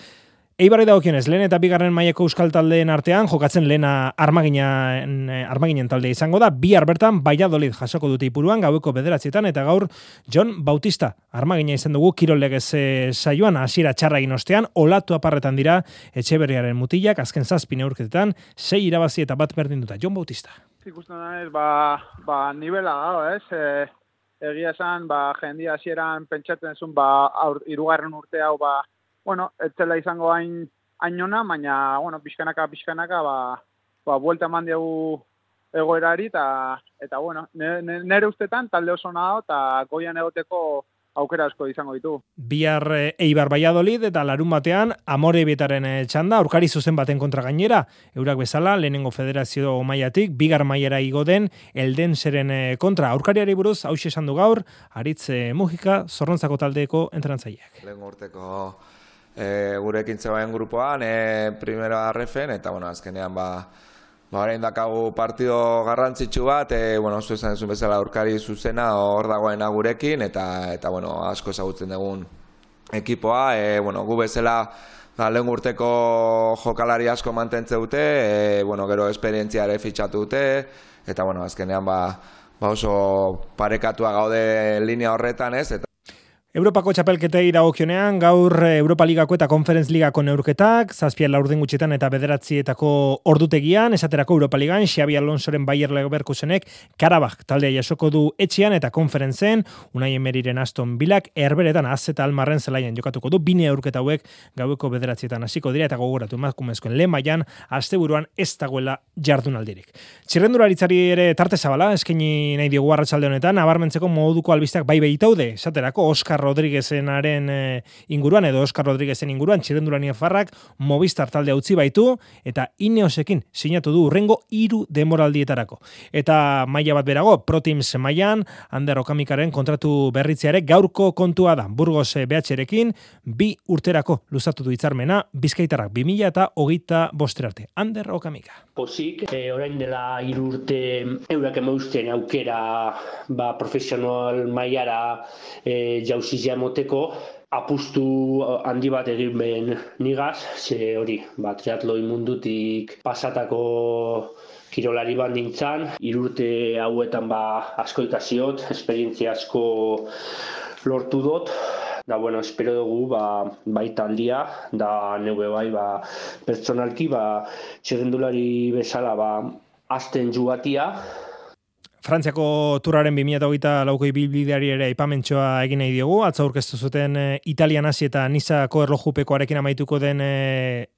Eibarri 0.59 0.83
dagokionez, 0.83 1.29
lehen 1.31 1.45
eta 1.45 1.55
bigarren 1.63 1.93
mailako 1.95 2.25
euskal 2.27 2.49
taldeen 2.51 2.89
artean, 2.91 3.29
jokatzen 3.31 3.63
lehena 3.69 4.09
armaginen, 4.19 5.29
eh, 5.31 5.45
armaginen 5.47 5.87
talde 5.87 6.09
izango 6.11 6.41
da, 6.43 6.49
bihar 6.51 6.83
bertan 6.83 7.21
Valladolid 7.23 7.77
jasoko 7.77 8.09
dute 8.11 8.27
ipuruan, 8.27 8.59
gaueko 8.59 8.91
bederatzietan, 8.97 9.47
eta 9.47 9.63
gaur 9.63 9.85
John 10.27 10.51
Bautista 10.67 11.13
armagina 11.31 11.77
izan 11.79 11.95
dugu, 11.95 12.11
kirolegez 12.11 12.73
e, 12.75 12.83
saioan, 13.13 13.55
hasiera 13.55 13.93
txarra 13.93 14.19
ostean, 14.35 14.67
olatu 14.75 15.15
aparretan 15.15 15.55
dira, 15.55 15.77
etxe 16.13 16.37
mutilak, 16.73 17.19
azken 17.19 17.45
zazpine 17.45 17.85
urketetan, 17.85 18.33
sei 18.57 18.83
irabazi 18.83 19.21
eta 19.21 19.35
bat 19.35 19.55
berdin 19.55 19.79
duta. 19.79 19.95
John 19.95 20.13
Bautista. 20.13 20.49
Ikusten 20.85 21.15
da 21.15 21.49
ba, 21.53 22.03
ba 22.25 22.51
nivela 22.51 22.91
da, 22.91 23.35
ez, 23.37 23.43
e, 23.53 23.87
egia 24.41 24.71
esan, 24.71 25.07
ba, 25.07 25.31
jendia 25.39 25.75
hasieran 25.75 26.27
pentsatzen 26.27 26.75
zuen, 26.75 26.93
ba, 26.93 27.27
aur, 27.47 27.63
irugarren 27.65 28.11
urte 28.13 28.41
hau, 28.41 28.57
ba, 28.57 28.81
bueno, 29.29 29.51
etzela 29.61 29.93
izango 29.99 30.31
hain 30.33 30.63
ainona, 31.05 31.43
baina, 31.43 31.73
bueno, 32.01 32.17
pixkanaka, 32.19 32.63
pixkanaka, 32.71 33.21
ba, 33.21 33.35
ba, 34.05 34.15
buelta 34.17 34.47
eman 34.49 34.65
diegu 34.65 35.19
egoerari, 35.69 36.31
eta, 36.31 36.45
eta 36.97 37.19
bueno, 37.21 37.45
nire 37.53 38.25
ustetan, 38.25 38.71
talde 38.73 38.95
oso 38.95 39.11
nago, 39.13 39.43
eta 39.45 39.59
goian 39.91 40.17
egoteko 40.17 40.63
aukera 41.19 41.45
asko 41.45 41.67
izango 41.69 41.93
ditu. 41.93 42.15
Bihar 42.49 42.87
eh, 42.95 43.13
Eibar 43.21 43.51
Valladolid 43.53 44.07
eta 44.09 44.23
larun 44.25 44.49
batean 44.49 44.95
Amore 45.05 45.45
Bietaren 45.45 45.85
eh, 45.85 45.95
txanda, 46.09 46.41
aurkari 46.41 46.65
zuzen 46.65 46.97
baten 46.97 47.21
kontra 47.21 47.45
gainera, 47.45 47.83
eurak 48.17 48.41
bezala, 48.41 48.79
lehenengo 48.81 49.13
federazio 49.13 49.77
maiatik, 49.85 50.33
bigar 50.41 50.65
maiera 50.65 51.03
igo 51.05 51.21
den, 51.21 51.51
elden 51.73 52.17
zeren 52.17 52.49
eh, 52.49 52.77
kontra. 52.81 53.13
Aurkariari 53.13 53.53
buruz, 53.53 53.83
hau 53.85 53.93
esan 53.93 54.25
du 54.25 54.41
gaur, 54.41 54.65
aritz 54.89 55.29
Mujika, 55.53 56.05
zorrontzako 56.09 56.57
taldeeko 56.65 57.09
entrantzaileak. 57.13 57.83
Lehen 57.85 58.07
urteko 58.09 58.47
e, 59.39 59.77
gure 59.79 60.01
ekintze 60.03 60.29
grupoan, 60.51 61.01
e, 61.03 61.51
primera 61.59 62.09
arrefen, 62.09 62.51
eta 62.51 62.71
bueno, 62.71 62.87
azkenean 62.87 63.33
ba, 63.33 63.67
ba 64.31 64.39
orain 64.39 64.61
dakagu 64.61 65.13
partido 65.15 65.83
garrantzitsu 65.85 66.43
bat, 66.45 66.71
e, 66.71 66.97
bueno, 66.97 67.21
zu 67.21 67.33
esan 67.33 67.55
zuen 67.55 67.69
bezala 67.69 67.95
aurkari 67.95 68.37
zuzena 68.39 68.93
hor 68.95 69.27
dagoena 69.27 69.69
gurekin, 69.69 70.21
eta, 70.21 70.73
eta 70.73 70.89
bueno, 70.89 71.23
asko 71.29 71.51
ezagutzen 71.51 71.89
dugun 71.89 72.27
ekipoa, 72.91 73.57
e, 73.57 73.79
bueno, 73.79 74.03
gu 74.03 74.17
bezala 74.17 74.71
da, 75.17 75.29
lehen 75.29 75.47
urteko 75.47 76.55
jokalari 76.63 77.07
asko 77.07 77.31
mantentze 77.31 77.75
dute, 77.75 78.03
e, 78.59 78.63
bueno, 78.63 78.87
gero 78.87 79.07
esperientziare 79.09 79.79
fitxatu 79.79 80.25
dute, 80.25 80.43
eta 81.07 81.23
bueno, 81.23 81.43
azkenean 81.43 81.85
ba, 81.85 81.99
ba 82.59 82.73
oso 82.75 83.53
parekatua 83.55 84.11
gaude 84.11 84.81
linea 84.83 85.13
horretan 85.13 85.55
ez, 85.55 85.71
eta 85.71 85.88
Europako 86.49 86.89
txapelketei 86.97 87.51
dagokionean 87.53 88.15
gaur 88.17 88.55
Europa 88.65 89.05
Ligako 89.05 89.35
eta 89.37 89.45
Conference 89.47 89.93
Ligako 89.93 90.23
neurketak, 90.25 90.95
zazpian 90.97 91.29
laurden 91.29 91.59
gutxetan 91.61 91.91
eta 91.93 92.07
bederatzietako 92.09 92.87
ordutegian, 93.29 93.93
esaterako 93.93 94.33
Europa 94.33 94.57
Ligan, 94.57 94.81
Xabi 94.89 95.13
Alonsoren 95.19 95.67
Bayer 95.67 95.93
Leverkusenek 95.93 96.65
Karabak 96.97 97.43
taldea 97.45 97.69
jasoko 97.75 98.09
du 98.09 98.21
etxean 98.41 98.73
eta 98.73 98.89
konferentzen, 98.89 99.61
unai 99.93 100.15
emeriren 100.15 100.57
Aston 100.57 100.95
Bilak, 100.97 101.27
erberetan 101.37 101.85
azeta 101.85 102.25
almarren 102.25 102.57
zelaian 102.57 102.97
jokatuko 102.97 103.29
du, 103.29 103.37
bine 103.37 103.69
aurketa 103.69 104.01
hauek 104.01 104.25
gaueko 104.57 104.89
bederatzietan 104.89 105.45
hasiko 105.45 105.69
dira 105.69 105.85
eta 105.85 106.01
gogoratu 106.01 106.41
emakumezkoen 106.41 106.97
lehen 106.97 107.13
baian, 107.13 107.45
asteburuan 107.69 108.25
ez 108.35 108.49
dagoela 108.57 108.97
jardunaldirik. 109.13 109.93
Txirrendularitzari 110.25 110.99
ere 111.11 111.29
tarte 111.37 111.61
zabala, 111.61 111.93
eskaini 111.93 112.57
nahi 112.57 112.73
diogu 112.73 112.89
arratsalde 112.97 113.29
honetan, 113.29 113.61
abarmentzeko 113.61 114.09
moduko 114.09 114.57
albisteak 114.57 114.89
bai 114.89 114.97
behitaude, 115.05 115.51
esaterako 115.61 116.09
Oscar 116.39 116.43
Rodríguezenaren 116.45 117.49
e, 117.49 117.83
inguruan 118.07 118.45
edo 118.45 118.61
Oscar 118.61 118.85
Rodríguezen 118.85 119.29
inguruan 119.29 119.59
txirendulania 119.59 120.13
farrak 120.15 120.53
Movistar 120.79 121.29
talde 121.29 121.53
utzi 121.53 121.75
baitu 121.75 122.15
eta 122.47 122.69
Ineosekin 122.79 123.43
sinatu 123.51 123.91
du 123.91 124.05
urrengo 124.07 124.39
hiru 124.49 124.85
demoraldietarako. 124.89 125.81
Eta 126.13 126.65
maila 126.67 126.95
bat 126.95 127.05
berago, 127.05 127.33
Proteams 127.43 127.91
mailan 127.99 128.45
Ander 128.71 129.01
Okamikaren 129.01 129.51
kontratu 129.51 130.11
berritzeare 130.15 130.61
gaurko 130.61 131.11
kontua 131.11 131.57
da. 131.59 131.67
Burgos 131.67 132.15
BHrekin 132.15 132.93
bi 133.25 133.51
urterako 133.67 134.21
luzatu 134.31 134.63
du 134.63 134.71
hitzarmena 134.71 135.25
Bizkaitarrak 135.33 135.91
2000 135.91 136.31
eta 136.31 136.47
hogeita 136.55 137.09
bosterarte. 137.13 137.67
Ander 137.75 138.11
Okamika. 138.15 138.63
Pozik, 138.79 139.25
e, 139.33 139.51
orain 139.51 139.75
dela 139.79 140.21
hiru 140.23 140.47
urte 140.53 140.79
eurak 141.29 141.59
emausten 141.59 142.07
aukera 142.13 142.61
ba, 143.27 143.51
profesional 143.59 144.45
mailara 144.47 145.25
e, 145.65 146.01
jauz 146.07 146.28
jauzizia 146.29 146.55
moteko 146.55 147.13
apustu 147.49 148.45
handi 148.63 148.89
bat 148.93 149.07
egin 149.09 149.37
behen 149.37 149.77
nigaz, 149.99 150.37
ze 150.57 150.95
hori, 150.97 151.23
ba, 151.37 151.55
triatloi 151.57 152.01
mundutik 152.05 152.99
pasatako 153.01 154.35
kirolari 154.69 155.15
bat 155.17 155.33
nintzen, 155.33 155.89
irurte 155.99 156.77
hauetan 156.77 157.27
ba, 157.27 157.73
asko 157.81 158.05
ikaziot, 158.05 158.61
esperientzia 158.69 159.31
asko 159.31 160.05
lortu 160.85 161.21
dut, 161.25 161.49
da 162.05 162.17
bueno, 162.17 162.39
espero 162.39 162.75
dugu 162.83 163.07
ba, 163.09 163.23
baita 163.65 164.05
aldia, 164.05 164.45
da 164.71 165.17
neue 165.17 165.49
bai 165.49 165.69
ba, 165.73 166.03
pertsonalki, 166.45 167.09
ba, 167.09 167.23
txerrendulari 167.81 168.71
bezala 168.77 169.15
ba, 169.17 169.31
azten 169.89 170.29
jugatia, 170.31 170.93
Frantziako 171.99 172.79
turraren 172.79 173.11
2008 173.17 173.71
lauko 173.83 174.07
ibilbideari 174.07 174.69
ere 174.71 174.85
ipamentsoa 174.93 175.65
egin 175.65 175.81
nahi 175.83 175.91
diogu, 175.91 176.21
atza 176.23 176.45
aurkeztu 176.45 176.77
zuten 176.79 177.17
e, 177.19 177.25
Italian 177.51 177.89
hasi 177.89 178.05
eta 178.07 178.23
Nizako 178.31 178.85
erlojupekoarekin 178.85 179.59
amaituko 179.59 179.99
den 179.99 180.23
e, 180.23 180.29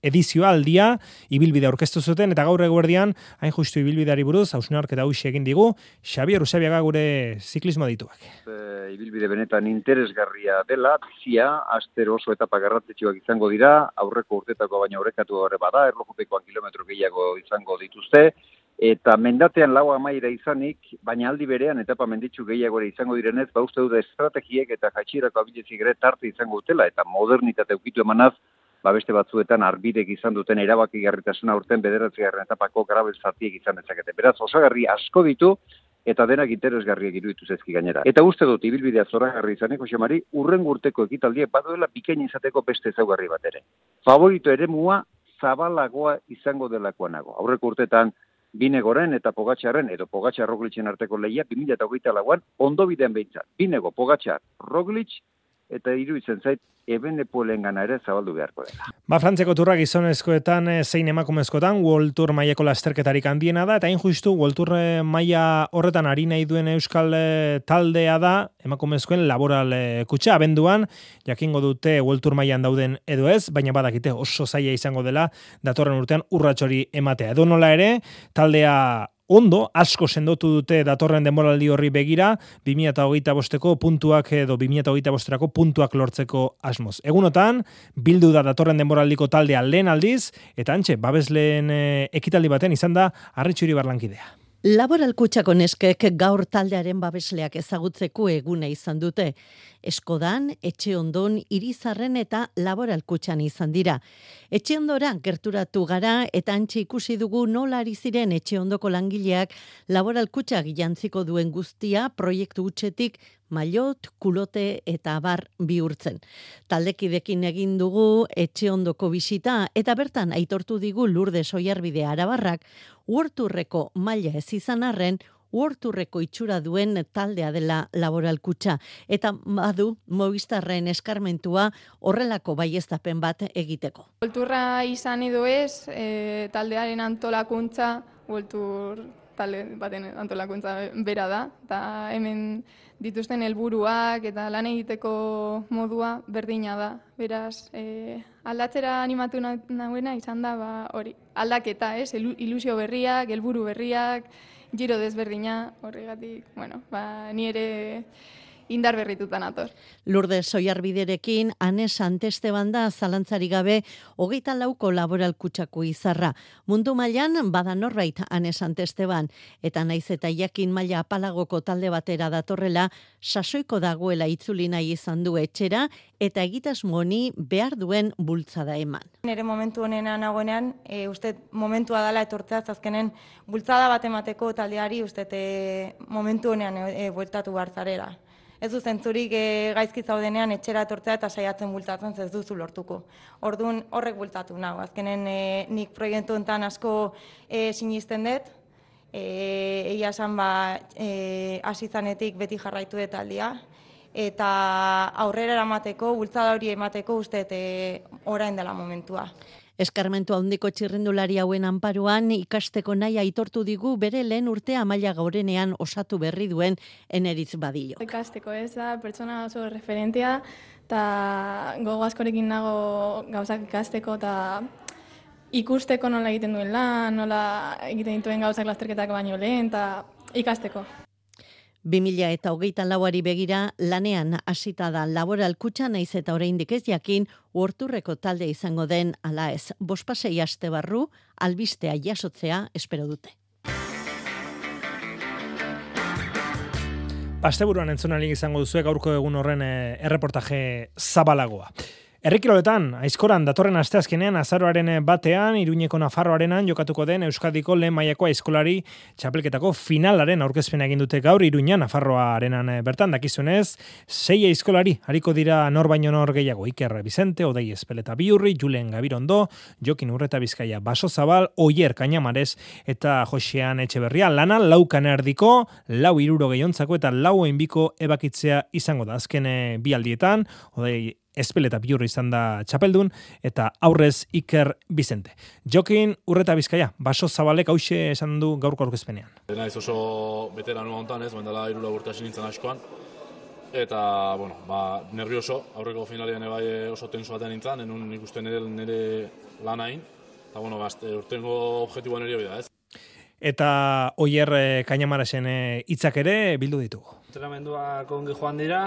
edizioa 0.05 0.51
aldia, 0.53 0.91
ibilbide 1.33 1.65
aurkeztu 1.71 2.03
zuten, 2.05 2.35
eta 2.37 2.45
gaur 2.45 2.61
eguerdian, 2.67 3.15
hain 3.41 3.55
justu 3.55 3.81
ibilbideari 3.81 4.27
buruz, 4.27 4.51
hausnark 4.53 4.93
eta 4.93 5.01
hausi 5.07 5.25
egin 5.31 5.47
digu, 5.47 5.71
Xabier 6.05 6.45
Usabiaga 6.45 6.83
gure 6.85 7.03
ziklismo 7.41 7.89
dituak. 7.89 8.21
E, 8.45 8.93
ibilbide 8.93 9.31
benetan 9.31 9.73
interesgarria 9.73 10.61
dela, 10.69 10.99
bizia, 11.01 11.49
aster 11.81 12.13
oso 12.13 12.37
etapa 12.37 12.61
garrantzitsuak 12.61 13.17
izango 13.23 13.49
dira, 13.49 13.89
aurreko 14.05 14.43
urtetako 14.43 14.85
baina 14.85 15.01
aurrekatu 15.01 15.41
horre 15.47 15.57
bada, 15.57 15.87
erlojupekoan 15.89 16.45
kilometro 16.45 16.85
gehiago 16.85 17.31
izango 17.41 17.81
dituzte, 17.81 18.27
eta 18.81 19.13
mendatean 19.17 19.75
lau 19.77 19.91
amaira 19.93 20.29
izanik, 20.33 20.95
baina 21.05 21.29
aldi 21.29 21.45
berean 21.45 21.79
etapa 21.79 22.07
menditzu 22.09 22.47
gehiago 22.47 22.79
ere 22.81 22.87
izango 22.89 23.13
direnez, 23.15 23.45
ba 23.53 23.61
uste 23.61 23.77
dut 23.77 23.93
estrategiek 23.99 24.71
eta 24.73 24.89
jatxirako 24.95 25.43
abilezik 25.43 25.83
ere 25.85 25.93
tarte 25.93 26.25
izango 26.27 26.63
dutela, 26.63 26.87
eta 26.89 27.05
modernitate 27.05 27.77
ukitu 27.77 28.01
emanaz, 28.01 28.33
ba 28.81 28.91
beste 28.95 29.13
batzuetan 29.13 29.61
arbidek 29.61 30.09
izan 30.09 30.33
duten 30.33 30.57
erabaki 30.57 31.03
garritasuna 31.03 31.55
urten 31.59 31.83
bederatzi 31.83 32.25
etapako 32.25 32.83
grabel 32.89 33.13
zatiek 33.21 33.61
izan 33.61 33.77
dezakete. 33.77 34.17
Beraz, 34.17 34.33
osagarri 34.41 34.87
asko 34.89 35.23
ditu, 35.29 35.51
eta 36.03 36.25
denak 36.25 36.49
interesgarriak 36.49 37.13
iruditu 37.21 37.45
zezki 37.45 37.77
gainera. 37.77 38.01
Eta 38.09 38.23
uste 38.25 38.49
dut, 38.49 38.65
ibilbidea 38.65 39.05
zoragarri 39.05 39.53
izaneko 39.59 39.85
xamari, 39.85 40.23
urren 40.33 40.65
urteko 40.65 41.05
ekitaldiek 41.05 41.51
baduela 41.53 41.85
bikain 41.93 42.25
izateko 42.25 42.65
beste 42.65 42.95
zaugarri 42.97 43.29
bat 43.29 43.45
ere. 43.45 43.61
Favorito 44.03 44.49
ere 44.49 44.65
mua 44.65 45.03
zabalagoa 45.39 46.17
izango 46.33 46.67
delakoanago. 46.69 47.37
Aurreko 47.37 47.75
urtetan, 47.75 48.11
binegoren 48.53 49.13
eta 49.13 49.31
pogatxarren, 49.31 49.89
edo 49.89 50.07
pogatxar 50.07 50.49
roglitzen 50.49 50.87
arteko 50.87 51.17
lehia, 51.17 51.45
2008 51.49 52.13
lauan, 52.15 52.43
ondo 52.57 52.87
bidean 52.87 53.13
behintzat. 53.13 53.47
Binego, 53.57 53.91
pogatxar, 53.91 54.41
roglitz, 54.59 55.21
eta 55.71 55.95
iruditzen 55.95 56.41
zait, 56.43 56.59
eben 56.89 57.19
epuelen 57.21 57.61
gana 57.63 57.83
ere 57.85 57.99
zabaldu 58.01 58.33
beharko 58.35 58.65
dela. 58.65 58.89
Ba, 59.09 59.19
frantzeko 59.21 59.53
turra 59.57 59.75
gizonezkoetan 59.79 60.67
eh, 60.71 60.77
zein 60.83 61.07
emakumezkoetan, 61.11 61.79
World 61.85 62.15
Tour 62.17 62.33
maiako 62.35 62.65
lasterketarik 62.67 63.27
handiena 63.29 63.65
da, 63.69 63.77
eta 63.79 63.87
hain 63.87 64.01
justu 64.01 64.33
World 64.37 64.57
Tour 64.57 64.73
eh, 64.77 65.03
maia 65.05 65.43
horretan 65.71 66.09
ari 66.09 66.25
nahi 66.29 66.47
duen 66.49 66.71
euskal 66.73 67.13
eh, 67.17 67.61
taldea 67.67 68.17
da, 68.21 68.33
emakumezkoen 68.65 69.27
laboral 69.29 69.73
kutsa, 70.09 70.35
abenduan, 70.35 70.87
jakingo 71.27 71.61
dute 71.63 71.99
World 72.01 72.25
Tour 72.25 72.35
maian 72.39 72.65
dauden 72.65 72.97
edo 73.07 73.29
ez, 73.31 73.45
baina 73.53 73.75
badakite 73.75 74.11
oso 74.11 74.47
zaila 74.49 74.75
izango 74.75 75.05
dela, 75.05 75.29
datorren 75.63 76.01
urtean 76.01 76.25
urratxori 76.33 76.87
ematea. 76.91 77.35
Edo 77.37 77.47
nola 77.47 77.71
ere, 77.77 77.91
taldea 78.37 78.75
ondo, 79.31 79.61
asko 79.73 80.09
sendotu 80.11 80.49
dute 80.57 80.81
datorren 80.87 81.23
denboraldi 81.23 81.69
horri 81.71 81.91
begira, 81.93 82.33
2008 82.67 83.35
bosteko 83.37 83.77
puntuak 83.79 84.33
edo 84.35 84.57
2008 84.59 85.15
bosterako 85.15 85.51
puntuak 85.55 85.95
lortzeko 85.95 86.43
asmoz. 86.67 86.99
Egunotan, 87.07 87.63
bildu 87.95 88.33
da 88.35 88.43
datorren 88.43 88.81
denboraldiko 88.81 89.29
taldea 89.31 89.63
lehen 89.63 89.91
aldiz, 89.91 90.33
eta 90.59 90.75
antxe, 90.75 90.99
babesleen 90.99 91.71
eh, 91.71 92.09
ekitaldi 92.21 92.51
baten 92.51 92.75
izan 92.75 92.97
da, 92.97 93.11
arritxuri 93.39 93.77
barlankidea. 93.77 94.40
Laboral 94.61 95.15
kutsako 95.17 95.55
neskek 95.57 96.03
gaur 96.21 96.43
taldearen 96.45 96.99
babesleak 97.01 97.55
ezagutzeko 97.57 98.27
eguna 98.29 98.67
izan 98.69 98.99
dute. 99.01 99.31
Eskodan, 99.81 100.51
etxe 100.61 100.93
ondon, 100.99 101.39
irizarren 101.49 102.19
eta 102.21 102.43
laboral 102.61 103.01
kutsan 103.01 103.41
izan 103.41 103.73
dira. 103.73 103.95
Etxe 104.53 104.77
ondora 104.77 105.15
gerturatu 105.17 105.87
gara 105.89 106.27
eta 106.31 106.53
antxe 106.53 106.83
ikusi 106.83 107.17
dugu 107.17 107.47
nola 107.49 107.79
ari 107.81 107.95
ziren 107.95 108.37
etxe 108.37 108.59
ondoko 108.61 108.93
langileak 108.93 109.57
laboral 109.89 110.29
kutsak 110.29 110.69
jantziko 110.77 111.23
duen 111.25 111.49
guztia 111.49 112.11
proiektu 112.13 112.69
utxetik 112.69 113.17
maillot, 113.51 114.09
kulote 114.19 114.81
eta 114.85 115.19
bar 115.19 115.45
bihurtzen. 115.59 116.19
Taldekidekin 116.67 117.43
egin 117.51 117.77
dugu 117.77 118.25
etxe 118.35 118.71
ondoko 118.71 119.11
bisita 119.13 119.67
eta 119.75 119.95
bertan 119.95 120.33
aitortu 120.33 120.79
digu 120.79 121.07
lurde 121.07 121.43
soiarbide 121.43 122.05
arabarrak 122.05 122.65
uorturreko 123.07 123.91
maila 123.95 124.33
ez 124.39 124.47
izan 124.53 124.83
arren 124.83 125.19
uorturreko 125.51 126.21
itxura 126.23 126.59
duen 126.63 126.95
taldea 127.13 127.51
dela 127.51 127.81
laboralkutxa 127.93 128.77
eta 129.07 129.33
badu 129.43 129.95
movistarren 130.07 130.87
eskarmentua 130.87 131.69
horrelako 131.99 132.55
baiestapen 132.55 133.19
bat 133.19 133.43
egiteko. 133.53 134.07
Uorturra 134.23 134.83
izan 134.87 135.23
edo 135.27 135.45
ez, 135.45 135.87
e, 135.91 136.47
taldearen 136.53 137.03
antolakuntza, 137.03 137.97
uortur 138.31 139.03
talde 139.41 139.65
baten 139.81 140.07
antolakuntza 140.23 140.77
bera 141.05 141.27
da, 141.31 141.41
eta 141.65 141.81
hemen 142.15 142.61
dituzten 143.01 143.41
helburuak 143.41 144.27
eta 144.29 144.45
lan 144.53 144.69
egiteko 144.69 145.11
modua 145.73 146.11
berdina 146.27 146.77
da. 146.77 146.91
Beraz, 147.17 147.69
e, 147.73 148.21
aldatzera 148.45 148.99
animatu 149.01 149.41
nahuena 149.41 150.15
izan 150.17 150.45
da 150.45 150.55
ba, 150.59 150.71
hori. 150.93 151.15
Aldaketa, 151.33 151.95
ez? 151.97 152.11
Ilusio 152.13 152.75
berriak, 152.77 153.31
helburu 153.33 153.65
berriak, 153.69 154.29
giro 154.77 154.97
desberdina, 155.01 155.73
horregatik, 155.81 156.45
bueno, 156.55 156.81
ba, 156.91 157.31
ni 157.33 157.47
ere 157.49 157.65
indar 158.71 158.95
berritutan 158.95 159.43
ator. 159.43 159.69
Lourdes 160.05 160.47
Soiarbiderekin 160.47 161.51
Anes 161.59 161.99
Antesteban 162.01 162.71
da 162.71 162.87
zalantzari 162.91 163.49
gabe 163.51 163.81
hogeita 164.15 164.55
lauko 164.55 164.91
laboral 164.91 165.35
kutsako 165.35 165.83
izarra. 165.83 166.33
Mundu 166.65 166.95
mailan 166.95 167.51
bada 167.51 167.75
norbait 167.75 168.23
Anes 168.29 168.61
Antesteban 168.61 169.29
eta 169.61 169.83
naiz 169.83 170.07
eta 170.11 170.31
jakin 170.31 170.71
maila 170.71 171.03
apalagoko 171.03 171.61
talde 171.61 171.91
batera 171.91 172.29
datorrela 172.29 172.89
sasoiko 173.21 173.79
dagoela 173.79 174.27
itzuli 174.27 174.67
nahi 174.71 174.93
izan 174.95 175.23
du 175.23 175.35
etxera 175.37 175.87
eta 176.21 176.43
egitasmoni 176.45 177.33
behar 177.35 177.75
duen 177.77 178.11
bultzada 178.17 178.77
eman. 178.77 179.05
Nere 179.27 179.43
momentu 179.43 179.85
honenan 179.85 180.21
nagoenean, 180.21 180.73
e, 180.85 181.07
uste 181.09 181.35
momentua 181.51 182.03
dela 182.05 182.21
etortzea 182.27 182.63
azkenen 182.73 183.11
bultzada 183.47 183.87
bat 183.89 184.05
emateko 184.05 184.53
taldeari 184.53 185.01
uste 185.03 185.27
e, 185.31 185.95
momentu 186.07 186.53
honean 186.53 186.77
e, 186.77 187.07
e, 187.07 187.09
bueltatu 187.09 187.57
hartzarera 187.57 188.11
ez 188.61 188.69
du 188.71 188.79
zentzurik 188.79 189.33
e, 189.33 189.43
gaizki 189.73 190.03
zaudenean 190.05 190.53
etxera 190.53 190.85
etortzea 190.85 191.17
eta 191.17 191.29
saiatzen 191.29 191.71
bultatzen 191.73 192.13
ez 192.21 192.29
duzu 192.31 192.55
lortuko. 192.55 193.01
Orduan 193.41 193.81
horrek 193.89 194.17
bultatu 194.19 194.57
nago. 194.57 194.83
Azkenen 194.85 195.25
e, 195.27 195.39
nik 195.69 195.95
proiektu 195.97 196.37
enten 196.37 196.63
asko 196.69 196.93
e, 197.49 197.71
sinisten 197.73 198.29
dut, 198.29 198.51
e, 199.11 199.23
egia 199.95 200.13
esan 200.13 200.37
ba, 200.37 200.51
e, 200.95 201.59
asizanetik 201.73 202.37
beti 202.37 202.61
jarraitu 202.61 203.01
dut 203.01 203.17
aldia, 203.17 203.55
eta 204.13 204.51
aurrera 205.25 205.57
eramateko, 205.57 206.13
bultzada 206.19 206.53
hori 206.53 206.69
emateko 206.75 207.17
uste 207.17 207.45
e, 207.49 207.63
orain 208.25 208.55
dela 208.55 208.73
momentua. 208.77 209.25
Eskarmentu 209.81 210.35
handiko 210.37 210.69
txirrendulari 210.69 211.39
hauen 211.41 211.63
anparuan 211.65 212.27
ikasteko 212.35 212.93
nahi 212.93 213.15
aitortu 213.17 213.63
digu 213.65 213.95
bere 213.97 214.21
lehen 214.21 214.49
urtea 214.51 214.83
maila 214.85 215.15
gaurenean 215.17 215.73
osatu 215.81 216.19
berri 216.21 216.45
duen 216.51 216.77
eneritz 217.09 217.55
badillo. 217.57 217.97
Ikasteko 218.05 218.53
ez 218.53 218.75
da, 218.75 218.93
pertsona 219.01 219.39
oso 219.47 219.65
referentia, 219.73 220.35
eta 220.85 221.01
gogo 221.81 222.05
askorekin 222.05 222.51
nago 222.51 223.25
gauzak 223.33 223.65
ikasteko, 223.65 224.19
eta 224.21 224.33
ikusteko 225.63 226.13
nola 226.13 226.29
egiten 226.29 226.53
duen 226.53 226.69
lan, 226.75 227.17
nola 227.17 227.43
egiten 227.89 228.21
dituen 228.21 228.45
gauzak 228.45 228.69
lasterketak 228.69 229.09
baino 229.09 229.39
lehen, 229.41 229.73
eta 229.73 230.03
ikasteko. 230.37 230.85
2000 231.83 232.31
eta 232.33 232.51
hogeita 232.53 232.85
lauari 232.85 233.21
begira 233.21 233.73
lanean 233.77 234.37
hasita 234.45 234.91
da 234.91 235.05
laboral 235.05 235.57
kutsa 235.57 235.89
naiz 235.89 236.13
eta 236.15 236.33
oraindik 236.33 236.71
ez 236.71 236.83
jakin 236.85 237.27
urturreko 237.53 238.15
talde 238.15 238.45
izango 238.45 238.87
den 238.87 239.15
ala 239.23 239.51
ez. 239.51 239.73
Bospasei 239.79 240.39
aste 240.41 240.69
barru 240.69 241.07
albistea 241.37 241.95
jasotzea 241.97 242.67
espero 242.73 243.07
dute. 243.07 243.33
Asteburuan 247.41 247.89
entzunalik 247.89 248.35
izango 248.35 248.59
duzuek 248.61 248.85
gaurko 248.85 249.15
egun 249.17 249.35
horren 249.39 249.63
eh, 249.65 249.97
erreportaje 250.05 250.91
zabalagoa. 250.99 251.71
Errikiroletan, 252.21 252.83
aizkoran 253.01 253.47
datorren 253.47 253.79
asteazkenean 253.79 254.35
azaroaren 254.37 254.91
batean, 255.01 255.55
iruñeko 255.57 255.97
nafarroarenan 255.97 256.67
jokatuko 256.69 257.07
den 257.09 257.23
Euskadiko 257.25 257.73
lehen 257.73 257.95
maiako 257.97 258.27
aizkolari 258.27 258.75
txapelketako 259.17 259.71
finalaren 259.73 260.43
aurkezpena 260.45 260.85
egin 260.85 260.99
dute 261.01 261.17
gaur 261.25 261.41
iruña 261.41 261.79
nafarroarenan. 261.81 262.69
Bertan 262.85 263.15
dakizunez, 263.17 263.73
sei 264.05 264.45
aizkolari 264.45 264.99
hariko 265.09 265.33
dira 265.33 265.63
nor 265.73 265.89
baino 265.89 266.11
nor 266.13 266.29
gehiago. 266.35 266.67
Iker 266.69 266.93
Vicente, 267.01 267.47
Odei 267.47 267.71
Espeleta 267.73 268.13
Biurri, 268.13 268.53
Julen 268.53 268.91
Gabirondo, 268.93 269.47
Jokin 269.81 270.11
Urreta 270.13 270.37
Bizkaia 270.37 270.79
Baso 270.79 271.09
Zabal, 271.09 271.49
Oier 271.57 271.95
Kainamares 271.97 272.53
eta 272.85 273.23
Josean 273.31 273.81
Etxeberria. 273.81 274.29
Lana 274.29 274.59
laukan 274.61 275.09
erdiko, 275.09 275.65
lau 275.87 276.13
iruro 276.21 276.53
gehiontzako 276.53 277.01
eta 277.01 277.09
lau 277.09 277.47
enbiko 277.49 277.95
ebakitzea 277.97 278.67
izango 278.77 279.09
da. 279.09 279.17
Azken 279.17 279.49
bi 279.81 279.97
aldietan, 279.97 280.45
Odei 280.77 281.15
espel 281.35 281.67
eta 281.69 281.79
biurri 281.79 282.09
izan 282.09 282.29
da 282.31 282.63
txapeldun, 282.67 283.11
eta 283.43 283.69
aurrez 283.81 284.27
Iker 284.35 284.75
Bizente. 284.89 285.35
Jokin, 285.65 286.15
urreta 286.27 286.55
bizkaia, 286.55 286.91
baso 286.97 287.29
zabalek 287.29 287.69
hause 287.69 288.11
esan 288.11 288.39
du 288.39 288.55
gaurko 288.61 288.85
aurkezpenean. 288.85 289.29
Dena 289.47 289.67
ez 289.67 289.75
oso 289.77 290.51
betera 290.55 290.83
nua 290.83 290.99
hontan 290.99 291.23
ez, 291.23 291.33
bendela 291.35 291.69
irula 291.71 291.91
urtasin 291.93 292.27
nintzen 292.27 292.47
askoan, 292.47 292.81
eta, 293.73 294.01
bueno, 294.35 294.57
ba, 294.67 295.01
nervioso, 295.13 295.61
aurreko 295.75 296.05
finalian 296.05 296.43
ebai 296.43 296.65
oso 296.91 297.07
tenso 297.09 297.37
batean 297.37 297.55
nintzen, 297.55 297.85
enun 297.85 298.11
ikusten 298.19 298.45
nire, 298.45 298.59
nire 298.67 298.99
lanain, 299.63 300.03
eta, 300.49 300.59
bueno, 300.59 300.79
ba, 300.81 300.91
urtengo 301.15 301.55
objetiboan 301.85 302.27
ere 302.27 302.43
da, 302.43 302.59
ez. 302.59 302.67
Eta 303.41 304.13
oier 304.21 304.51
eh, 304.53 304.83
kainamarasen 304.85 305.47
eh, 305.49 305.83
hitzak 305.89 306.19
ere 306.21 306.35
bildu 306.61 306.77
ditugu. 306.83 307.15
Entrenamenduak 307.31 308.11
ongi 308.13 308.35
joan 308.37 308.59
dira, 308.61 308.83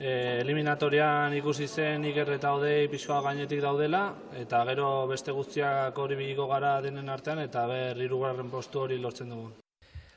e, 0.00 0.40
eliminatorian 0.40 1.34
ikusi 1.38 1.68
zen 1.68 2.04
Iker 2.10 2.34
eta 2.36 2.54
Odei 2.56 2.88
pixkoa 2.92 3.20
gainetik 3.24 3.60
daudela 3.62 4.06
eta 4.40 4.64
gero 4.70 5.06
beste 5.10 5.32
guztiak 5.32 5.98
hori 5.98 6.16
biliko 6.16 6.46
gara 6.50 6.80
denen 6.82 7.08
artean 7.08 7.42
eta 7.44 7.66
ber 7.70 8.00
hirugarren 8.00 8.50
postu 8.50 8.86
hori 8.86 8.98
lortzen 8.98 9.30
dugu. 9.30 9.52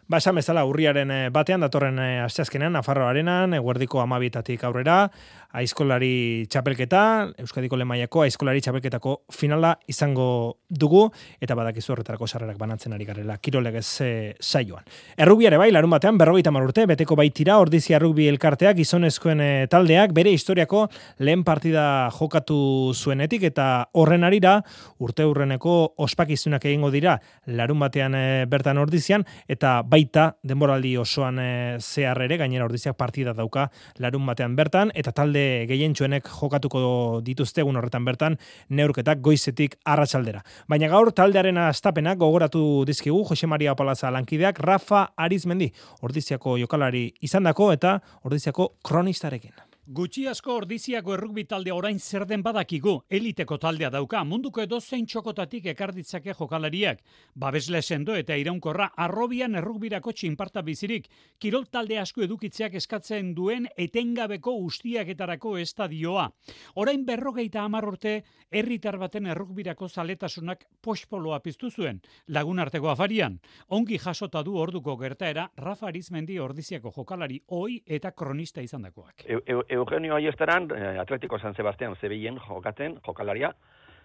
Ba, 0.08 0.22
esan 0.22 0.38
bezala, 0.40 0.62
urriaren 0.64 1.10
eh, 1.12 1.24
batean, 1.36 1.66
datorren 1.66 1.98
e, 2.00 2.22
asteazkenean, 2.24 2.78
Nafarro 2.78 3.10
Arenan, 3.10 3.52
eguerdiko 3.58 4.00
amabitatik 4.00 4.62
aurrera, 4.64 5.10
aizkolari 5.56 6.46
txapelketa, 6.52 7.02
Euskadiko 7.40 7.78
lemaiako 7.80 8.24
aizkolari 8.26 8.62
txapelketako 8.62 9.14
finala 9.32 9.76
izango 9.88 10.58
dugu, 10.70 11.06
eta 11.42 11.56
badakizu 11.56 11.94
horretarako 11.94 12.28
sarrerak 12.28 12.58
banatzen 12.60 12.94
ari 12.94 13.08
garela, 13.08 13.38
kirolegez 13.38 13.86
e, 14.04 14.10
saioan. 14.42 14.84
Errubiare 15.18 15.60
bai, 15.62 15.70
larun 15.72 15.94
batean, 15.94 16.18
berrogeita 16.18 16.52
urte, 16.52 16.86
beteko 16.86 17.16
baitira, 17.16 17.58
ordizia 17.60 17.98
errubi 17.98 18.28
elkarteak, 18.28 18.76
gizonezkoen 18.78 19.68
taldeak, 19.70 20.14
bere 20.14 20.32
historiako 20.32 20.88
lehen 21.20 21.44
partida 21.44 22.10
jokatu 22.12 22.94
zuenetik, 22.94 23.44
eta 23.44 23.90
horren 23.94 24.24
arira, 24.24 24.62
urte 25.00 25.24
hurreneko 25.24 25.94
ospakizunak 25.98 26.66
egingo 26.66 26.92
dira, 26.92 27.20
larun 27.46 27.80
batean 27.80 28.18
bertan 28.50 28.78
ordizian, 28.78 29.26
eta 29.48 29.82
baita 29.88 30.32
denboraldi 30.44 30.96
osoan 30.98 31.40
e, 31.40 31.50
zehar 31.80 32.22
ere 32.26 32.38
gainera 32.42 32.66
ordiziak 32.66 32.98
partida 32.98 33.34
dauka 33.38 33.68
larun 34.04 34.26
batean 34.28 34.56
bertan 34.58 34.92
eta 34.96 35.14
talde 35.16 35.37
gehientsuenek 35.70 36.30
jokatuko 36.40 36.82
dituzte 37.26 37.62
egun 37.64 37.80
horretan 37.80 38.06
bertan 38.08 38.38
neurketak 38.70 39.22
goizetik 39.22 39.78
arratsaldera. 39.86 40.44
Baina 40.70 40.90
gaur 40.92 41.12
taldearen 41.12 41.58
astapenak 41.68 42.20
gogoratu 42.22 42.64
dizkigu 42.88 43.24
Jose 43.30 43.48
Maria 43.48 43.76
Palaza 43.76 44.12
lankideak 44.12 44.60
Rafa 44.60 45.08
Arizmendi 45.18 45.72
ordiziako 46.02 46.58
jokalari 46.58 47.08
izandako 47.22 47.72
eta 47.76 48.00
ordiziako 48.24 48.74
kronistarekin. 48.84 49.67
Gutxi 49.88 50.26
asko 50.28 50.52
ordiziako 50.60 51.14
errugbi 51.16 51.46
talde 51.48 51.72
orain 51.72 51.96
zer 52.04 52.26
den 52.28 52.42
badakigu, 52.44 52.98
eliteko 53.08 53.56
taldea 53.58 53.88
dauka, 53.90 54.20
munduko 54.28 54.60
edo 54.60 54.82
zein 54.82 55.06
txokotatik 55.08 55.70
ekarditzake 55.72 56.34
jokalariak. 56.36 57.00
Babesle 57.40 57.80
sendo 57.82 58.18
eta 58.20 58.36
iraunkorra 58.36 58.90
arrobian 59.06 59.56
errugbirako 59.56 60.12
txinparta 60.12 60.60
bizirik, 60.68 61.08
kirol 61.40 61.70
talde 61.72 62.02
asko 62.02 62.26
edukitzeak 62.26 62.76
eskatzen 62.76 63.30
duen 63.38 63.70
etengabeko 63.78 64.58
ustiaketarako 64.66 65.54
estadioa. 65.62 66.28
Orain 66.76 67.06
berrogeita 67.08 67.64
amar 67.64 67.88
urte, 67.88 68.18
herritar 68.52 69.00
baten 69.00 69.32
errugbirako 69.32 69.88
zaletasunak 69.88 70.68
pospoloa 70.84 71.40
piztu 71.40 71.72
zuen, 71.72 72.02
lagun 72.28 72.60
arteko 72.60 72.92
afarian. 72.92 73.40
Ongi 73.70 74.04
jasota 74.04 74.44
du 74.44 74.60
orduko 74.60 74.98
gertaera, 75.00 75.48
Rafa 75.56 75.88
Arizmendi 75.88 76.40
ordiziako 76.44 76.92
jokalari 76.92 77.40
oi 77.48 77.80
eta 77.86 78.12
kronista 78.12 78.60
izandakoak. 78.60 79.24
E, 79.24 79.40
e, 79.48 79.77
Eugenio 79.78 80.16
Aiestaran, 80.16 80.70
eh, 80.76 80.98
Atletico 81.00 81.40
San 81.40 81.56
Sebastián 81.56 81.96
Zebilen 81.96 82.38
jokatzen, 82.38 83.00
jokalaria, 83.06 83.54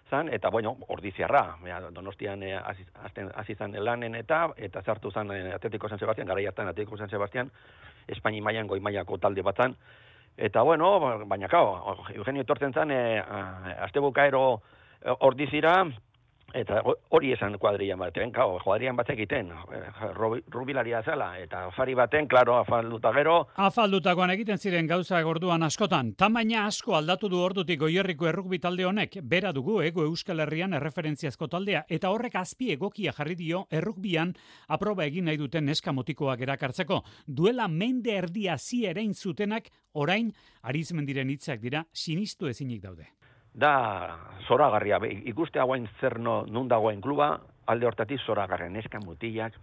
zan, 0.09 0.29
eta 0.29 0.49
bueno, 0.49 0.77
ordiziarra, 0.87 1.57
donostian 1.91 2.43
e, 2.43 2.53
hasi 2.55 3.55
zan 3.55 3.73
lanen 3.83 4.15
eta, 4.15 4.47
eta 4.57 4.81
zartu 4.81 5.11
zan 5.11 5.31
e, 5.31 5.53
Atletiko 5.55 5.89
San 5.89 5.99
Sebastian, 5.99 6.27
gara 6.27 6.41
hartan 6.47 6.69
Atletiko 6.69 6.97
San 6.97 7.09
Sebastian, 7.09 7.51
Espaini 8.07 8.41
mailan 8.41 8.67
goi 8.67 8.79
mailako 8.79 9.17
talde 9.17 9.41
batzan, 9.41 9.75
eta 10.37 10.61
bueno, 10.61 10.91
baina 11.25 11.47
kao, 11.47 11.95
Eugenio 12.13 12.43
etortzen 12.43 12.73
zan, 12.73 12.91
e, 12.91 13.19
azte 13.87 14.03
bukaero 14.03 14.61
ordizira, 15.19 15.83
Eta 16.53 16.83
hori 16.85 17.31
esan 17.33 17.55
kuadrian 17.57 17.97
baten, 17.97 18.29
kau, 18.31 18.59
kuadrian 18.61 18.95
bat 18.95 19.09
egiten, 19.09 19.49
eh, 19.73 20.09
rubilaria 20.53 21.01
zela, 21.01 21.31
eta 21.41 21.65
afari 21.69 21.95
baten, 21.97 22.27
klaro, 22.27 22.59
afalduta 22.59 23.11
gero. 23.15 23.47
Afaldutakoan 23.55 24.29
egiten 24.35 24.61
ziren 24.61 24.87
gauza 24.87 25.21
gorduan 25.25 25.63
askotan, 25.63 26.13
tamaina 26.13 26.67
asko 26.67 26.95
aldatu 26.95 27.29
du 27.29 27.39
ordutik 27.41 27.79
goierriko 27.79 28.27
errukbi 28.29 28.59
talde 28.59 28.85
honek, 28.85 29.17
bera 29.23 29.51
dugu 29.51 29.81
ego 29.81 30.05
euskal 30.05 30.45
herrian 30.45 30.73
erreferentziazko 30.73 31.47
taldea, 31.47 31.85
eta 31.89 32.13
horrek 32.13 32.35
azpi 32.35 32.71
egokia 32.77 33.15
jarri 33.17 33.35
dio 33.35 33.65
errukbian 33.71 34.35
aproba 34.67 35.05
egin 35.05 35.25
nahi 35.25 35.37
duten 35.37 35.65
neska 35.65 35.91
motikoak 35.91 36.45
erakartzeko. 36.45 37.01
Duela 37.25 37.67
mende 37.67 38.13
erdia 38.13 38.59
zi 38.59 38.85
erein 38.85 39.15
zutenak, 39.15 39.71
orain, 39.93 40.31
arizmendiren 40.61 41.29
hitzak 41.29 41.59
dira, 41.61 41.85
sinistu 41.93 42.47
ezinik 42.47 42.81
daude 42.83 43.09
da 43.53 44.17
zoragarria, 44.47 44.99
ikuste 45.29 45.61
hauen 45.61 45.87
zer 46.01 46.19
no, 46.19 46.43
nun 46.49 46.67
dagoen 46.67 47.01
kluba, 47.01 47.37
alde 47.69 47.87
hortatik 47.87 48.21
zoragarren 48.25 48.75
eskan 48.75 49.05
mutilak, 49.05 49.55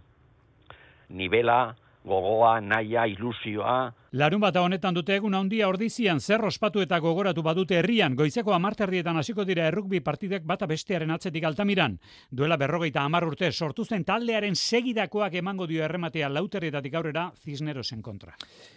nivela, 1.09 1.75
gogoa, 2.07 2.59
naia, 2.61 3.05
ilusioa. 3.07 3.91
Larun 4.11 4.41
bat 4.43 4.57
honetan 4.59 4.91
dute 4.91 5.13
egun 5.15 5.37
handia 5.37 5.69
ordizian 5.71 6.17
zer 6.19 6.41
ospatu 6.43 6.81
eta 6.83 6.97
gogoratu 6.99 7.39
badute 7.45 7.77
herrian, 7.79 8.11
goizeko 8.19 8.51
amarterdietan 8.51 9.15
hasiko 9.15 9.45
dira 9.47 9.69
errukbi 9.69 10.01
partidek 10.03 10.43
bata 10.43 10.67
bestearen 10.67 11.13
atzetik 11.15 11.45
altamiran. 11.47 11.95
Duela 12.29 12.57
berrogeita 12.59 13.05
amar 13.07 13.23
urte 13.23 13.47
sortu 13.53 13.85
zen 13.85 14.03
taldearen 14.03 14.57
segidakoak 14.59 15.37
emango 15.39 15.63
dio 15.69 15.85
errematea 15.85 16.27
lauterrietatik 16.27 16.97
aurrera 16.99 17.29
Cisnerosen 17.45 18.01
kontra. 18.01 18.35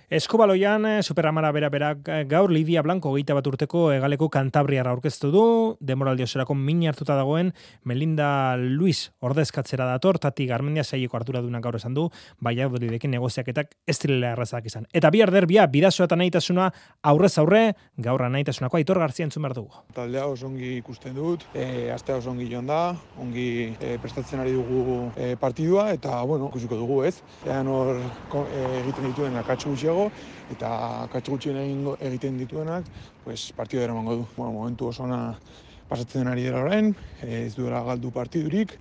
Eskobaloian, 0.09 0.87
eh, 0.87 1.03
superamara 1.03 1.51
bera 1.51 1.69
bera 1.69 1.95
gaur 2.31 2.53
Lidia 2.53 2.83
Blanco 2.83 3.13
geita 3.17 3.35
bat 3.35 3.47
urteko 3.51 3.91
egaleko 3.91 4.29
kantabriara 4.29 4.93
aurkeztu 4.93 5.33
du, 5.33 5.77
demoraldi 5.81 6.23
oserako 6.23 6.55
min 6.55 6.87
hartuta 6.87 7.17
dagoen 7.17 7.53
Melinda 7.83 8.57
Luis 8.57 9.11
ordezkatzera 9.19 9.85
dator, 9.85 10.21
tati 10.21 10.47
garmendia 10.47 10.85
saieko 10.85 11.17
hartura 11.17 11.43
duna 11.43 11.59
gaur 11.59 11.75
esan 11.75 11.93
du, 11.93 12.09
baina 12.39 12.71
negoziaketak 12.71 13.75
ez 13.85 13.99
direla 13.99 14.31
errazak 14.31 14.67
izan. 14.67 14.87
Eta 14.93 15.11
bihar 15.25 15.33
derbia, 15.33 15.67
bidazo 15.67 16.05
eta 16.05 16.17
nahitasuna 16.17 16.69
aurrez 17.03 17.39
aurre, 17.39 17.75
gaurra 17.97 18.29
nahitasunako 18.29 18.77
aitor 18.77 18.99
garzia 19.01 19.25
entzun 19.25 19.43
behar 19.43 19.55
dugu. 19.57 19.71
Taldea 19.95 20.27
oso 20.27 20.47
ongi 20.47 20.77
ikusten 20.77 21.15
dut, 21.15 21.47
e, 21.55 21.91
astea 21.91 22.19
oso 22.19 22.31
ongi 22.31 22.49
joan 22.51 22.67
da, 22.67 22.95
ongi 23.21 23.75
e, 23.81 23.97
prestatzen 24.03 24.41
ari 24.41 24.53
dugu 24.53 25.11
e, 25.17 25.35
partidua, 25.41 25.91
eta, 25.95 26.23
bueno, 26.29 26.51
ikusiko 26.53 26.77
dugu 26.77 27.03
ez. 27.09 27.23
Ean 27.47 27.69
hor 27.69 27.97
e, 27.97 28.63
egiten 28.83 29.09
dituen 29.09 29.37
akatsu 29.41 29.73
gutxiago, 29.73 30.11
eta 30.53 30.71
akatsu 31.07 31.37
gutxien 31.37 31.61
egiten 32.01 32.39
dituenak, 32.39 32.85
pues, 33.25 33.53
partidua 33.57 33.89
ere 33.89 33.95
du. 33.95 34.27
Bueno, 34.37 34.53
momentu 34.53 34.89
oso 34.89 35.05
ona 35.05 35.39
pasatzen 35.89 36.29
ari 36.29 36.45
dira 36.45 36.61
orain, 36.61 36.95
ez 37.23 37.55
duela 37.57 37.83
galdu 37.85 38.11
partidurik, 38.11 38.77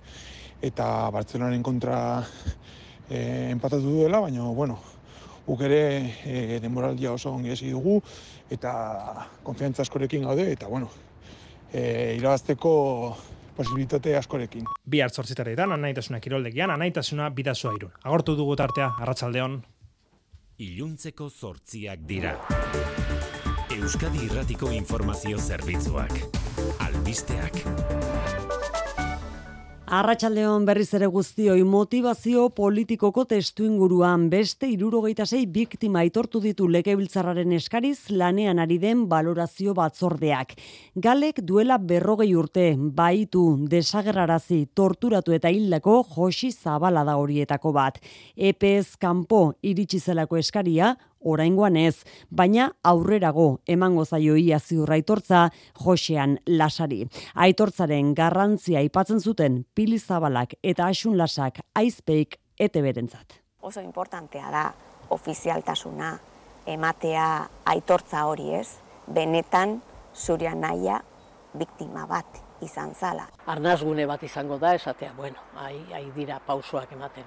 eta 0.62 1.08
Bartzelonaren 1.12 1.62
kontra 1.62 2.24
e, 3.08 3.50
empatatu 3.52 4.00
duela, 4.00 4.20
baina, 4.20 4.44
bueno, 4.52 4.78
guk 5.46 5.60
ere 5.66 5.80
e, 6.24 6.58
denboraldia 6.62 7.12
oso 7.12 7.34
ongi 7.34 7.52
esi 7.52 7.70
dugu, 7.70 8.00
eta 8.50 8.72
konfiantza 9.44 9.84
askorekin 9.84 10.24
gaude, 10.24 10.50
eta, 10.52 10.68
bueno, 10.68 10.90
e, 11.72 12.14
irabazteko 12.18 12.72
posibilitate 13.56 14.16
askorekin. 14.18 14.66
Bi 14.84 15.00
hartzortzitaretan, 15.04 15.72
anaitasuna 15.76 16.20
kiroldegian, 16.20 16.72
anaitasuna 16.74 17.30
bidazua 17.30 17.74
irun. 17.76 17.92
Agortu 18.02 18.36
dugu 18.38 18.56
tartea, 18.58 18.90
arratsaldeon. 19.00 19.60
Iluntzeko 20.64 21.28
zortziak 21.30 22.06
dira. 22.08 22.36
Euskadi 23.74 24.22
Irratiko 24.28 24.70
Informazio 24.72 25.38
Zerbitzuak. 25.38 26.18
Albisteak. 26.86 28.43
Arratxaldeon 29.94 30.64
berriz 30.66 30.88
ere 30.96 31.06
guztioi 31.06 31.60
motivazio 31.70 32.48
politikoko 32.56 33.22
testu 33.30 33.62
inguruan 33.68 34.24
beste 34.32 34.66
irurogeita 34.66 35.22
zei 35.22 35.44
biktima 35.46 36.00
aitortu 36.00 36.40
ditu 36.42 36.66
legebiltzarraren 36.66 37.52
eskariz 37.54 38.10
lanean 38.10 38.58
ari 38.58 38.80
den 38.82 39.04
balorazio 39.12 39.70
batzordeak. 39.78 40.56
Galek 41.06 41.38
duela 41.46 41.78
berrogei 41.78 42.32
urte 42.34 42.66
baitu 42.74 43.44
desagerrarazi 43.70 44.64
torturatu 44.74 45.36
eta 45.38 45.54
hildako 45.54 46.00
josi 46.16 46.50
zabala 46.50 47.04
da 47.06 47.14
horietako 47.20 47.70
bat. 47.78 48.02
EPS 48.34 48.96
kanpo 48.98 49.44
iritsi 49.62 50.02
zelako 50.02 50.42
eskaria 50.42 50.96
oraingoan 51.24 51.76
ez, 51.76 52.04
baina 52.30 52.70
aurrerago 52.84 53.60
emango 53.66 54.04
zaio 54.04 54.36
ia 54.36 54.60
ziurra 54.60 54.94
aitortza 54.94 55.48
Josean 55.84 56.38
Lasari. 56.46 57.04
Aitortzaren 57.34 58.14
garrantzia 58.14 58.78
aipatzen 58.78 59.20
zuten 59.20 59.64
Pili 59.74 59.98
Zabalak 59.98 60.54
eta 60.62 60.86
Asun 60.86 61.18
Lasak 61.18 61.60
aizpeik 61.74 62.38
ete 62.58 62.82
berentzat. 62.82 63.40
Oso 63.60 63.80
importantea 63.80 64.50
da 64.50 64.64
ofizialtasuna 65.10 66.14
ematea 66.66 67.26
aitortza 67.64 68.24
hori 68.26 68.54
ez, 68.54 68.68
benetan 69.06 69.80
zuria 70.14 70.54
naia 70.54 71.00
biktima 71.54 72.06
bat 72.06 72.40
izan 72.64 72.94
zala. 72.94 73.26
Arnazgune 73.46 74.06
bat 74.06 74.22
izango 74.22 74.58
da 74.58 74.74
esatea, 74.74 75.12
bueno, 75.16 75.40
ai, 75.56 76.10
dira 76.16 76.40
pausoak 76.46 76.92
ematen. 76.92 77.24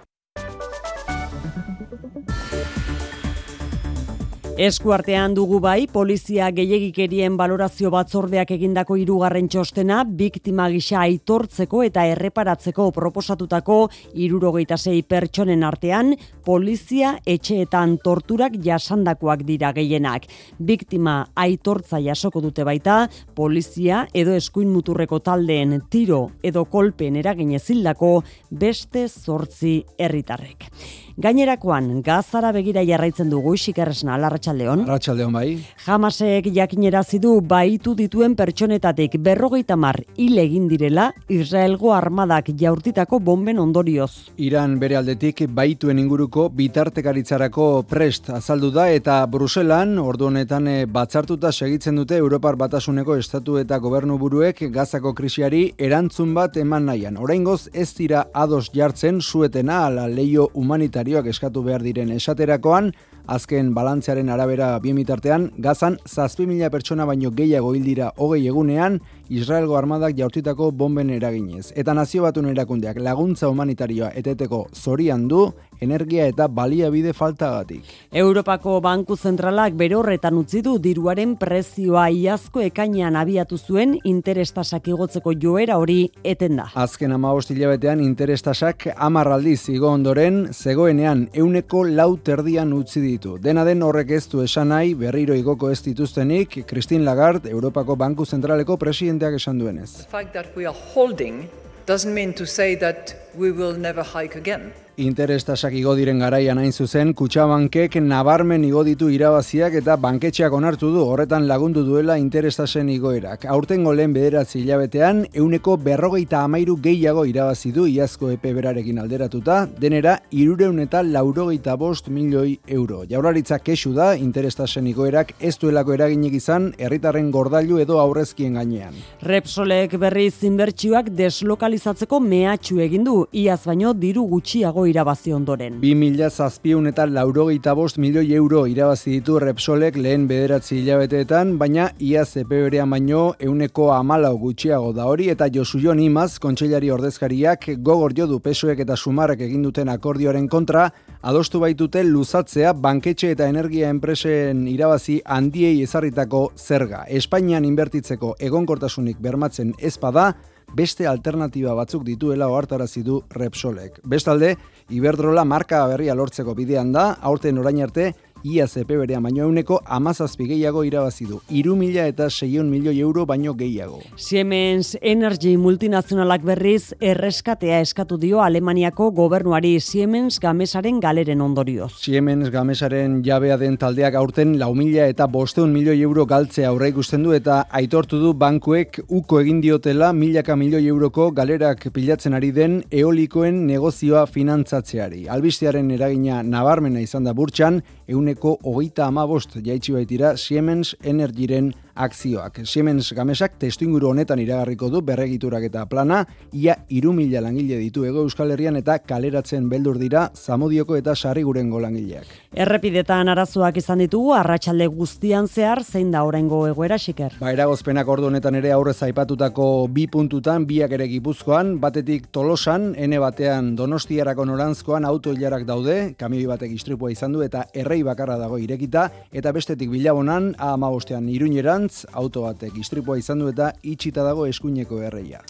Eskuartean 4.57 5.35
dugu 5.37 5.59
bai, 5.61 5.83
polizia 5.85 6.47
gehiagikerien 6.49 7.35
balorazio 7.37 7.91
batzordeak 7.93 8.49
egindako 8.55 8.95
hirugarren 8.97 9.45
txostena, 9.53 9.99
biktima 10.17 10.65
gisa 10.73 11.03
aitortzeko 11.03 11.83
eta 11.85 12.07
erreparatzeko 12.09 12.87
proposatutako 12.95 13.75
irurogeita 14.17 14.79
zei 14.81 15.03
pertsonen 15.05 15.61
artean, 15.61 16.15
polizia 16.41 17.11
etxeetan 17.21 17.99
torturak 18.01 18.57
jasandakoak 18.65 19.43
dira 19.45 19.69
gehienak. 19.77 20.25
Biktima 20.57 21.19
aitortza 21.37 22.01
jasoko 22.01 22.41
dute 22.41 22.65
baita, 22.65 23.03
polizia 23.37 24.07
edo 24.09 24.33
eskuin 24.33 24.73
muturreko 24.73 25.19
taldeen 25.21 25.83
tiro 25.85 26.31
edo 26.41 26.65
kolpen 26.65 27.21
eraginezildako 27.21 28.15
beste 28.49 29.05
zortzi 29.05 29.83
herritarrek. 29.99 30.71
Gainerakoan, 31.17 32.03
gazara 32.05 32.51
begira 32.53 32.83
jarraitzen 32.85 33.31
dugu 33.31 33.55
xikerresna, 33.57 34.19
larratxaldeon. 34.21 34.83
Larratxaldeon 34.85 35.31
bai. 35.33 35.47
Jamasek 35.81 36.45
jakinerazi 36.53 37.17
du 37.17 37.31
baitu 37.41 37.95
dituen 37.97 38.35
pertsonetatik 38.37 39.15
berrogeita 39.25 39.73
mar 39.73 39.97
hil 40.13 40.37
egin 40.37 40.67
direla 40.69 41.07
Israelgo 41.33 41.95
armadak 41.95 42.51
jaurtitako 42.59 43.17
bomben 43.17 43.57
ondorioz. 43.57 44.29
Iran 44.37 44.75
bere 44.77 44.99
aldetik 44.99 45.41
baituen 45.49 45.97
inguruko 46.03 46.51
bitartekaritzarako 46.59 47.65
prest 47.89 48.29
azaldu 48.29 48.69
da 48.77 48.85
eta 48.93 49.17
Bruselan 49.25 49.97
ordu 49.97 50.29
honetan 50.29 50.69
eh, 50.69 50.85
batzartuta 50.85 51.49
segitzen 51.51 51.97
dute 51.97 52.21
Europar 52.21 52.61
Batasuneko 52.61 53.17
estatu 53.17 53.57
eta 53.57 53.81
gobernu 53.81 54.19
buruek 54.21 54.67
gazako 54.69 55.15
krisiari 55.17 55.63
erantzun 55.79 56.37
bat 56.37 56.61
eman 56.61 56.85
nahian. 56.93 57.17
Oraingoz 57.17 57.71
ez 57.73 57.89
dira 57.97 58.27
ados 58.35 58.67
jartzen 58.69 59.17
suetena 59.19 59.81
ala 59.87 60.05
leio 60.07 60.51
humanitari 60.53 61.06
humanitarioak 61.07 61.27
eskatu 61.31 61.63
behar 61.63 61.83
diren 61.83 62.11
esaterakoan, 62.11 62.91
azken 63.27 63.73
balantzearen 63.75 64.29
arabera 64.29 64.71
biemitartean, 64.79 65.51
gazan 65.57 65.99
zazpi 66.07 66.47
mila 66.47 66.71
pertsona 66.71 67.05
baino 67.05 67.31
gehiago 67.35 67.73
hildira 67.75 68.11
hogei 68.17 68.47
egunean, 68.47 68.99
Israelgo 69.29 69.75
armadak 69.75 70.15
jaurtitako 70.15 70.71
bomben 70.71 71.09
eraginez. 71.11 71.73
Eta 71.75 71.93
nazio 71.93 72.23
batun 72.23 72.47
erakundeak 72.53 72.99
laguntza 73.03 73.49
humanitarioa 73.51 74.13
eteteko 74.15 74.67
zorian 74.73 75.27
du, 75.27 75.49
energia 75.81 76.27
eta 76.31 76.47
baliabide 76.47 77.13
faltagatik. 77.13 77.83
Europako 78.11 78.79
Banku 78.81 79.17
Zentralak 79.17 79.75
bere 79.77 79.97
horretan 79.99 80.37
utzi 80.39 80.61
du 80.65 80.77
diruaren 80.81 81.35
prezioa 81.37 82.07
iazko 82.09 82.63
ekainean 82.65 83.19
abiatu 83.19 83.57
zuen 83.57 83.97
interestasak 84.03 84.87
igotzeko 84.87 85.35
joera 85.35 85.77
hori 85.77 85.99
eten 86.23 86.57
da. 86.61 86.69
Azken 86.75 87.11
ama 87.11 87.35
hilabetean 87.37 87.99
interestasak 88.01 88.87
amarraldiz 88.95 89.69
igo 89.69 89.89
ondoren, 89.91 90.47
zegoenean 90.53 91.27
euneko 91.33 91.83
lau 91.83 92.15
terdian 92.17 92.73
utzi 92.73 93.01
ditu. 93.01 93.16
Dena 93.17 93.63
den 93.65 93.81
horrek 93.81 94.11
ez 94.11 94.27
du 94.29 94.41
esan 94.43 94.69
nahi 94.69 94.93
berriro 94.95 95.33
igoko 95.33 95.71
ez 95.71 95.81
dituztenik, 95.81 96.63
Christine 96.67 97.03
Lagarde, 97.03 97.49
Europako 97.49 97.95
Banku 97.95 98.25
Zentraleko 98.25 98.77
presidenteak 98.77 99.39
esan 99.39 99.59
duenez. 99.59 99.91
The 99.97 100.11
fact 100.11 100.33
that 100.33 100.55
we 100.55 100.67
are 100.67 100.77
holding 100.93 101.47
doesn't 101.87 102.13
mean 102.13 102.33
to 102.33 102.45
say 102.45 102.75
that 102.75 103.15
we 103.35 103.51
will 103.51 103.77
never 103.77 104.03
hike 104.03 104.37
again. 104.37 104.71
Interestasak 104.97 105.75
igo 105.77 105.91
diren 105.93 106.17
garaian 106.17 106.57
hain 106.57 106.71
zuzen, 106.73 107.11
kutsabankek 107.13 107.99
nabarmen 108.01 108.63
igo 108.65 108.81
ditu 108.83 109.11
irabaziak 109.13 109.75
eta 109.77 109.93
banketxeak 110.01 110.53
onartu 110.57 110.87
du 110.89 111.03
horretan 111.05 111.43
lagundu 111.45 111.83
duela 111.85 112.15
interestasen 112.17 112.89
igoerak. 112.89 113.45
Aurten 113.45 113.83
golen 113.85 114.15
bederatzi 114.15 114.63
hilabetean, 114.63 115.19
euneko 115.37 115.75
berrogeita 115.77 116.39
amairu 116.41 116.79
gehiago 116.81 117.27
irabazi 117.29 117.69
du 117.75 117.85
iazko 117.85 118.31
epe 118.33 118.55
berarekin 118.57 118.97
alderatuta, 119.03 119.59
denera 119.77 120.15
irureun 120.31 120.81
eta 120.87 121.03
laurogeita 121.05 121.77
bost 121.77 122.09
milioi 122.09 122.57
euro. 122.65 123.03
Jaurlaritza 123.05 123.59
kesu 123.59 123.93
da, 123.93 124.15
interestasen 124.17 124.89
igoerak 124.89 125.35
ez 125.37 125.53
duelako 125.61 125.93
eraginik 125.93 126.39
izan, 126.41 126.71
herritarren 126.79 127.29
gordailu 127.29 127.77
edo 127.85 127.99
aurrezkien 128.01 128.57
gainean. 128.57 128.97
Repsolek 129.21 129.93
berri 130.01 130.31
zinbertsioak 130.31 131.13
deslokalizatzeko 131.21 132.19
mehatxu 132.33 132.81
egin 132.89 133.05
du, 133.05 133.19
iaz 133.45 133.61
baino 133.69 133.93
diru 133.93 134.25
gutxiago 134.33 134.86
irabazi 134.89 135.33
ondoren. 135.35 135.77
2000 135.81 136.29
zazpiun 136.29 136.87
eta 136.89 137.05
laurogeita 137.05 137.73
bost 137.75 137.99
milioi 138.01 138.33
euro 138.33 138.65
irabazi 138.67 139.17
ditu 139.17 139.37
Repsolek 139.39 139.97
lehen 140.01 140.27
bederatzi 140.27 140.79
hilabeteetan, 140.79 141.55
baina 141.59 141.89
iaz 141.99 142.29
epe 142.41 142.63
berean 142.63 142.89
baino 142.89 143.21
euneko 143.39 143.91
amalau 143.93 144.33
gutxiago 144.41 144.93
da 144.93 145.05
hori 145.05 145.29
eta 145.33 145.49
Josu 145.53 145.79
Jon 145.83 145.99
Imaz, 145.99 146.39
kontseilari 146.39 146.91
ordezkariak 146.91 147.69
gogor 147.83 148.15
jodu 148.17 148.39
pesoek 148.39 148.79
eta 148.85 148.95
sumarrek 148.95 149.45
egin 149.47 149.63
duten 149.67 149.89
akordioaren 149.93 150.47
kontra, 150.47 150.89
adostu 151.21 151.59
baitute 151.59 152.03
luzatzea 152.03 152.73
banketxe 152.73 153.31
eta 153.35 153.47
energia 153.47 153.89
enpresen 153.93 154.67
irabazi 154.67 155.21
handiei 155.25 155.81
ezarritako 155.83 156.51
zerga. 156.57 157.05
Espainian 157.07 157.65
inbertitzeko 157.65 158.35
egonkortasunik 158.39 159.19
bermatzen 159.21 159.73
ezpada, 159.79 160.31
beste 160.73 161.07
alternatiba 161.07 161.73
batzuk 161.73 162.03
dituela 162.03 162.49
ohartarazi 162.49 163.03
du 163.03 163.21
Repsolek. 163.29 164.01
Bestalde, 164.03 164.55
Iberdrola 164.89 165.43
marka 165.45 165.85
berria 165.87 166.15
lortzeko 166.15 166.55
bidean 166.55 166.91
da, 166.91 167.17
aurten 167.21 167.57
orain 167.59 167.81
arte 167.83 168.13
iaz 168.43 168.77
epe 168.77 168.97
berean 168.97 169.23
baino 169.23 169.43
euneko 169.43 169.79
amazazpi 169.85 170.47
gehiago 170.47 170.83
irabazi 170.83 171.25
du. 171.25 171.39
Iru 171.49 171.75
mila 171.75 172.07
eta 172.07 172.29
seion 172.29 172.69
milioi 172.69 172.99
euro 172.99 173.25
baino 173.25 173.53
gehiago. 173.57 174.01
Siemens 174.15 174.95
Energy 175.01 175.55
multinazionalak 175.57 176.43
berriz 176.45 176.93
erreskatea 176.99 177.79
eskatu 177.81 178.17
dio 178.17 178.41
Alemaniako 178.41 179.09
gobernuari 179.11 179.79
Siemens 179.79 180.39
Gamesaren 180.39 180.99
galeren 180.99 181.41
ondorioz. 181.41 181.91
Siemens 182.01 182.51
Gamesaren 182.51 183.21
jabea 183.25 183.57
den 183.57 183.77
taldeak 183.77 184.15
aurten 184.15 184.57
lau 184.59 184.73
mila 184.75 185.07
eta 185.07 185.27
bosteun 185.27 185.73
milioi 185.73 186.01
euro 186.01 186.25
galtzea 186.25 186.69
aurre 186.69 186.89
ikusten 186.93 187.23
du 187.23 187.33
eta 187.33 187.63
aitortu 187.71 188.19
du 188.21 188.33
bankuek 188.33 189.01
uko 189.07 189.41
egin 189.41 189.61
diotela 189.61 190.13
milaka 190.13 190.55
milioi 190.55 190.85
euroko 190.87 191.31
galerak 191.31 191.87
pilatzen 191.93 192.33
ari 192.37 192.51
den 192.51 192.81
eolikoen 192.91 193.65
negozioa 193.67 194.25
finantzatzeari. 194.27 195.27
Albistearen 195.27 195.91
eragina 195.91 196.41
nabarmena 196.43 197.01
izan 197.03 197.27
da 197.27 197.33
burtsan, 197.37 197.81
euneko 198.07 198.57
hogeita 198.63 199.05
amabost 199.05 199.57
jaitsi 199.65 199.93
baitira 199.95 200.35
Siemens 200.37 200.95
Energyren 201.03 201.73
akzioak. 201.97 202.61
Siemens 202.65 203.11
Gamesak 203.13 203.57
testu 203.59 203.85
inguru 203.85 204.11
honetan 204.11 204.39
iragarriko 204.39 204.89
du 204.93 205.01
berregiturak 205.01 205.63
eta 205.67 205.85
plana, 205.89 206.23
ia 206.53 206.77
iru 206.89 207.13
mila 207.13 207.41
langile 207.41 207.79
ditu 207.81 208.05
ego 208.05 208.23
Euskal 208.25 208.51
Herrian 208.53 208.77
eta 208.79 208.99
kaleratzen 208.99 209.67
beldur 209.69 209.97
dira 209.97 210.27
Zamodioko 210.35 210.95
eta 210.95 211.15
Sarrigurengo 211.15 211.81
langileak. 211.81 212.29
Errepidetan 212.53 213.29
arazoak 213.33 213.77
izan 213.81 214.03
ditugu, 214.03 214.33
arratsalde 214.37 214.87
guztian 214.87 215.47
zehar 215.47 215.83
zein 215.83 216.11
da 216.11 216.23
oraingo 216.23 216.63
egoera 216.67 216.97
xiker. 217.01 217.37
Ba, 217.41 217.51
eragozpenak 217.53 218.07
ordu 218.07 218.29
honetan 218.29 218.55
ere 218.59 218.71
aurrez 218.75 218.97
aipatutako 219.07 219.87
bi 219.93 220.07
puntutan, 220.11 220.65
biak 220.69 220.93
ere 220.97 221.07
gipuzkoan, 221.11 221.75
batetik 221.81 222.29
tolosan, 222.31 222.93
ene 222.97 223.19
batean 223.23 223.73
donostiarako 223.75 224.45
norantzkoan 224.45 225.05
auto 225.05 225.33
hilarak 225.33 225.65
daude, 225.67 225.97
kamioi 226.19 226.45
batek 226.49 226.73
istripua 226.77 227.11
izan 227.11 227.33
du 227.33 227.43
eta 227.45 227.65
errei 227.73 228.01
bakarra 228.03 228.37
dago 228.37 228.59
irekita, 228.61 229.07
eta 229.31 229.51
bestetik 229.55 229.89
bilabonan, 229.91 230.53
ama 230.57 230.89
bostean 230.93 231.29
iruñeran, 231.29 231.86
auto 232.11 232.43
batek 232.45 232.77
istripua 232.81 233.17
izan 233.17 233.39
du 233.43 233.49
eta 233.51 233.71
itxita 233.83 234.25
dago 234.27 234.45
eskuineko 234.49 235.01
erreia. 235.01 235.41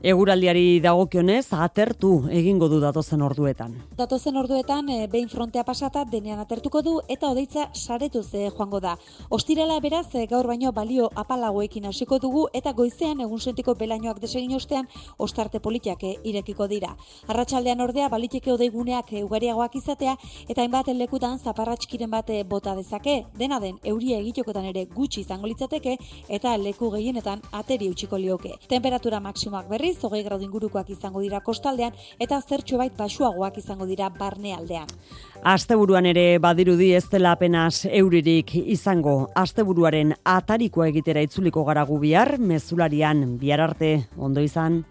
Eguraldiari 0.00 0.80
dagokionez 0.80 1.52
atertu 1.52 2.22
egingo 2.32 2.70
du 2.72 2.78
datozen 2.80 3.20
orduetan. 3.20 3.74
Datozen 3.98 4.38
orduetan 4.40 4.86
e, 4.88 4.94
behin 5.12 5.28
frontea 5.28 5.60
pasata 5.62 6.06
denean 6.08 6.38
atertuko 6.40 6.80
du 6.80 6.94
eta 7.06 7.28
odeitza 7.28 7.66
saretuz 7.74 8.32
e, 8.32 8.46
joango 8.48 8.80
da. 8.80 8.94
Ostirala 9.28 9.76
beraz 9.84 10.06
e, 10.14 10.24
gaur 10.30 10.46
baino 10.48 10.72
balio 10.72 11.10
apalagoekin 11.22 11.84
hasiko 11.90 12.18
dugu 12.18 12.46
eta 12.54 12.72
goizean 12.72 13.20
egun 13.20 13.40
sentiko 13.40 13.74
belainoak 13.74 14.22
desegin 14.22 14.54
ostean 14.56 14.88
ostarte 15.18 15.60
politiak 15.60 16.02
e, 16.08 16.14
irekiko 16.24 16.66
dira. 16.66 16.94
Arratsaldean 17.28 17.84
ordea 17.84 18.08
baliteke 18.08 18.54
odeiguneak 18.54 19.12
e, 19.12 19.22
ugariagoak 19.28 19.76
izatea 19.82 20.16
eta 20.48 20.64
hainbat 20.64 20.88
lekutan 20.96 21.36
zaparratskiren 21.38 22.10
bat 22.10 22.32
bota 22.48 22.74
dezake. 22.74 23.26
Dena 23.36 23.60
den 23.60 23.76
euria 23.84 24.16
egitokotan 24.16 24.64
ere 24.72 24.86
gutxi 24.86 25.20
izango 25.26 25.46
litzateke 25.46 25.98
eta 26.28 26.56
leku 26.56 26.88
gehienetan 26.96 27.44
ateri 27.52 27.92
utziko 27.92 28.16
lioke. 28.16 28.56
Temperatura 28.66 29.20
maksimoak 29.20 29.68
berri 29.68 29.89
berriz, 29.90 30.04
hogei 30.04 30.22
gradu 30.22 30.44
ingurukoak 30.44 30.90
izango 30.90 31.20
dira 31.20 31.40
kostaldean, 31.40 31.92
eta 32.18 32.40
zertxo 32.40 32.78
bait 32.78 32.92
basuagoak 32.96 33.58
izango 33.58 33.86
dira 33.86 34.08
barnealdean. 34.10 34.88
Asteburuan 35.42 36.06
ere 36.06 36.38
badirudi 36.38 36.92
ez 36.94 37.08
dela 37.10 37.32
apenas 37.32 37.86
euririk 37.86 38.54
izango. 38.54 39.30
Asteburuaren 39.34 40.14
atarikoa 40.24 40.88
egitera 40.88 41.22
itzuliko 41.22 41.64
gara 41.64 41.84
gu 41.84 41.98
bihar, 41.98 42.38
mezularian 42.38 43.38
bihar 43.38 43.60
arte, 43.60 44.06
ondo 44.16 44.40
izan. 44.40 44.84